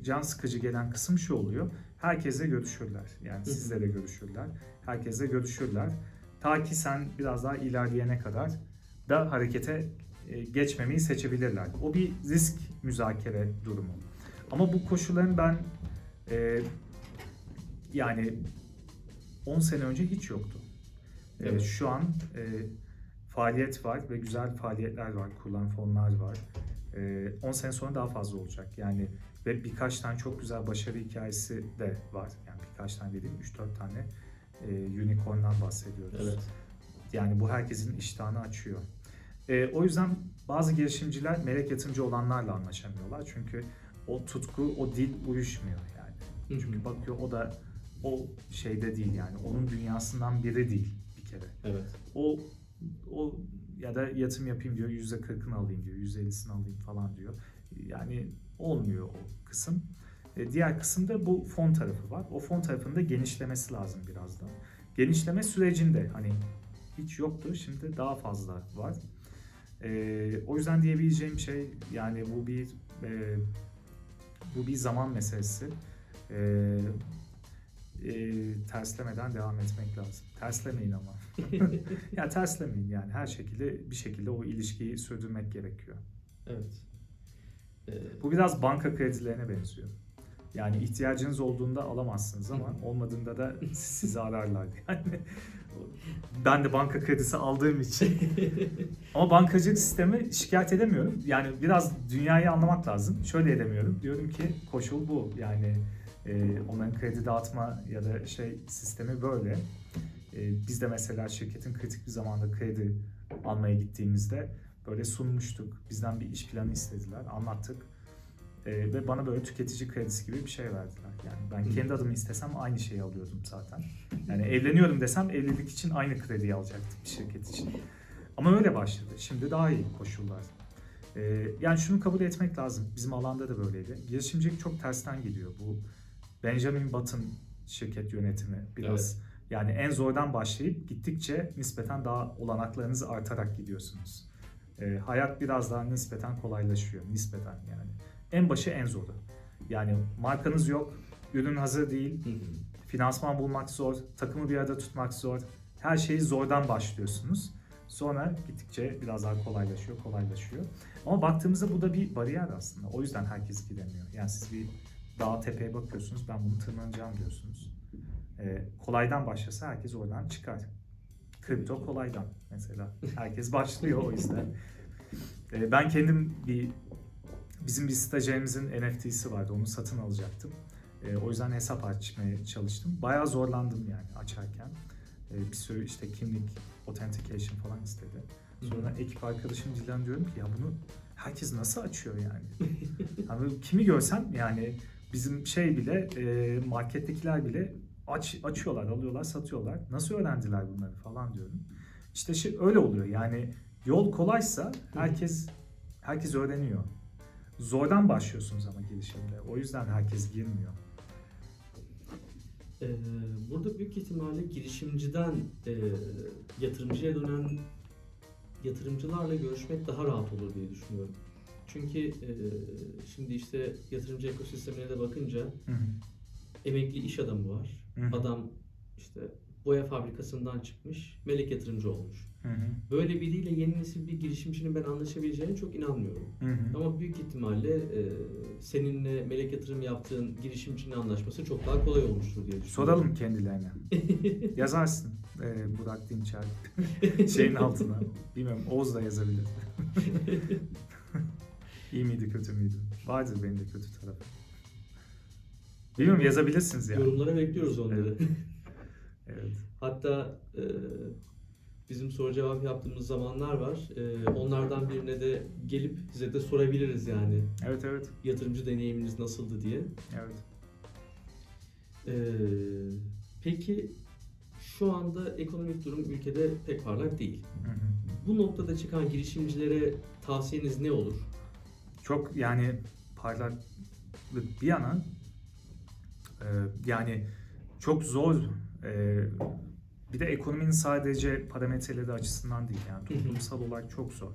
can 0.04 0.22
sıkıcı 0.22 0.58
gelen 0.60 0.90
kısım 0.92 1.20
şu 1.20 1.36
oluyor. 1.36 1.70
Herkesle 2.04 2.48
görüşürler. 2.48 3.06
Yani 3.24 3.46
sizle 3.46 3.82
de 3.82 3.88
görüşürler. 3.88 4.48
Herkesle 4.86 5.26
görüşürler. 5.26 5.90
Ta 6.42 6.64
ki 6.64 6.76
sen 6.76 7.06
biraz 7.20 7.44
daha 7.44 7.58
ilerleyene 7.58 8.20
kadar 8.20 8.52
da 9.10 9.32
harekete 9.32 9.86
e, 10.30 10.44
geçmemeyi 10.44 11.00
seçebilirler. 11.00 11.68
O 11.84 11.94
bir 11.94 12.12
risk 12.30 12.60
müzakere 12.84 13.48
durumu. 13.66 13.94
Ama 14.52 14.74
bu 14.74 14.86
koşulların 14.86 15.38
ben 15.38 15.58
e, 16.32 16.60
yani 17.94 18.34
10 19.46 19.60
sene 19.60 19.84
önce 19.84 20.06
hiç 20.06 20.30
yoktu. 20.30 20.60
E, 21.40 21.50
Evet. 21.50 21.62
Şu 21.62 21.90
an 21.90 22.02
e, 22.36 22.44
faaliyet 23.30 23.86
var 23.86 24.02
ve 24.10 24.18
güzel 24.18 24.56
faaliyetler 24.56 25.14
var, 25.14 25.30
kurulan 25.44 25.70
fonlar 25.70 26.16
var. 26.16 26.38
E, 26.96 27.32
10 27.42 27.52
sene 27.52 27.72
sonra 27.72 27.96
daha 27.96 28.08
fazla 28.08 28.38
olacak. 28.38 28.78
Yani 28.78 29.08
ve 29.46 29.64
birkaç 29.64 30.00
tane 30.00 30.18
çok 30.18 30.42
güzel 30.42 30.68
başarı 30.68 30.98
hikayesi 30.98 31.64
de 31.80 31.98
var. 32.12 32.30
Yani 32.48 32.60
birkaç 32.72 32.96
tane 32.96 33.14
dediğim 33.14 33.36
3-4 33.36 33.78
tane 33.78 34.06
e, 34.68 35.02
unicorn'dan 35.04 35.62
bahsediyoruz. 35.62 36.20
Evet. 36.24 36.40
Yani 37.14 37.40
bu 37.40 37.50
herkesin 37.50 37.98
iştahını 37.98 38.40
açıyor. 38.40 38.82
E, 39.50 39.68
o 39.68 39.84
yüzden 39.84 40.18
bazı 40.48 40.74
girişimciler 40.74 41.44
melek 41.44 41.72
yatırımcı 41.72 42.06
olanlarla 42.06 42.54
anlaşamıyorlar. 42.54 43.32
Çünkü 43.34 43.66
o 44.08 44.26
tutku, 44.26 44.76
o 44.78 44.96
dil 44.96 45.14
uyuşmuyor 45.28 45.80
yani. 45.98 46.16
Hı 46.50 46.56
hı. 46.56 46.62
Çünkü 46.62 46.86
bakıyor 46.86 47.18
o 47.20 47.32
da 47.32 47.52
o 48.04 48.28
şeyde 48.50 48.96
değil 48.96 49.14
yani. 49.14 49.38
Onun 49.38 49.68
dünyasından 49.68 50.44
biri 50.44 50.70
değil 50.70 50.96
bir 51.18 51.26
kere. 51.26 51.46
Evet. 51.64 51.86
O 52.16 52.40
o 53.12 53.36
ya 53.80 53.96
da 53.96 54.10
yatırım 54.10 54.48
yapayım 54.48 54.78
diyor 54.78 54.90
yüzde 54.90 55.22
kırkını 55.22 55.56
alayım 55.56 55.86
diyor 55.86 55.96
yüzde 55.96 56.22
ellisini 56.22 56.54
alayım 56.54 56.78
falan 56.78 57.16
diyor. 57.18 57.34
Yani 57.86 58.28
olmuyor 58.64 59.06
o 59.06 59.46
kısım. 59.46 59.84
E, 60.38 60.52
diğer 60.52 60.80
kısımda 60.80 61.26
bu 61.26 61.46
fon 61.56 61.74
tarafı 61.74 62.12
var. 62.12 62.26
O 62.32 62.40
fon 62.40 62.62
tarafında 62.62 63.02
genişlemesi 63.02 63.74
lazım 63.74 64.02
biraz 64.08 64.42
da. 64.42 64.46
Genişleme 64.96 65.44
sürecinde 65.44 66.08
hani 66.14 66.34
hiç 66.98 67.20
yoktu 67.20 67.56
şimdi 67.56 67.98
daha 67.98 68.16
fazla 68.16 68.64
var. 68.76 68.96
E, 69.84 70.42
o 70.48 70.58
yüzden 70.58 70.82
diyebileceğim 70.82 71.40
şey 71.40 71.72
yani 71.92 72.24
bu 72.36 72.48
bir 72.48 72.70
e, 73.04 73.38
bu 74.56 74.68
bir 74.68 74.76
zaman 74.76 75.12
meselesi. 75.12 75.70
E, 76.32 76.80
e, 78.06 78.44
terslemeden 78.72 79.34
devam 79.34 79.60
etmek 79.60 79.98
lazım. 79.98 80.26
Terslemeyin 80.40 80.92
ama. 80.92 81.14
ya 82.18 82.30
terslemeyin 82.30 82.90
yani 82.90 83.12
her 83.12 83.28
şekilde 83.28 83.92
bir 83.92 83.96
şekilde 83.96 84.30
o 84.30 84.44
ilişkiyi 84.44 84.98
sürdürmek 84.98 85.52
gerekiyor. 85.54 85.98
Evet. 86.48 86.82
Ee, 87.88 87.92
Bu 88.24 88.32
biraz 88.32 88.62
banka 88.62 88.96
kredilerine 88.96 89.50
benziyor. 89.50 89.88
Yani 90.54 90.78
ihtiyacınız 90.78 91.40
olduğunda 91.40 91.84
alamazsınız 91.84 92.52
ama 92.52 92.76
olmadığında 92.84 93.38
da 93.38 93.56
sizi 93.74 94.20
ararlar. 94.20 94.68
Yani 94.88 95.20
ben 96.46 96.64
de 96.64 96.74
banka 96.74 97.00
kredisi 97.00 97.38
aldığım 97.38 97.82
için 97.82 98.18
ama 99.16 99.30
bankacılık 99.30 99.78
sistemi 99.80 100.34
şikayet 100.34 100.74
edemiyorum. 100.74 101.22
Yani 101.26 101.62
biraz 101.62 102.10
dünyayı 102.10 102.52
anlamak 102.52 102.88
lazım. 102.88 103.26
Şöyle 103.26 103.52
edemiyorum. 103.52 104.00
Diyorum 104.02 104.30
ki 104.30 104.44
koşul 104.72 105.08
bu. 105.08 105.32
Yani 105.40 105.76
e, 106.26 106.62
onların 106.70 107.00
kredi 107.00 107.26
dağıtma 107.26 107.84
ya 107.90 108.06
da 108.06 108.26
şey 108.28 108.56
sistemi 108.68 109.22
böyle. 109.22 109.58
E, 110.34 110.68
biz 110.68 110.82
de 110.82 110.88
mesela 110.88 111.30
şirketin 111.30 111.74
kritik 111.74 112.08
bir 112.08 112.12
zamanda 112.12 112.52
kredi 112.52 112.94
almaya 113.46 113.76
gittiğimizde 113.76 114.50
böyle 114.88 115.04
sunmuştuk. 115.04 115.82
Bizden 115.90 116.20
bir 116.20 116.30
iş 116.30 116.48
planı 116.48 116.72
istediler. 116.72 117.26
Anlattık. 117.32 117.86
E, 118.66 118.72
ve 118.72 119.08
bana 119.08 119.26
böyle 119.26 119.44
tüketici 119.44 119.90
kredisi 119.90 120.26
gibi 120.26 120.46
bir 120.46 120.50
şey 120.50 120.66
verdiler. 120.66 121.12
Yani 121.26 121.52
ben 121.52 121.76
kendi 121.76 121.94
adımı 121.94 122.14
istesem 122.14 122.58
aynı 122.58 122.80
şeyi 122.80 123.02
alıyordum 123.02 123.42
zaten. 123.44 123.84
Yani 124.30 124.42
evleniyorum 124.42 125.02
desem 125.02 125.30
evlilik 125.30 125.70
için 125.70 125.90
aynı 125.90 126.20
krediyi 126.20 126.56
alacaktım 126.56 127.00
bir 127.04 127.10
şirket 127.10 127.50
için. 127.50 127.70
Ama 128.38 128.58
öyle 128.58 128.76
başladı. 128.76 129.10
Şimdi 129.18 129.52
daha 129.52 129.70
iyi 129.70 129.86
koşullar. 129.98 130.44
Ee, 131.16 131.48
yani 131.62 131.78
şunu 131.78 132.00
kabul 132.00 132.22
etmek 132.22 132.58
lazım. 132.58 132.88
Bizim 132.96 133.14
alanda 133.14 133.50
da 133.50 133.58
böyleydi. 133.58 133.98
Girişimcilik 134.08 134.60
çok 134.60 134.82
tersten 134.82 135.24
gidiyor. 135.24 135.52
Bu 135.60 135.82
Benjamin 136.44 136.94
Button 136.94 137.22
şirket 137.68 138.14
yönetimi 138.14 138.68
biraz. 138.78 139.22
Yani 139.50 139.72
en 139.72 139.90
zordan 139.90 140.34
başlayıp 140.34 140.90
gittikçe 140.90 141.54
nispeten 141.58 142.06
daha 142.06 142.36
olanaklarınız 142.38 143.04
artarak 143.04 143.58
gidiyorsunuz. 143.58 144.30
Ee, 144.80 144.98
hayat 145.06 145.42
biraz 145.42 145.72
daha 145.72 145.84
nispeten 145.84 146.40
kolaylaşıyor. 146.40 147.04
Nispeten 147.10 147.60
yani. 147.70 147.92
En 148.32 148.50
başı 148.50 148.70
en 148.70 148.86
zoru. 148.86 149.16
Yani 149.70 149.98
markanız 150.20 150.68
yok, 150.68 150.94
ürün 151.34 151.56
hazır 151.56 151.92
değil. 151.92 152.24
Finansman 152.88 153.40
bulmak 153.40 153.70
zor, 153.70 153.96
takımı 154.18 154.50
bir 154.50 154.58
arada 154.58 154.78
tutmak 154.78 155.14
zor. 155.14 155.42
Her 155.80 155.98
şeyi 155.98 156.22
zordan 156.22 156.68
başlıyorsunuz. 156.68 157.54
Sonra 157.88 158.36
gittikçe 158.48 159.02
biraz 159.02 159.24
daha 159.24 159.44
kolaylaşıyor, 159.44 159.98
kolaylaşıyor. 159.98 160.64
Ama 161.06 161.22
baktığımızda 161.22 161.72
bu 161.72 161.82
da 161.82 161.94
bir 161.94 162.16
bariyer 162.16 162.50
aslında. 162.58 162.88
O 162.88 163.02
yüzden 163.02 163.26
herkes 163.26 163.70
gidemiyor. 163.70 164.06
Yani 164.14 164.30
siz 164.30 164.54
bir 164.54 164.66
dağ 165.20 165.40
tepeye 165.40 165.74
bakıyorsunuz, 165.74 166.30
ben 166.30 166.46
bunu 166.46 166.60
tırmanacağım 166.60 167.18
diyorsunuz. 167.18 167.74
Ee, 168.40 168.62
kolaydan 168.86 169.28
başlasa 169.28 169.68
herkes 169.68 169.96
oradan 169.96 170.28
çıkar. 170.28 170.60
Kripto 171.42 171.86
kolaydan 171.86 172.26
mesela. 172.54 172.88
Herkes 173.16 173.54
başlıyor 173.54 174.04
o 174.04 174.12
yüzden. 174.12 174.46
Ee, 175.54 175.72
ben 175.72 175.90
kendim 175.90 176.36
bir 176.48 176.70
bizim 177.68 177.88
bir 177.88 177.94
stajyerimizin 177.94 178.82
NFT'si 178.82 179.32
vardı. 179.32 179.54
Onu 179.54 179.68
satın 179.68 179.98
alacaktım. 179.98 180.52
E, 181.08 181.18
o 181.18 181.30
yüzden 181.30 181.52
hesap 181.52 181.84
açmaya 181.84 182.46
çalıştım. 182.46 182.98
Bayağı 183.02 183.28
zorlandım 183.28 183.88
yani 183.90 184.18
açarken. 184.18 184.70
E, 185.32 185.52
bir 185.52 185.56
sürü 185.56 185.86
işte 185.86 186.08
kimlik, 186.08 186.50
authentication 186.88 187.58
falan 187.58 187.84
istedi. 187.84 188.24
Sonra 188.62 188.94
ekip 189.00 189.24
arkadaşım 189.24 189.72
Dilan 189.76 190.06
diyorum 190.06 190.24
ki 190.24 190.40
ya 190.40 190.46
bunu 190.58 190.74
herkes 191.16 191.54
nasıl 191.54 191.82
açıyor 191.82 192.16
yani? 192.16 192.72
hani 193.28 193.62
kimi 193.62 193.86
görsem 193.86 194.28
yani 194.38 194.78
bizim 195.14 195.48
şey 195.48 195.78
bile 195.78 196.10
e, 196.18 196.60
markettekiler 196.60 197.46
bile 197.46 197.74
aç 198.08 198.38
açıyorlar, 198.44 198.86
alıyorlar, 198.86 199.24
satıyorlar. 199.24 199.80
Nasıl 199.92 200.16
öğrendiler 200.16 200.70
bunları 200.70 200.94
falan 200.94 201.34
diyorum. 201.34 201.64
İşte 202.14 202.34
şey 202.34 202.58
öyle 202.60 202.80
oluyor 202.80 203.06
yani 203.06 203.54
yol 203.86 204.12
kolaysa 204.12 204.72
herkes 204.94 205.50
herkes 206.02 206.36
öğreniyor. 206.36 206.84
Zordan 207.60 208.10
başlıyorsunuz 208.10 208.68
ama 208.68 208.82
girişimde. 208.90 209.42
O 209.48 209.58
yüzden 209.58 209.86
herkes 209.86 210.32
girmiyor. 210.32 210.74
Ee, 212.82 212.88
burada 213.52 213.80
büyük 213.80 213.98
ihtimalle 213.98 214.42
girişimciden 214.42 215.34
e, 215.68 215.72
yatırımcıya 216.62 217.16
dönen 217.16 217.50
yatırımcılarla 218.64 219.36
görüşmek 219.36 219.88
daha 219.88 220.04
rahat 220.04 220.34
olur 220.34 220.54
diye 220.56 220.70
düşünüyorum. 220.70 221.16
Çünkü 221.68 222.00
e, 222.00 222.36
şimdi 223.16 223.34
işte 223.34 223.76
yatırımcı 223.92 224.28
ekosistemine 224.28 224.90
de 224.90 225.00
bakınca 225.00 225.40
Hı 225.40 225.72
hı. 225.72 225.86
emekli 226.66 227.00
iş 227.00 227.20
adamı 227.20 227.50
var. 227.60 227.86
Hı 227.96 228.02
hı. 228.02 228.18
Adam 228.18 228.52
işte 228.98 229.22
boya 229.66 229.86
fabrikasından 229.86 230.60
çıkmış, 230.60 231.18
melek 231.26 231.52
yatırımcı 231.52 231.92
olmuş. 231.92 232.18
Hı 232.42 232.50
hı. 232.50 232.68
Böyle 232.92 233.22
biriyle 233.22 233.62
yeni 233.62 233.80
nesil 233.80 234.08
bir 234.08 234.20
girişimcinin 234.20 234.76
ben 234.76 234.84
anlaşabileceğine 234.84 235.56
çok 235.56 235.76
inanmıyorum. 235.76 236.26
Hı 236.40 236.46
hı. 236.46 236.78
Ama 236.78 237.00
büyük 237.00 237.20
ihtimalle 237.20 237.76
e, 237.76 238.12
seninle 238.60 239.26
melek 239.26 239.54
yatırım 239.54 239.82
yaptığın 239.82 240.36
girişimcinin 240.42 240.96
anlaşması 240.96 241.46
çok 241.46 241.68
daha 241.68 241.86
kolay 241.86 242.04
olmuştur 242.04 242.42
diye 242.42 242.62
düşünüyorum. 242.62 242.70
Soralım 242.70 243.14
kendilerine. 243.14 243.72
Yazarsın 244.58 245.12
e, 245.44 245.78
Burak 245.78 246.10
Dinçer 246.10 246.44
şeyin 247.28 247.56
altına. 247.56 248.00
Bilmiyorum 248.36 248.64
Oğuz 248.70 248.96
da 248.96 249.02
yazabilir. 249.02 249.44
İyi 251.94 252.04
miydi 252.04 252.30
kötü 252.30 252.54
müydü? 252.54 252.76
Vardır 253.06 253.44
benim 253.44 253.60
de 253.60 253.64
kötü 253.64 253.86
tarafım. 254.02 254.26
Bilmiyorum 256.00 256.26
yazabilirsiniz 256.26 256.90
yani. 256.90 257.00
Yorumlara 257.02 257.38
bekliyoruz 257.38 257.80
onları. 257.80 258.16
Evet. 258.20 258.30
Hatta 259.80 260.40
e, 260.58 260.64
bizim 261.90 262.12
soru 262.12 262.34
cevap 262.34 262.64
yaptığımız 262.64 263.08
zamanlar 263.08 263.54
var. 263.54 263.90
E, 263.98 264.30
onlardan 264.30 264.90
birine 264.90 265.22
de 265.22 265.48
gelip 265.66 265.98
size 266.12 266.34
de 266.34 266.40
sorabiliriz 266.40 267.08
yani. 267.08 267.42
Evet 267.68 267.86
evet. 267.86 268.10
Yatırımcı 268.24 268.66
deneyiminiz 268.66 269.20
nasıldı 269.20 269.62
diye. 269.62 269.82
Evet. 270.14 270.36
Ee, 272.08 272.14
peki 273.44 273.92
şu 274.60 274.94
anda 274.94 275.36
ekonomik 275.38 275.86
durum 275.86 276.00
ülkede 276.00 276.50
pek 276.66 276.84
parlak 276.84 277.20
değil. 277.20 277.44
Hı 277.66 277.72
hı. 277.72 277.76
Bu 278.28 278.38
noktada 278.38 278.78
çıkan 278.78 279.10
girişimcilere 279.10 279.94
tavsiyeniz 280.22 280.82
ne 280.82 280.92
olur? 280.92 281.14
Çok 282.04 282.36
yani 282.36 282.80
parlaklık 283.16 284.62
bir 284.62 284.68
yana 284.68 285.06
e, 286.42 286.48
yani 286.86 287.24
çok 287.80 288.04
zor 288.04 288.36
e, 288.84 289.24
bir 290.14 290.20
de 290.20 290.26
ekonominin 290.26 290.72
sadece 290.72 291.48
parametreleri 291.48 292.12
açısından 292.12 292.68
değil 292.68 292.80
yani 292.90 293.06
toplumsal 293.06 293.62
olarak 293.62 293.90
çok 293.90 294.14
zor. 294.14 294.32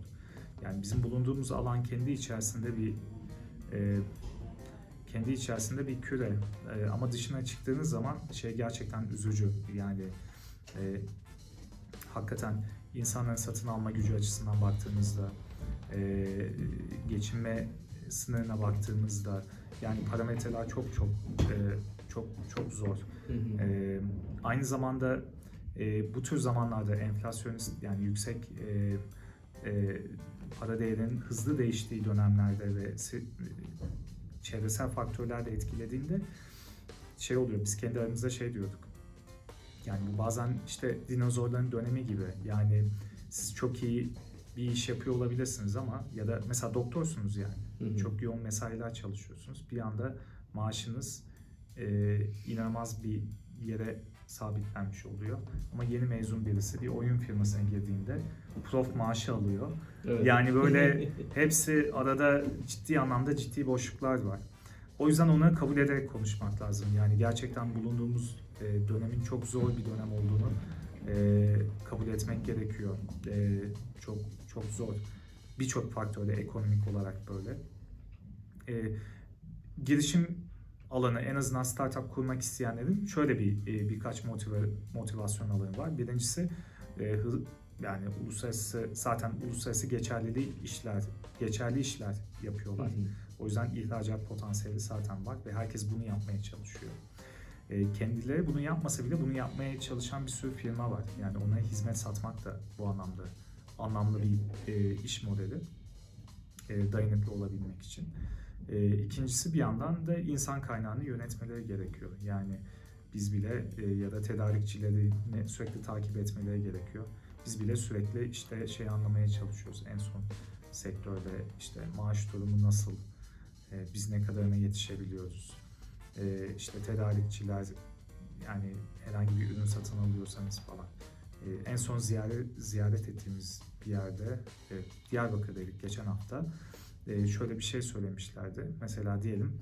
Yani 0.62 0.82
bizim 0.82 1.02
bulunduğumuz 1.02 1.52
alan 1.52 1.82
kendi 1.82 2.10
içerisinde 2.10 2.76
bir 2.76 2.94
e, 3.72 3.98
kendi 5.06 5.32
içerisinde 5.32 5.86
bir 5.86 6.00
küre 6.00 6.32
E, 6.76 6.86
ama 6.86 7.12
dışına 7.12 7.44
çıktığınız 7.44 7.90
zaman 7.90 8.16
şey 8.32 8.56
gerçekten 8.56 9.06
üzücü 9.14 9.52
yani 9.74 10.04
e, 10.78 11.00
hakikaten 12.14 12.64
insanların 12.94 13.36
satın 13.36 13.68
alma 13.68 13.90
gücü 13.90 14.14
açısından 14.14 14.62
baktığımızda 14.62 15.28
e, 15.94 16.26
geçinme 17.08 17.68
sınırına 18.08 18.62
baktığımızda 18.62 19.44
yani 19.82 20.04
parametreler 20.10 20.68
çok 20.68 20.94
çok 20.94 21.08
e, 21.40 21.56
çok 22.08 22.26
çok 22.56 22.72
zor. 22.72 22.96
Hı 23.28 23.32
hı. 23.32 23.62
E, 23.62 24.00
aynı 24.44 24.64
zamanda 24.64 25.22
e, 25.78 26.14
bu 26.14 26.22
tür 26.22 26.36
zamanlarda 26.36 26.96
enflasyonist 26.96 27.82
yani 27.82 28.04
yüksek 28.04 28.36
e, 28.66 28.96
e, 29.70 30.02
para 30.60 30.78
değerinin 30.78 31.20
hızlı 31.20 31.58
değiştiği 31.58 32.04
dönemlerde 32.04 32.74
ve 32.74 32.94
çevresel 34.42 34.88
faktörler 34.88 35.46
de 35.46 35.52
etkilediğinde 35.52 36.20
şey 37.18 37.36
oluyor 37.36 37.60
biz 37.60 37.76
kendi 37.76 38.00
aramızda 38.00 38.30
şey 38.30 38.54
diyorduk. 38.54 38.88
Yani 39.86 40.00
bu 40.12 40.18
bazen 40.18 40.48
işte 40.66 40.98
dinozorların 41.08 41.72
dönemi 41.72 42.06
gibi. 42.06 42.24
Yani 42.44 42.84
siz 43.30 43.54
çok 43.54 43.82
iyi 43.82 44.12
bir 44.56 44.70
iş 44.70 44.88
yapıyor 44.88 45.16
olabilirsiniz 45.16 45.76
ama 45.76 46.04
ya 46.14 46.28
da 46.28 46.40
mesela 46.48 46.74
doktorsunuz 46.74 47.36
yani. 47.36 47.54
Hı 47.78 47.84
hı. 47.84 47.96
Çok 47.96 48.22
yoğun 48.22 48.40
mesailer 48.40 48.94
çalışıyorsunuz. 48.94 49.64
Bir 49.70 49.86
anda 49.86 50.16
maaşınız 50.54 51.24
e, 51.78 52.18
inanılmaz 52.46 53.04
bir 53.04 53.22
yere 53.64 54.00
sabitlenmiş 54.26 55.06
oluyor. 55.06 55.38
Ama 55.72 55.84
yeni 55.84 56.04
mezun 56.04 56.46
birisi 56.46 56.82
bir 56.82 56.88
oyun 56.88 57.18
firmasına 57.18 57.62
girdiğinde 57.62 58.18
prof 58.70 58.96
maaşı 58.96 59.34
alıyor. 59.34 59.70
Evet. 60.04 60.26
Yani 60.26 60.54
böyle 60.54 61.08
hepsi 61.34 61.90
arada 61.94 62.44
ciddi 62.66 63.00
anlamda 63.00 63.36
ciddi 63.36 63.66
boşluklar 63.66 64.22
var. 64.22 64.40
O 64.98 65.08
yüzden 65.08 65.28
onları 65.28 65.54
kabul 65.54 65.76
ederek 65.76 66.12
konuşmak 66.12 66.62
lazım. 66.62 66.88
Yani 66.96 67.18
gerçekten 67.18 67.74
bulunduğumuz 67.74 68.36
e, 68.60 68.88
dönemin 68.88 69.20
çok 69.20 69.46
zor 69.46 69.68
bir 69.68 69.84
dönem 69.84 70.12
olduğunu 70.12 70.52
e, 71.08 71.56
kabul 71.84 72.06
etmek 72.06 72.44
gerekiyor. 72.46 72.96
E, 73.26 73.60
çok 74.00 74.18
çok 74.54 74.64
zor. 74.64 74.94
Birçok 75.58 75.92
faktörle 75.92 76.32
ekonomik 76.32 76.88
olarak 76.88 77.16
böyle. 77.28 77.56
E, 78.68 78.92
girişim 79.84 80.47
alanı 80.90 81.20
en 81.20 81.36
azından 81.36 81.62
startup 81.62 82.14
kurmak 82.14 82.42
isteyenlerin 82.42 83.06
şöyle 83.06 83.38
bir 83.38 83.52
e, 83.62 83.88
birkaç 83.88 84.24
motive, 84.24 84.68
motivasyon 84.94 85.50
alanı 85.50 85.78
var. 85.78 85.98
Birincisi 85.98 86.48
e, 87.00 87.12
hız, 87.12 87.34
yani 87.82 88.04
uluslararası 88.24 88.90
zaten 88.92 89.32
uluslararası 89.46 89.86
geçerli 89.86 90.52
işler 90.64 91.02
geçerli 91.40 91.80
işler 91.80 92.16
yapıyorlar. 92.42 92.90
hı. 92.90 92.94
O 93.38 93.44
yüzden 93.44 93.70
ihracat 93.74 94.28
potansiyeli 94.28 94.80
zaten 94.80 95.26
var 95.26 95.36
ve 95.46 95.52
herkes 95.52 95.90
bunu 95.90 96.04
yapmaya 96.06 96.42
çalışıyor. 96.42 96.92
E, 97.70 97.92
kendileri 97.92 98.46
bunu 98.46 98.60
yapmasa 98.60 99.04
bile 99.04 99.20
bunu 99.22 99.32
yapmaya 99.32 99.80
çalışan 99.80 100.26
bir 100.26 100.30
sürü 100.30 100.54
firma 100.54 100.90
var. 100.90 101.04
Yani 101.20 101.38
ona 101.38 101.58
hizmet 101.58 101.98
satmak 101.98 102.44
da 102.44 102.60
bu 102.78 102.86
anlamda 102.86 103.22
anlamlı 103.78 104.18
bir 104.22 104.72
e, 104.72 104.94
iş 104.94 105.22
modeli. 105.22 105.60
E, 106.68 106.92
dayanıklı 106.92 107.32
olabilmek 107.32 107.82
için. 107.82 108.08
E, 108.68 108.96
ikincisi 108.96 109.52
bir 109.52 109.58
yandan 109.58 110.06
da 110.06 110.18
insan 110.18 110.60
kaynağını 110.60 111.04
yönetmeleri 111.04 111.66
gerekiyor. 111.66 112.10
Yani 112.24 112.58
biz 113.14 113.32
bile 113.32 113.64
e, 113.78 113.94
ya 113.94 114.12
da 114.12 114.20
tedarikçileri 114.20 115.10
sürekli 115.46 115.82
takip 115.82 116.16
etmeleri 116.16 116.62
gerekiyor. 116.62 117.04
Biz 117.46 117.60
bile 117.60 117.76
sürekli 117.76 118.30
işte 118.30 118.66
şey 118.66 118.88
anlamaya 118.88 119.28
çalışıyoruz. 119.28 119.84
En 119.94 119.98
son 119.98 120.22
sektörde 120.72 121.44
işte 121.58 121.80
maaş 121.96 122.32
durumu 122.32 122.62
nasıl, 122.62 122.92
e, 123.72 123.86
biz 123.94 124.10
ne 124.10 124.22
kadarına 124.22 124.56
yetişebiliyoruz. 124.56 125.56
E, 126.18 126.54
işte 126.56 126.82
tedarikçiler 126.82 127.66
yani 128.44 128.72
herhangi 129.04 129.40
bir 129.40 129.50
ürün 129.50 129.64
satın 129.64 129.98
alıyorsanız 129.98 130.60
falan. 130.60 130.86
E, 131.46 131.70
en 131.70 131.76
son 131.76 131.98
ziyaret 131.98 132.46
ziyaret 132.58 133.08
ettiğimiz 133.08 133.62
bir 133.86 133.90
yerde 133.90 134.40
e, 134.70 134.74
Diyarbakır'daydık 135.10 135.80
geçen 135.82 136.04
hafta. 136.04 136.46
E, 137.08 137.26
şöyle 137.26 137.58
bir 137.58 137.62
şey 137.62 137.82
söylemişlerdi. 137.82 138.66
Mesela 138.80 139.22
diyelim 139.22 139.52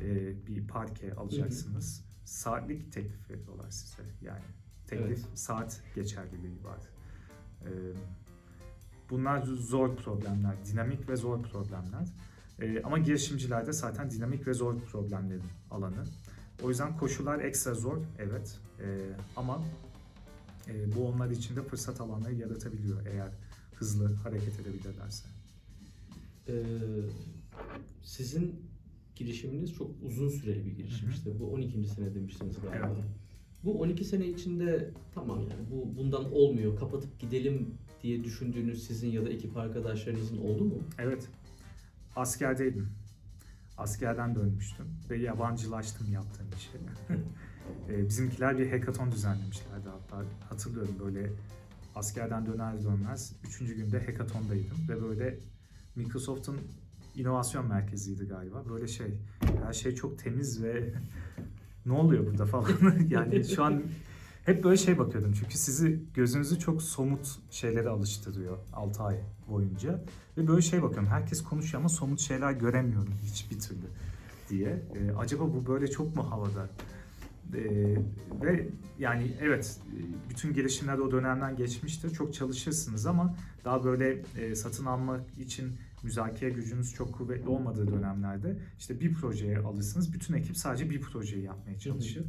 e, 0.00 0.34
bir 0.46 0.68
parke 0.68 1.14
alacaksınız. 1.14 2.04
Saatlik 2.24 2.92
teklif 2.92 3.30
veriyorlar 3.30 3.70
size. 3.70 4.02
Yani 4.22 4.44
teklif 4.86 5.06
Evet. 5.06 5.26
saat 5.34 5.82
geçerliliği 5.94 6.64
var. 6.64 6.80
E, 7.62 7.70
bunlar 9.10 9.42
zor 9.42 9.96
problemler, 9.96 10.54
dinamik 10.72 11.08
ve 11.08 11.16
zor 11.16 11.42
problemler. 11.42 12.12
E, 12.60 12.82
ama 12.82 12.98
girişimcilerde 12.98 13.72
zaten 13.72 14.10
dinamik 14.10 14.46
ve 14.46 14.54
zor 14.54 14.80
problemlerin 14.80 15.42
alanı. 15.70 16.04
O 16.62 16.68
yüzden 16.68 16.96
koşullar 16.96 17.40
ekstra 17.40 17.74
zor, 17.74 17.98
evet. 18.18 18.58
E, 18.80 18.86
ama 19.36 19.64
e, 20.68 20.96
bu 20.96 21.08
onlar 21.08 21.30
için 21.30 21.56
de 21.56 21.62
fırsat 21.62 22.00
alanları 22.00 22.34
yaratabiliyor 22.34 23.06
eğer 23.06 23.32
hızlı 23.74 24.14
hareket 24.14 24.60
edebilirlerse. 24.60 25.28
Ee, 26.48 26.52
sizin 28.02 28.54
girişiminiz 29.16 29.74
çok 29.74 29.90
uzun 30.02 30.28
süreli 30.28 30.66
bir 30.66 30.72
girişim 30.72 31.06
Hı 31.08 31.10
hı. 31.12 31.14
işte. 31.14 31.40
Bu 31.40 31.52
12. 31.52 31.88
sene 31.88 32.14
demiştiniz 32.14 32.56
galiba. 32.60 32.86
Evet. 32.86 33.04
Bu 33.64 33.80
12 33.80 34.04
sene 34.04 34.26
içinde 34.26 34.90
tamam 35.14 35.40
yani 35.40 35.70
bu 35.70 35.96
bundan 35.96 36.32
olmuyor 36.32 36.78
kapatıp 36.78 37.20
gidelim 37.20 37.74
diye 38.02 38.24
düşündüğünüz 38.24 38.86
sizin 38.86 39.08
ya 39.08 39.24
da 39.24 39.28
ekip 39.28 39.56
arkadaşlarınızın 39.56 40.38
oldu 40.38 40.64
mu? 40.64 40.74
Evet. 40.98 41.28
Askerdeydim. 42.16 42.88
Askerden 43.78 44.34
dönmüştüm 44.34 44.86
ve 45.10 45.18
yabancılaştım 45.18 46.12
yaptığım 46.12 46.46
işe. 46.56 46.70
E, 47.88 48.08
Bizimkiler 48.08 48.58
bir 48.58 48.70
hackathon 48.70 49.12
düzenlemişlerdi 49.12 49.88
hatta. 49.88 50.24
Hatırlıyorum 50.48 50.94
böyle 51.04 51.32
askerden 51.94 52.46
döner 52.46 52.84
dönmez 52.84 53.36
3. 53.44 53.58
günde 53.58 54.06
hackathondaydım 54.06 54.76
ve 54.88 55.02
böyle 55.02 55.38
Microsoft'un 55.96 56.58
inovasyon 57.14 57.66
merkeziydi 57.66 58.24
galiba. 58.28 58.62
Böyle 58.68 58.88
şey 58.88 59.14
her 59.64 59.72
şey 59.72 59.94
çok 59.94 60.18
temiz 60.18 60.62
ve 60.62 60.92
ne 61.86 61.92
oluyor 61.92 62.26
burada 62.26 62.46
falan. 62.46 62.70
yani 63.10 63.44
şu 63.44 63.64
an 63.64 63.82
hep 64.44 64.64
böyle 64.64 64.76
şey 64.76 64.98
bakıyordum 64.98 65.32
çünkü 65.32 65.58
sizi 65.58 66.00
gözünüzü 66.14 66.58
çok 66.58 66.82
somut 66.82 67.38
şeylere 67.50 67.88
alıştırıyor 67.88 68.58
6 68.72 69.02
ay 69.02 69.20
boyunca. 69.48 70.04
Ve 70.36 70.48
böyle 70.48 70.62
şey 70.62 70.82
bakıyorum 70.82 71.08
herkes 71.08 71.42
konuşuyor 71.42 71.80
ama 71.80 71.88
somut 71.88 72.20
şeyler 72.20 72.52
göremiyorum 72.52 73.14
hiçbir 73.22 73.60
türlü 73.60 73.86
diye. 74.50 74.82
Ee, 74.94 75.12
acaba 75.18 75.44
bu 75.44 75.66
böyle 75.66 75.90
çok 75.90 76.16
mu 76.16 76.30
havada? 76.30 76.68
Ee, 77.54 77.96
ve 78.42 78.68
yani 78.98 79.36
evet 79.40 79.80
bütün 80.30 80.54
gelişimler 80.54 80.98
o 80.98 81.10
dönemden 81.10 81.56
geçmiştir. 81.56 82.10
Çok 82.10 82.34
çalışırsınız 82.34 83.06
ama 83.06 83.34
daha 83.64 83.84
böyle 83.84 84.22
e, 84.38 84.54
satın 84.54 84.86
almak 84.86 85.20
için 85.38 85.72
müzakere 86.02 86.50
gücünüz 86.50 86.94
çok 86.94 87.14
kuvvetli 87.14 87.48
olmadığı 87.48 87.90
dönemlerde 87.90 88.58
işte 88.78 89.00
bir 89.00 89.14
projeye 89.14 89.58
alırsınız. 89.58 90.12
Bütün 90.12 90.34
ekip 90.34 90.56
sadece 90.56 90.90
bir 90.90 91.00
projeyi 91.00 91.44
yapmaya 91.44 91.78
çalışır. 91.78 92.24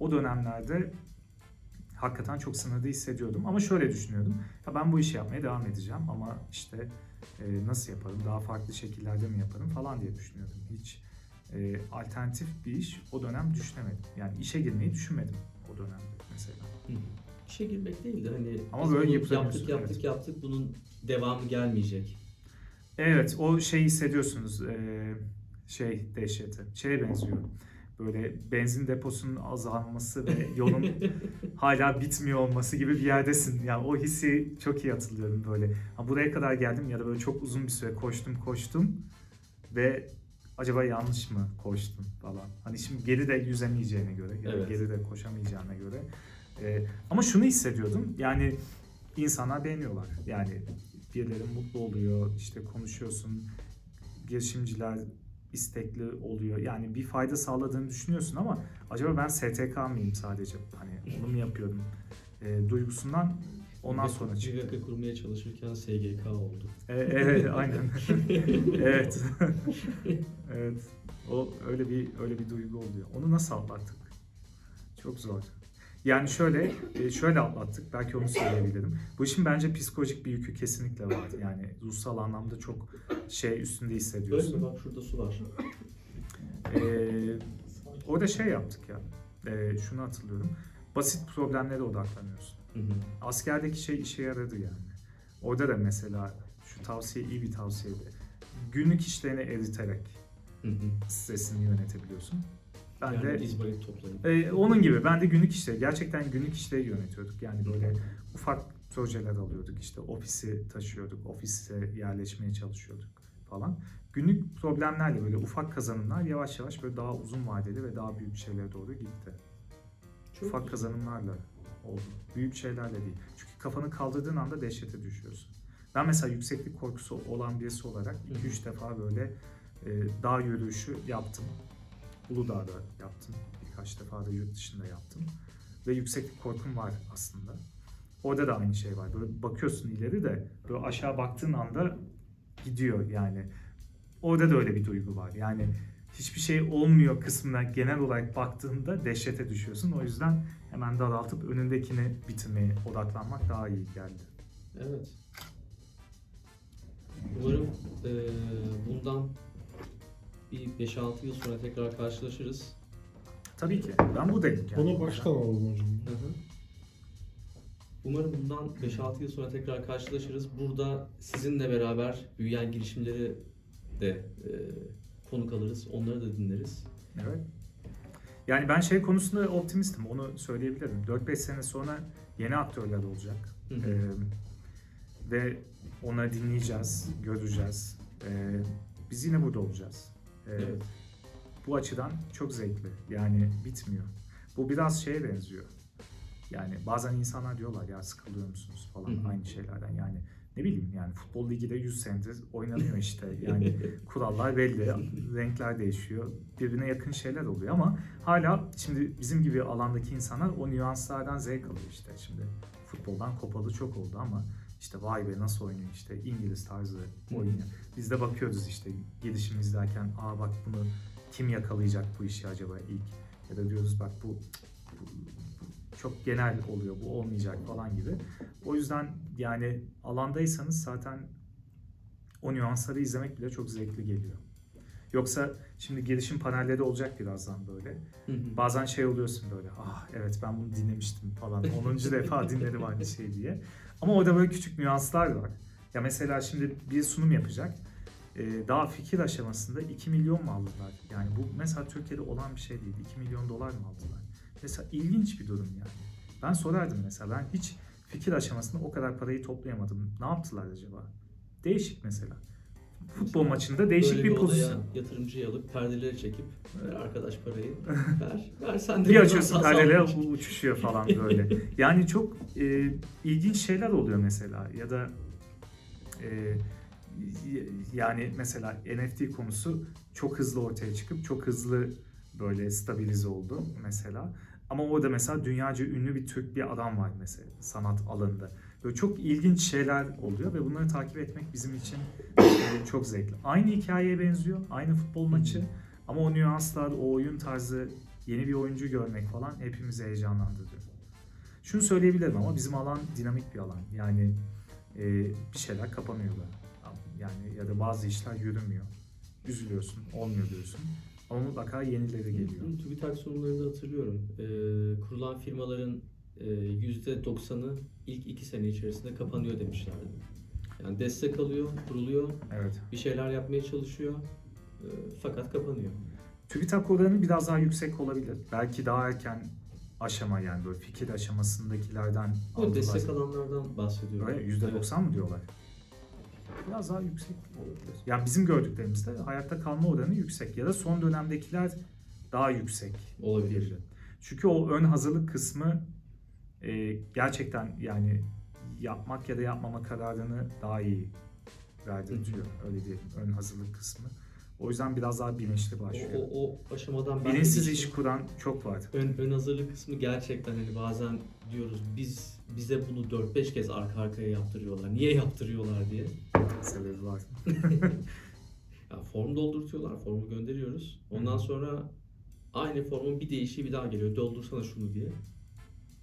O 0.00 0.10
dönemlerde 0.10 0.92
hakikaten 1.96 2.38
çok 2.38 2.56
sınırda 2.56 2.88
hissediyordum. 2.88 3.46
Ama 3.46 3.60
şöyle 3.60 3.88
düşünüyordum. 3.88 4.34
Ya 4.66 4.74
ben 4.74 4.92
bu 4.92 5.00
işi 5.00 5.16
yapmaya 5.16 5.42
devam 5.42 5.66
edeceğim 5.66 6.10
ama 6.10 6.38
işte 6.52 6.88
e, 7.40 7.66
nasıl 7.66 7.92
yaparım, 7.92 8.18
daha 8.26 8.40
farklı 8.40 8.72
şekillerde 8.72 9.28
mi 9.28 9.38
yaparım 9.38 9.70
falan 9.70 10.00
diye 10.00 10.14
düşünüyordum. 10.14 10.58
Hiç 10.70 11.02
e, 11.54 11.80
alternatif 11.92 12.48
bir 12.66 12.72
iş 12.72 13.02
o 13.12 13.22
dönem 13.22 13.54
düşünemedim. 13.54 14.04
Yani 14.16 14.32
işe 14.40 14.60
girmeyi 14.60 14.92
düşünmedim 14.92 15.36
o 15.74 15.78
dönemde 15.78 16.18
mesela. 16.32 16.56
İşe 17.48 17.64
girmek 17.64 18.04
değil 18.04 18.24
de 18.24 18.28
hani 18.28 18.60
Ama 18.72 18.92
böyle 18.92 19.12
yaptık 19.12 19.32
yaptık 19.32 19.70
evet. 19.70 20.04
yaptık 20.04 20.42
bunun 20.42 20.76
devamı 21.02 21.48
gelmeyecek. 21.48 22.18
Evet, 22.98 23.36
o 23.38 23.60
şeyi 23.60 23.84
hissediyorsunuz. 23.84 24.62
e, 24.62 25.14
şey 25.68 26.04
dehşeti. 26.16 26.62
Şeye 26.74 27.02
benziyor. 27.02 27.38
Böyle 27.98 28.32
benzin 28.52 28.86
deposunun 28.86 29.36
azalması 29.36 30.26
ve 30.26 30.48
yolun 30.56 30.86
hala 31.56 32.00
bitmiyor 32.00 32.38
olması 32.38 32.76
gibi 32.76 32.92
bir 32.92 33.00
yerdesin. 33.00 33.62
Yani 33.64 33.86
o 33.86 33.96
hissi 33.96 34.54
çok 34.64 34.84
iyi 34.84 34.92
hatırlıyorum 34.92 35.44
böyle. 35.50 35.74
Ha, 35.96 36.08
buraya 36.08 36.32
kadar 36.32 36.54
geldim 36.54 36.90
ya 36.90 37.00
da 37.00 37.06
böyle 37.06 37.18
çok 37.18 37.42
uzun 37.42 37.62
bir 37.62 37.68
süre 37.68 37.94
koştum 37.94 38.34
koştum 38.34 38.96
ve 39.74 40.08
acaba 40.58 40.84
yanlış 40.84 41.30
mı 41.30 41.48
koştun 41.62 42.06
falan. 42.22 42.46
Hani 42.64 42.78
şimdi 42.78 43.04
geri 43.04 43.28
de 43.28 43.34
yüzemeyeceğine 43.34 44.12
göre 44.12 44.32
ya 44.42 44.52
da 44.52 44.56
Evet. 44.56 44.68
geri 44.68 44.90
de 44.90 45.02
koşamayacağına 45.02 45.74
göre. 45.74 46.02
Ee, 46.62 46.86
ama 47.10 47.22
şunu 47.22 47.44
hissediyordum 47.44 48.14
yani 48.18 48.56
insanlar 49.16 49.64
beğeniyorlar. 49.64 50.06
Yani 50.26 50.62
birileri 51.14 51.42
mutlu 51.54 51.80
oluyor 51.80 52.36
işte 52.36 52.64
konuşuyorsun 52.64 53.42
girişimciler 54.28 54.98
istekli 55.52 56.10
oluyor. 56.10 56.58
Yani 56.58 56.94
bir 56.94 57.04
fayda 57.04 57.36
sağladığını 57.36 57.88
düşünüyorsun 57.88 58.36
ama 58.36 58.62
acaba 58.90 59.16
ben 59.16 59.28
STK 59.28 59.76
mıyım 59.90 60.14
sadece? 60.14 60.56
Hani 60.76 61.18
onu 61.20 61.26
mu 61.30 61.36
yapıyorum? 61.36 61.82
Ee, 62.42 62.60
duygusundan 62.68 63.36
ondan 63.82 64.04
Bir- 64.06 64.12
sonra 64.12 64.32
bir 64.32 64.38
çıktı. 64.38 64.62
dakika 64.62 64.80
kurmaya 64.86 65.14
çalışırken 65.14 65.74
SGK 65.74 66.26
oldu. 66.26 66.64
E, 66.88 66.94
evet 66.94 67.46
aynen. 67.54 67.90
evet. 68.82 69.22
evet. 70.54 70.82
O 71.30 71.48
öyle 71.68 71.88
bir 71.90 72.08
öyle 72.20 72.38
bir 72.38 72.50
duygu 72.50 72.78
oluyor. 72.78 73.06
Onu 73.16 73.30
nasıl 73.30 73.54
atlattık? 73.54 73.96
Çok 75.02 75.18
zor. 75.20 75.42
Yani 76.08 76.28
şöyle 76.28 76.72
e, 76.94 77.10
şöyle 77.10 77.40
atlattık. 77.40 77.92
Belki 77.92 78.16
onu 78.16 78.28
söyleyebilirim. 78.28 78.98
Bu 79.18 79.24
işin 79.24 79.44
bence 79.44 79.72
psikolojik 79.72 80.26
bir 80.26 80.30
yükü 80.32 80.54
kesinlikle 80.54 81.06
var. 81.06 81.28
Yani 81.40 81.74
ruhsal 81.82 82.18
anlamda 82.18 82.58
çok 82.58 82.88
şey 83.28 83.60
üstünde 83.60 83.84
Öyle 83.84 83.94
mi? 83.94 84.00
hissediyorsun. 84.00 84.62
Bak 84.62 84.78
şurada 84.82 85.00
su 85.00 85.18
var. 85.18 85.42
Ee, 86.74 87.38
orada 88.06 88.26
şey 88.26 88.46
yaptık 88.46 88.80
ya. 88.88 89.00
Ee, 89.52 89.78
şunu 89.78 90.02
hatırlıyorum. 90.02 90.50
Basit 90.96 91.28
problemlere 91.34 91.82
odaklanıyorsun. 91.82 92.58
Hı 92.74 92.80
hı. 92.80 92.84
Askerdeki 93.22 93.82
şey 93.82 94.00
işe 94.00 94.22
yaradı 94.22 94.58
yani. 94.58 94.88
Orada 95.42 95.68
da 95.68 95.76
mesela 95.76 96.34
şu 96.64 96.82
tavsiye 96.82 97.24
iyi 97.24 97.42
bir 97.42 97.52
tavsiyeydi. 97.52 98.10
Günlük 98.72 99.00
işlerini 99.00 99.40
eriterek 99.40 100.06
Hı 100.62 100.68
hı. 100.68 101.08
stresini 101.08 101.64
yönetebiliyorsun. 101.64 102.40
Ben 103.02 103.12
yani 103.12 103.22
de 104.24 104.30
e, 104.30 104.52
onun 104.52 104.82
gibi 104.82 105.04
ben 105.04 105.20
de 105.20 105.26
günlük 105.26 105.52
işleri 105.52 105.78
gerçekten 105.78 106.30
günlük 106.30 106.54
işleri 106.54 106.82
yönetiyorduk. 106.82 107.42
Yani 107.42 107.66
böyle 107.66 107.94
ufak 108.34 108.64
projeler 108.94 109.36
alıyorduk 109.36 109.78
işte 109.78 110.00
ofisi 110.00 110.68
taşıyorduk, 110.68 111.26
ofise 111.26 111.90
yerleşmeye 111.96 112.52
çalışıyorduk 112.52 113.08
falan. 113.50 113.78
Günlük 114.12 114.56
problemlerle 114.56 115.22
böyle 115.22 115.36
ufak 115.36 115.72
kazanımlar 115.72 116.22
yavaş 116.22 116.58
yavaş 116.58 116.82
böyle 116.82 116.96
daha 116.96 117.14
uzun 117.14 117.46
vadeli 117.46 117.84
ve 117.84 117.96
daha 117.96 118.18
büyük 118.18 118.36
şeylere 118.36 118.72
doğru 118.72 118.92
gitti. 118.92 119.32
Çok 120.34 120.48
ufak 120.48 120.60
güzel. 120.60 120.70
kazanımlarla 120.70 121.32
oldu. 121.84 122.00
Büyük 122.36 122.54
şeylerle 122.54 122.94
değil. 122.94 123.16
Çünkü 123.36 123.52
kafanı 123.58 123.90
kaldırdığın 123.90 124.36
anda 124.36 124.60
dehşete 124.60 125.02
düşüyorsun. 125.02 125.50
Ben 125.94 126.06
mesela 126.06 126.32
yükseklik 126.32 126.80
korkusu 126.80 127.20
olan 127.28 127.60
birisi 127.60 127.88
olarak 127.88 128.14
Hı 128.14 128.34
hı. 128.34 128.48
2-3 128.48 128.64
defa 128.64 128.98
böyle 128.98 129.32
e, 129.86 130.22
dağ 130.22 130.40
yürüyüşü 130.40 130.96
yaptım. 131.06 131.44
Uludağ'da 132.30 132.72
yaptım. 133.00 133.34
Birkaç 133.66 134.00
defa 134.00 134.26
da 134.26 134.30
yurt 134.30 134.54
dışında 134.54 134.86
yaptım. 134.86 135.22
Ve 135.86 135.92
yükseklik 135.92 136.42
korkum 136.42 136.76
var 136.76 136.94
aslında. 137.12 137.52
Orada 138.24 138.46
da 138.46 138.58
aynı 138.58 138.74
şey 138.74 138.96
var. 138.96 139.08
Böyle 139.14 139.42
bakıyorsun 139.42 139.90
ileri 139.90 140.24
de 140.24 140.44
böyle 140.68 140.86
aşağı 140.86 141.18
baktığın 141.18 141.52
anda 141.52 141.96
gidiyor 142.64 143.06
yani. 143.10 143.46
Orada 144.22 144.50
da 144.50 144.56
öyle 144.56 144.74
bir 144.74 144.84
duygu 144.84 145.16
var. 145.16 145.34
Yani 145.34 145.68
hiçbir 146.14 146.40
şey 146.40 146.62
olmuyor 146.62 147.20
kısmına 147.20 147.62
genel 147.62 147.98
olarak 147.98 148.36
baktığında 148.36 149.04
dehşete 149.04 149.48
düşüyorsun. 149.48 149.92
O 149.92 150.02
yüzden 150.02 150.46
hemen 150.70 150.98
daraltıp 150.98 151.44
önündekini 151.44 152.16
bitirmeye 152.28 152.74
odaklanmak 152.90 153.48
daha 153.48 153.68
iyi 153.68 153.86
geldi. 153.94 154.22
Evet. 154.80 155.08
Umarım 157.40 157.66
eee, 158.04 158.10
bundan 158.88 159.28
bir 160.52 160.86
5-6 160.86 161.26
yıl 161.26 161.34
sonra 161.34 161.58
tekrar 161.60 161.96
karşılaşırız. 161.96 162.72
Tabii 163.56 163.80
ki. 163.80 163.90
Ben 164.16 164.32
buradayım. 164.32 164.66
Yani. 164.72 164.82
Onu 164.82 165.00
baştan 165.00 165.30
alalım 165.30 165.72
hocam. 165.72 165.86
Hı 165.86 166.10
hı. 166.10 166.32
Umarım 168.04 168.32
bundan 168.32 168.68
5-6 168.82 169.22
yıl 169.22 169.30
sonra 169.30 169.50
tekrar 169.50 169.86
karşılaşırız. 169.86 170.58
Burada 170.58 171.08
sizinle 171.20 171.70
beraber 171.70 172.24
büyüyen 172.38 172.72
girişimleri 172.72 173.34
de 174.00 174.24
eee, 174.46 174.60
konuk 175.30 175.52
alırız. 175.52 175.88
Onları 175.92 176.22
da 176.22 176.36
dinleriz. 176.36 176.84
Evet. 177.26 177.38
Yani 178.46 178.68
ben 178.68 178.80
şey 178.80 179.02
konusunda 179.02 179.48
optimistim. 179.48 180.06
Onu 180.06 180.38
söyleyebilirim. 180.38 181.02
4-5 181.06 181.36
sene 181.36 181.62
sonra 181.62 182.00
yeni 182.38 182.56
aktörler 182.56 183.02
olacak. 183.02 183.36
Hı 183.68 183.74
hı. 183.74 183.90
Ee, 183.90 184.10
ve 185.30 185.58
onları 186.02 186.32
dinleyeceğiz, 186.32 187.08
göreceğiz. 187.24 187.98
Ee, 188.28 188.60
biz 189.10 189.24
yine 189.24 189.42
burada 189.42 189.60
olacağız. 189.60 190.08
Ee, 190.48 190.52
Evet. 190.52 190.82
Bu 191.66 191.76
açıdan 191.76 192.12
çok 192.32 192.52
zevkli. 192.52 192.88
Yani 193.10 193.50
bitmiyor. 193.64 194.04
Bu 194.56 194.68
biraz 194.68 195.02
şeye 195.04 195.24
benziyor. 195.24 195.64
Yani 196.50 196.74
bazen 196.86 197.14
insanlar 197.14 197.58
diyorlar 197.58 197.88
ya 197.88 198.02
sıkılıyor 198.02 198.48
musunuz 198.48 198.90
falan 198.94 199.10
Hı 199.10 199.20
hı. 199.20 199.28
aynı 199.28 199.46
şeylerden. 199.46 199.92
Yani 199.92 200.20
ne 200.56 200.64
bileyim 200.64 200.92
yani 200.96 201.12
futbol 201.12 201.50
ligi 201.50 201.70
de 201.70 201.74
100 201.74 202.00
senedir 202.00 202.44
oynanıyor 202.52 202.96
işte. 202.96 203.26
Yani 203.42 203.76
kurallar 204.06 204.56
belli, 204.56 204.86
renkler 205.36 205.78
değişiyor. 205.78 206.30
Birbirine 206.60 206.86
yakın 206.86 207.10
şeyler 207.10 207.44
oluyor 207.44 207.74
ama 207.74 207.98
hala 208.24 208.70
şimdi 208.76 209.12
bizim 209.20 209.42
gibi 209.42 209.62
alandaki 209.62 210.14
insanlar 210.14 210.48
o 210.48 210.70
nüanslardan 210.70 211.38
zevk 211.38 211.64
alıyor 211.64 211.88
işte. 211.90 212.12
Şimdi 212.16 212.42
futboldan 212.86 213.38
kopalı 213.38 213.72
çok 213.72 213.96
oldu 213.96 214.18
ama 214.18 214.44
işte 214.80 215.02
vay 215.02 215.28
be 215.28 215.38
nasıl 215.38 215.64
oynuyor 215.64 215.88
işte 215.92 216.22
İngiliz 216.22 216.64
tarzı 216.68 216.98
oynuyor. 217.34 217.58
Biz 217.96 218.10
de 218.10 218.20
bakıyoruz 218.20 218.66
işte 218.68 218.90
gelişim 219.22 219.60
izlerken 219.60 220.12
aa 220.18 220.38
bak 220.38 220.50
bunu 220.66 220.86
kim 221.32 221.48
yakalayacak 221.48 222.04
bu 222.20 222.24
işi 222.24 222.48
acaba 222.48 222.78
ilk 222.78 223.02
ya 223.50 223.56
da 223.56 223.70
diyoruz 223.70 224.00
bak 224.00 224.10
bu, 224.22 224.28
bu- 224.28 224.36
bu 225.92 225.96
çok 225.96 226.24
genel 226.24 226.58
oluyor 226.68 226.96
bu 227.02 227.18
olmayacak 227.20 227.58
falan 227.66 227.96
gibi. 227.96 228.16
O 228.64 228.74
yüzden 228.74 229.08
yani 229.38 229.80
alandaysanız 230.04 230.82
zaten 230.82 231.18
o 232.42 232.54
nüansları 232.54 233.00
izlemek 233.00 233.38
bile 233.38 233.50
çok 233.50 233.70
zevkli 233.70 234.04
geliyor. 234.06 234.36
Yoksa 235.12 235.50
şimdi 235.78 236.04
gelişim 236.04 236.38
panelleri 236.38 236.82
olacak 236.82 237.20
birazdan 237.20 237.66
böyle. 237.66 237.90
Hı 238.26 238.32
hı. 238.32 238.56
Bazen 238.56 238.84
şey 238.84 239.06
oluyorsun 239.06 239.50
böyle 239.50 239.70
ah 239.70 240.08
evet 240.14 240.38
ben 240.42 240.58
bunu 240.58 240.74
dinlemiştim 240.74 241.30
falan 241.30 241.64
10. 241.86 241.98
defa 241.98 242.48
dinledim 242.48 242.84
aynı 242.84 243.06
şey 243.06 243.34
diye. 243.34 243.60
Ama 244.02 244.14
orada 244.14 244.36
böyle 244.36 244.50
küçük 244.50 244.78
nüanslar 244.78 245.26
var. 245.26 245.50
Ya 245.94 246.00
mesela 246.00 246.40
şimdi 246.40 246.76
bir 246.90 247.02
sunum 247.02 247.32
yapacak. 247.32 247.74
Ee, 248.36 248.68
daha 248.68 248.86
fikir 248.86 249.18
aşamasında 249.18 249.80
2 249.80 250.10
milyon 250.10 250.44
mu 250.44 250.50
aldılar? 250.50 250.92
Yani 251.10 251.28
bu 251.36 251.48
mesela 251.56 251.88
Türkiye'de 251.88 252.22
olan 252.22 252.54
bir 252.56 252.60
şey 252.60 252.80
değil. 252.80 252.94
2 253.10 253.20
milyon 253.20 253.48
dolar 253.48 253.70
mı 253.70 253.86
aldılar? 253.86 254.20
Mesela 254.62 254.88
ilginç 254.92 255.40
bir 255.40 255.48
durum 255.48 255.68
yani. 255.78 255.90
Ben 256.42 256.52
sorardım 256.52 257.00
mesela 257.04 257.30
ben 257.30 257.58
hiç 257.58 257.76
fikir 258.08 258.32
aşamasında 258.32 258.84
o 258.84 258.90
kadar 258.90 259.18
parayı 259.18 259.42
toplayamadım. 259.42 260.10
Ne 260.20 260.26
yaptılar 260.26 260.66
acaba? 260.66 261.06
Değişik 261.64 262.04
mesela. 262.04 262.36
Futbol 263.14 263.44
maçında 263.44 263.90
değişik 263.90 264.12
Böyle 264.16 264.24
bir 264.24 264.30
odaya 264.30 264.40
pozisyon. 264.46 264.82
yatırımcıyı 264.94 265.48
alıp 265.48 265.72
perdeleri 265.72 266.18
çekip 266.18 266.44
ver 266.84 266.92
arkadaş 266.92 267.38
parayı 267.44 267.70
ver. 268.20 268.50
Ver 268.68 268.78
sen 268.78 269.04
de 269.04 269.08
Bir 269.08 269.16
açıyorsun 269.20 269.62
çık. 270.06 270.18
uçuşuyor 270.32 270.76
falan 270.76 271.08
böyle. 271.24 271.48
Yani 271.78 272.06
çok 272.06 272.36
e, 272.56 272.94
ilginç 273.24 273.56
şeyler 273.56 273.88
oluyor 273.90 274.18
mesela 274.18 274.68
ya 274.78 274.90
da 274.90 275.10
e, 276.22 276.56
yani 277.92 278.32
mesela 278.36 278.76
NFT 278.96 279.30
konusu 279.36 279.84
çok 280.14 280.38
hızlı 280.38 280.60
ortaya 280.62 280.94
çıkıp 280.94 281.24
çok 281.24 281.46
hızlı 281.46 281.88
böyle 282.34 282.70
stabilize 282.70 283.28
oldu 283.28 283.66
mesela. 283.82 284.32
Ama 284.70 284.82
orada 284.84 285.08
mesela 285.08 285.44
dünyaca 285.44 285.84
ünlü 285.84 286.14
bir 286.14 286.26
Türk 286.26 286.56
bir 286.56 286.72
adam 286.72 286.98
var 286.98 287.10
mesela 287.18 287.48
sanat 287.60 288.00
alanında. 288.08 288.52
Böyle 288.84 288.94
çok 288.94 289.18
ilginç 289.18 289.60
şeyler 289.60 290.06
oluyor 290.22 290.54
ve 290.54 290.64
bunları 290.64 290.88
takip 290.88 291.16
etmek 291.16 291.52
bizim 291.52 291.76
için 291.76 291.98
e, 292.38 292.86
çok 292.86 293.06
zevkli. 293.06 293.34
Aynı 293.44 293.70
hikayeye 293.70 294.20
benziyor, 294.20 294.60
aynı 294.70 294.94
futbol 294.94 295.26
maçı 295.26 295.64
ama 296.08 296.20
o 296.20 296.34
nüanslar, 296.34 296.90
o 296.90 297.12
oyun 297.12 297.38
tarzı, 297.38 297.88
yeni 298.26 298.48
bir 298.48 298.54
oyuncu 298.54 298.88
görmek 298.88 299.28
falan 299.28 299.54
hepimizi 299.60 300.04
heyecanlandırıyor. 300.04 300.68
Şunu 301.62 301.82
söyleyebilirim 301.82 302.36
ama 302.36 302.56
bizim 302.56 302.74
alan 302.74 302.98
dinamik 303.16 303.54
bir 303.54 303.58
alan. 303.58 303.78
Yani 303.94 304.34
e, 304.98 305.24
bir 305.52 305.58
şeyler 305.58 305.90
kapanıyor. 305.90 306.34
Yani 307.20 307.56
ya 307.58 307.68
da 307.68 307.80
bazı 307.80 308.06
işler 308.06 308.34
yürümüyor. 308.34 308.84
Üzülüyorsun, 309.46 310.02
olmuyor 310.12 310.48
diyorsun. 310.50 310.80
Ama 311.30 311.40
mutlaka 311.40 311.82
yenileri 311.82 312.32
geliyor. 312.32 312.62
TÜBİTAK 312.82 313.18
sunumlarında 313.18 313.66
hatırlıyorum. 313.66 314.28
Ee, 314.38 315.00
kurulan 315.00 315.38
firmaların 315.38 316.02
e, 316.40 316.44
%90'ı 316.44 317.78
ilk 318.08 318.26
iki 318.26 318.44
sene 318.44 318.68
içerisinde 318.68 319.14
kapanıyor 319.14 319.60
demişlerdi. 319.60 320.06
Yani 320.84 320.98
destek 320.98 321.40
alıyor, 321.40 321.68
kuruluyor, 321.88 322.30
Evet. 322.54 322.80
bir 322.92 322.96
şeyler 322.96 323.30
yapmaya 323.30 323.62
çalışıyor 323.62 324.12
e, 324.82 324.86
fakat 325.22 325.52
kapanıyor. 325.52 325.90
TÜBİTAK 326.48 326.90
oranı 326.90 327.22
biraz 327.22 327.48
daha 327.48 327.58
yüksek 327.58 328.00
olabilir. 328.00 328.36
Belki 328.52 328.86
daha 328.86 329.08
erken 329.08 329.42
aşama 330.00 330.40
yani 330.40 330.64
böyle 330.64 330.78
fikir 330.78 331.08
aşamasındakilerden 331.08 332.36
Bu 332.56 332.60
aldılar. 332.60 332.74
destek 332.76 333.10
alanlardan 333.10 333.76
bahsediyorum. 333.76 334.28
Öyle 334.28 334.42
%90 334.54 335.02
mı 335.02 335.14
diyorlar? 335.14 335.40
biraz 336.68 336.90
daha 336.90 337.00
yüksek 337.00 337.36
olabilir. 337.58 337.96
Yani 338.06 338.24
bizim 338.26 338.46
gördüklerimizde 338.46 339.18
hayatta 339.18 339.60
kalma 339.60 339.88
oranı 339.88 340.14
yüksek 340.14 340.56
ya 340.56 340.66
da 340.66 340.72
son 340.72 341.02
dönemdekiler 341.02 341.72
daha 342.32 342.50
yüksek 342.50 342.94
Olabilir. 343.22 343.74
Çünkü 344.20 344.46
o 344.46 344.70
ön 344.70 344.84
hazırlık 344.84 345.28
kısmı 345.32 345.82
e, 346.62 346.96
gerçekten 347.14 347.76
yani 347.80 348.20
yapmak 348.80 349.28
ya 349.28 349.38
da 349.38 349.42
yapmama 349.42 349.82
kararını 349.82 350.46
daha 350.62 350.80
iyi 350.80 351.08
verdirtiyor. 351.86 352.46
Öyle 352.66 352.84
diyelim 352.84 353.02
ön 353.16 353.32
hazırlık 353.32 353.74
kısmı. 353.74 354.06
O 354.60 354.68
yüzden 354.68 354.96
biraz 354.96 355.20
daha 355.20 355.38
bilinçli 355.38 355.76
O, 355.76 355.80
başlıyor. 355.80 356.10
o, 356.32 356.44
o 356.44 356.58
aşamadan 356.74 357.18
ben 357.24 357.24
de 357.24 357.34
Bilinçsiz 357.34 357.66
bir- 357.68 357.72
iş 357.72 357.90
kuran 357.90 358.22
çok 358.38 358.66
var. 358.66 358.82
Ön, 358.92 359.14
ön 359.18 359.30
hazırlık 359.30 359.70
kısmı 359.70 359.94
gerçekten 359.94 360.52
hani 360.54 360.74
bazen 360.76 361.18
diyoruz 361.52 361.80
biz 361.96 362.38
bize 362.56 362.80
bunu 362.90 363.06
4-5 363.10 363.52
kez 363.52 363.70
arka 363.70 364.00
arkaya 364.00 364.28
yaptırıyorlar. 364.28 364.94
Niye 364.94 365.14
yaptırıyorlar 365.14 365.90
diye. 365.90 366.04
Sebebi 366.62 367.06
var. 367.06 367.22
Ya 368.90 368.98
form 369.12 369.36
doldurtuyorlar, 369.36 369.98
formu 370.00 370.28
gönderiyoruz. 370.28 371.00
Ondan 371.10 371.36
sonra 371.38 371.90
aynı 372.54 372.82
formun 372.82 373.20
bir 373.20 373.30
değişiği 373.30 373.66
bir 373.66 373.72
daha 373.72 373.86
geliyor. 373.86 374.16
Doldursana 374.16 374.62
şunu 374.62 374.94
diye. 374.94 375.06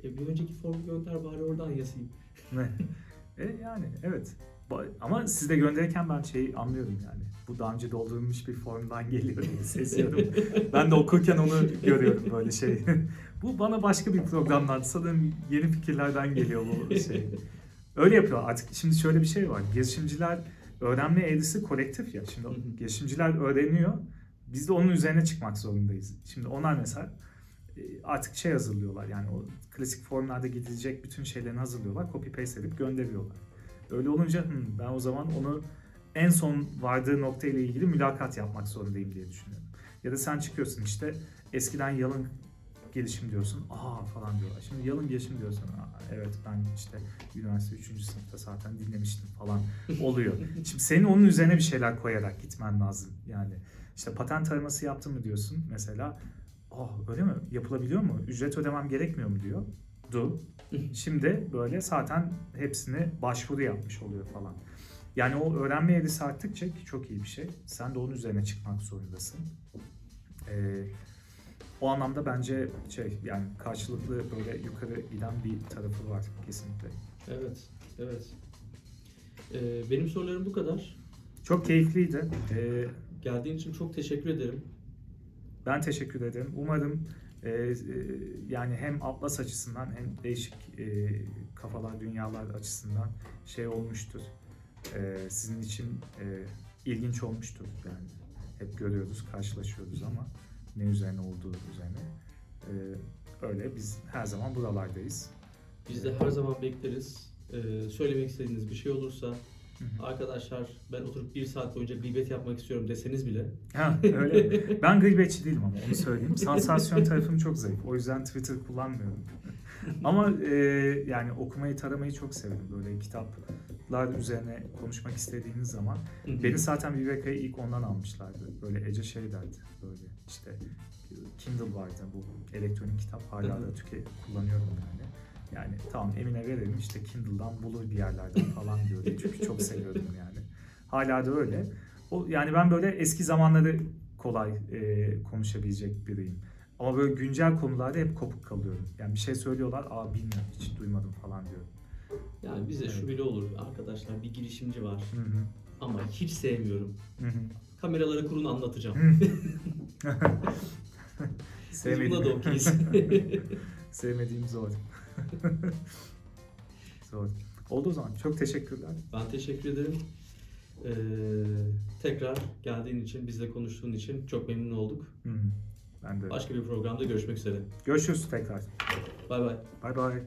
E 0.06 0.18
bir 0.18 0.28
önceki 0.28 0.54
formu 0.54 0.86
gönder 0.86 1.24
bari 1.24 1.44
oradan 1.44 1.72
yazayım. 1.72 2.10
e, 3.38 3.44
yani 3.64 3.86
evet. 4.04 4.36
Ama 5.02 5.28
siz 5.28 5.50
de 5.50 5.56
gönderirken 5.56 6.10
ben 6.10 6.22
şeyi 6.22 6.56
anlıyorum 6.56 7.00
yani. 7.06 7.24
Bu 7.48 7.60
daha 7.60 7.74
önce 7.74 7.92
doldurulmuş 7.92 8.48
bir 8.48 8.54
formdan 8.54 9.10
geliyor 9.10 9.44
diye 9.44 9.64
seziyorum. 9.64 10.20
ben 10.74 10.92
de 10.92 10.96
okurken 10.96 11.38
onu 11.38 11.62
görüyorum 11.84 12.24
böyle 12.32 12.52
şey. 12.52 12.80
bu 13.42 13.60
bana 13.60 13.84
başka 13.84 14.14
bir 14.14 14.24
programdan 14.24 14.82
sanırım 14.82 15.36
yeni 15.52 15.72
fikirlerden 15.72 16.36
geliyor 16.36 16.66
bu 16.90 16.96
şey. 16.96 17.30
Öyle 17.96 18.16
yapıyor 18.16 18.44
artık. 18.44 18.74
Şimdi 18.74 18.96
şöyle 18.96 19.22
bir 19.22 19.26
şey 19.26 19.50
var. 19.50 19.62
Girişimciler 19.74 20.40
öğrenme 20.82 21.22
eğrisi 21.22 21.64
kolektif 21.64 22.16
ya. 22.16 22.26
Şimdi 22.26 22.78
girişimciler 22.78 23.30
öğreniyor. 23.30 23.94
Biz 24.48 24.68
de 24.68 24.74
onun 24.74 24.90
üzerine 24.90 25.26
çıkmak 25.26 25.58
zorundayız. 25.58 26.18
Şimdi 26.26 26.48
onlar 26.48 26.74
mesela 26.74 27.14
artık 28.04 28.36
şey 28.36 28.52
hazırlıyorlar. 28.52 29.06
Yani 29.08 29.30
o 29.30 29.46
klasik 29.72 30.06
formlarda 30.06 30.48
gidilecek 30.48 31.04
bütün 31.04 31.24
şeylerini 31.24 31.60
hazırlıyorlar. 31.60 32.12
Copy 32.12 32.30
paste 32.30 32.60
edip 32.60 32.78
gönderiyorlar. 32.78 33.38
Öyle 33.92 34.10
olunca 34.10 34.46
"Hmm, 34.46 34.80
ben 34.80 34.88
o 34.90 35.00
zaman 35.00 35.28
onu 35.36 35.62
en 36.16 36.30
son 36.30 36.68
vardığı 36.82 37.22
nokta 37.22 37.48
ile 37.48 37.64
ilgili 37.64 37.86
mülakat 37.86 38.38
yapmak 38.38 38.68
zorundayım 38.68 39.14
diye 39.14 39.30
düşünüyorum. 39.30 39.68
Ya 40.04 40.12
da 40.12 40.18
sen 40.18 40.40
çıkıyorsun 40.40 40.84
işte 40.84 41.14
eskiden 41.54 41.90
yalın 41.90 42.28
gelişim 42.94 43.32
diyorsun. 43.32 43.66
Aa 43.70 44.04
falan 44.06 44.40
diyorlar. 44.40 44.62
Şimdi 44.70 44.88
yalın 44.88 45.08
gelişim 45.08 45.38
diyorsun. 45.40 45.64
Aa, 45.64 46.00
evet 46.14 46.30
ben 46.46 46.64
işte 46.76 46.98
üniversite 47.36 47.76
3. 47.76 47.86
sınıfta 48.02 48.38
zaten 48.38 48.80
dinlemiştim 48.80 49.28
falan 49.40 49.62
oluyor. 50.02 50.34
Şimdi 50.66 50.84
senin 50.84 51.04
onun 51.04 51.24
üzerine 51.24 51.56
bir 51.56 51.62
şeyler 51.62 52.02
koyarak 52.02 52.42
gitmen 52.42 52.80
lazım. 52.80 53.12
Yani 53.30 53.54
işte 53.96 54.14
patent 54.14 54.50
taraması 54.50 54.86
yaptın 54.86 55.14
mı 55.14 55.24
diyorsun 55.24 55.58
mesela. 55.72 56.18
Oh 56.78 57.10
öyle 57.10 57.24
mi? 57.24 57.34
Yapılabiliyor 57.52 58.02
mu? 58.02 58.22
Ücret 58.28 58.58
ödemem 58.58 58.90
gerekmiyor 58.90 59.30
mu 59.30 59.42
diyor. 59.44 59.66
Du. 60.12 60.40
Şimdi 60.94 61.48
böyle 61.54 61.82
zaten 61.82 62.34
hepsini 62.54 63.12
başvuru 63.22 63.62
yapmış 63.64 64.02
oluyor 64.02 64.26
falan. 64.26 64.54
Yani 65.16 65.36
o 65.36 65.56
öğrenme 65.56 65.94
eğrisi 65.94 66.24
arttıkça 66.24 66.66
ki 66.66 66.86
çok 66.86 67.12
iyi 67.12 67.24
bir 67.24 67.28
şey. 67.28 67.48
Sen 67.66 67.96
de 67.96 68.00
onun 68.00 68.12
üzerine 68.12 68.44
çıkmak 68.44 68.82
zorundasın. 68.82 69.40
Ee, 70.50 70.84
o 71.82 71.88
anlamda 71.88 72.26
bence 72.26 72.70
şey 72.90 73.20
yani 73.24 73.46
karşılıklı 73.58 74.24
böyle 74.38 74.58
yukarı 74.58 75.02
giden 75.12 75.34
bir 75.44 75.70
tarafı 75.70 76.10
var 76.10 76.26
kesinlikle. 76.46 76.88
Evet, 77.28 77.70
evet. 78.00 78.34
Ee, 79.54 79.92
benim 79.92 80.08
sorularım 80.08 80.46
bu 80.46 80.52
kadar. 80.52 80.98
Çok 81.44 81.66
keyifliydi. 81.66 82.22
Ee, 82.52 82.86
Geldiğin 83.26 83.58
için 83.58 83.72
çok 83.74 83.94
teşekkür 83.94 84.30
ederim. 84.30 84.62
Ben 85.66 85.82
teşekkür 85.82 86.22
ederim. 86.22 86.54
Umarım 86.56 87.08
e, 87.44 87.50
e, 87.50 87.74
yani 88.50 88.76
hem 88.76 89.04
Atlas 89.04 89.40
açısından 89.40 89.86
hem 89.86 90.24
değişik 90.24 90.80
e, 90.80 91.10
kafalar, 91.56 92.00
dünyalar 92.00 92.50
açısından 92.50 93.10
şey 93.46 93.68
olmuştur. 93.68 94.22
E, 94.96 95.30
sizin 95.30 95.62
için 95.62 95.86
e, 96.22 96.44
ilginç 96.86 97.24
olmuştur 97.24 97.66
yani. 97.86 98.08
Hep 98.60 98.78
görüyoruz, 98.78 99.26
karşılaşıyoruz 99.32 100.04
ama 100.04 100.28
ne 100.76 100.84
üzerine 100.84 101.20
olduğu 101.20 101.52
üzerine. 101.74 102.02
E, 102.62 102.74
öyle 103.42 103.76
biz 103.76 104.00
her 104.12 104.26
zaman 104.26 104.56
buralardayız. 104.56 105.30
Biz 105.90 106.04
de 106.04 106.16
her 106.20 106.30
zaman 106.30 106.62
bekleriz. 106.62 107.36
Ee, 107.54 107.90
söylemek 107.90 108.30
istediğiniz 108.30 108.70
bir 108.70 108.76
şey 108.76 108.92
olursa. 108.92 109.36
Arkadaşlar 110.00 110.68
ben 110.92 111.02
oturup 111.02 111.36
bir 111.36 111.46
saat 111.46 111.76
boyunca 111.76 111.96
gıybet 111.96 112.32
yapmak 112.32 112.60
istiyorum 112.60 112.88
deseniz 112.88 113.28
bile 113.28 113.46
Ha, 113.74 114.00
öyle 114.04 114.44
mi? 114.44 114.80
Ben 114.82 115.00
gıybetçi 115.00 115.46
değilim 115.46 115.62
ama 115.66 115.76
onu 115.88 115.96
söyleyeyim. 115.96 116.38
Sansasyon 116.38 117.04
tarafım 117.04 117.38
çok 117.38 117.58
zayıf. 117.58 117.86
O 117.86 117.96
yüzden 117.96 118.24
Twitter 118.24 118.56
kullanmıyorum. 118.68 119.20
ama 120.04 120.32
e, 120.44 120.56
yani 121.08 121.32
okumayı, 121.32 121.76
taramayı 121.76 122.12
çok 122.12 122.34
severim. 122.36 122.68
Böyle 122.72 123.00
kitaplar 123.00 124.14
üzerine 124.20 124.64
konuşmak 124.82 125.14
istediğiniz 125.16 125.68
zaman. 125.72 125.98
Beni 126.44 126.58
zaten 126.58 126.98
Viveka'ya 127.00 127.36
ilk 127.36 127.60
ondan 127.60 127.84
almışlardı. 127.84 128.50
Böyle 128.62 128.90
Ece 128.90 129.04
şey 129.04 129.24
derdi. 129.32 129.58
Böyle 129.84 130.02
işte 130.28 130.52
Kindle 131.38 131.76
vardı 131.76 132.02
bu 132.14 132.24
elektronik 132.58 133.00
kitap. 133.00 133.22
Hala 133.32 133.62
da 133.62 133.74
tüke 133.74 133.98
kullanıyorum 134.26 134.68
yani. 134.70 135.10
Yani 135.56 135.76
tamam 135.92 136.14
Emine 136.20 136.48
verelim 136.48 136.76
işte 136.80 137.04
Kindle'dan 137.04 137.64
bulur 137.64 137.84
bir 137.84 137.96
yerlerden 137.96 138.44
falan 138.44 138.80
diyordu. 138.88 139.10
Çünkü 139.22 139.42
çok 139.46 139.62
seviyordum 139.62 140.06
yani. 140.18 140.40
Hala 140.88 141.26
da 141.26 141.32
öyle. 141.32 141.66
O 142.12 142.26
yani 142.30 142.54
ben 142.54 142.72
böyle 142.72 142.88
eski 142.90 143.24
zamanları 143.24 143.80
kolay 144.18 144.52
e, 144.72 145.24
konuşabilecek 145.24 146.08
biriyim. 146.08 146.40
Ama 146.80 146.98
böyle 146.98 147.14
güncel 147.14 147.60
konularda 147.60 147.98
hep 147.98 148.18
kopuk 148.20 148.46
kalıyorum. 148.46 148.88
Yani 149.00 149.14
bir 149.14 149.20
şey 149.20 149.36
söylüyorlar, 149.36 149.86
aa 149.90 150.14
bilmiyorum, 150.14 150.48
hiç 150.60 150.78
duymadım 150.80 151.12
falan 151.12 151.46
diyorum. 151.48 151.68
yani 152.44 152.70
bize 152.70 152.86
şu 152.90 153.00
Evet. 153.00 153.08
bile 153.08 153.22
olur 153.22 153.50
arkadaşlar 153.58 154.24
bir 154.24 154.34
girişimci 154.34 154.84
var 154.84 155.04
Hı 155.16 155.22
hı. 155.22 155.44
ama 155.82 156.08
hiç 156.08 156.32
sevmiyorum. 156.32 156.94
Hı 157.20 157.26
hı. 157.26 157.40
Kameraları 157.82 158.28
kurun 158.28 158.46
anlatacağım. 158.46 158.98
Biz 161.72 161.86
buna 162.10 162.26
da 162.26 162.30
okeyiz. 162.30 162.64
Sevmediğim 163.92 164.48
zor. 164.48 164.72
zor. 167.12 167.30
Oldu 167.70 167.90
o 167.90 167.94
zaman. 167.94 168.14
Çok 168.24 168.38
teşekkürler. 168.38 168.92
ben 169.14 169.30
teşekkür 169.30 169.70
ederim. 169.70 169.98
Ee, 170.86 170.92
tekrar 172.02 172.38
geldiğin 172.64 173.02
için, 173.02 173.28
bizle 173.28 173.50
konuştuğun 173.50 173.92
için 173.92 174.28
çok 174.28 174.48
memnun 174.48 174.76
olduk. 174.76 175.06
Hı 175.24 175.30
hı. 175.30 175.38
Ben 176.04 176.22
de. 176.22 176.30
Başka 176.30 176.56
bir 176.56 176.64
programda 176.64 177.04
görüşmek 177.04 177.38
üzere. 177.38 177.62
Görüşürüz 177.86 178.30
tekrar. 178.30 178.62
Bay 179.30 179.42
bay. 179.42 179.56
Bay 179.84 179.96
bay. 179.96 180.22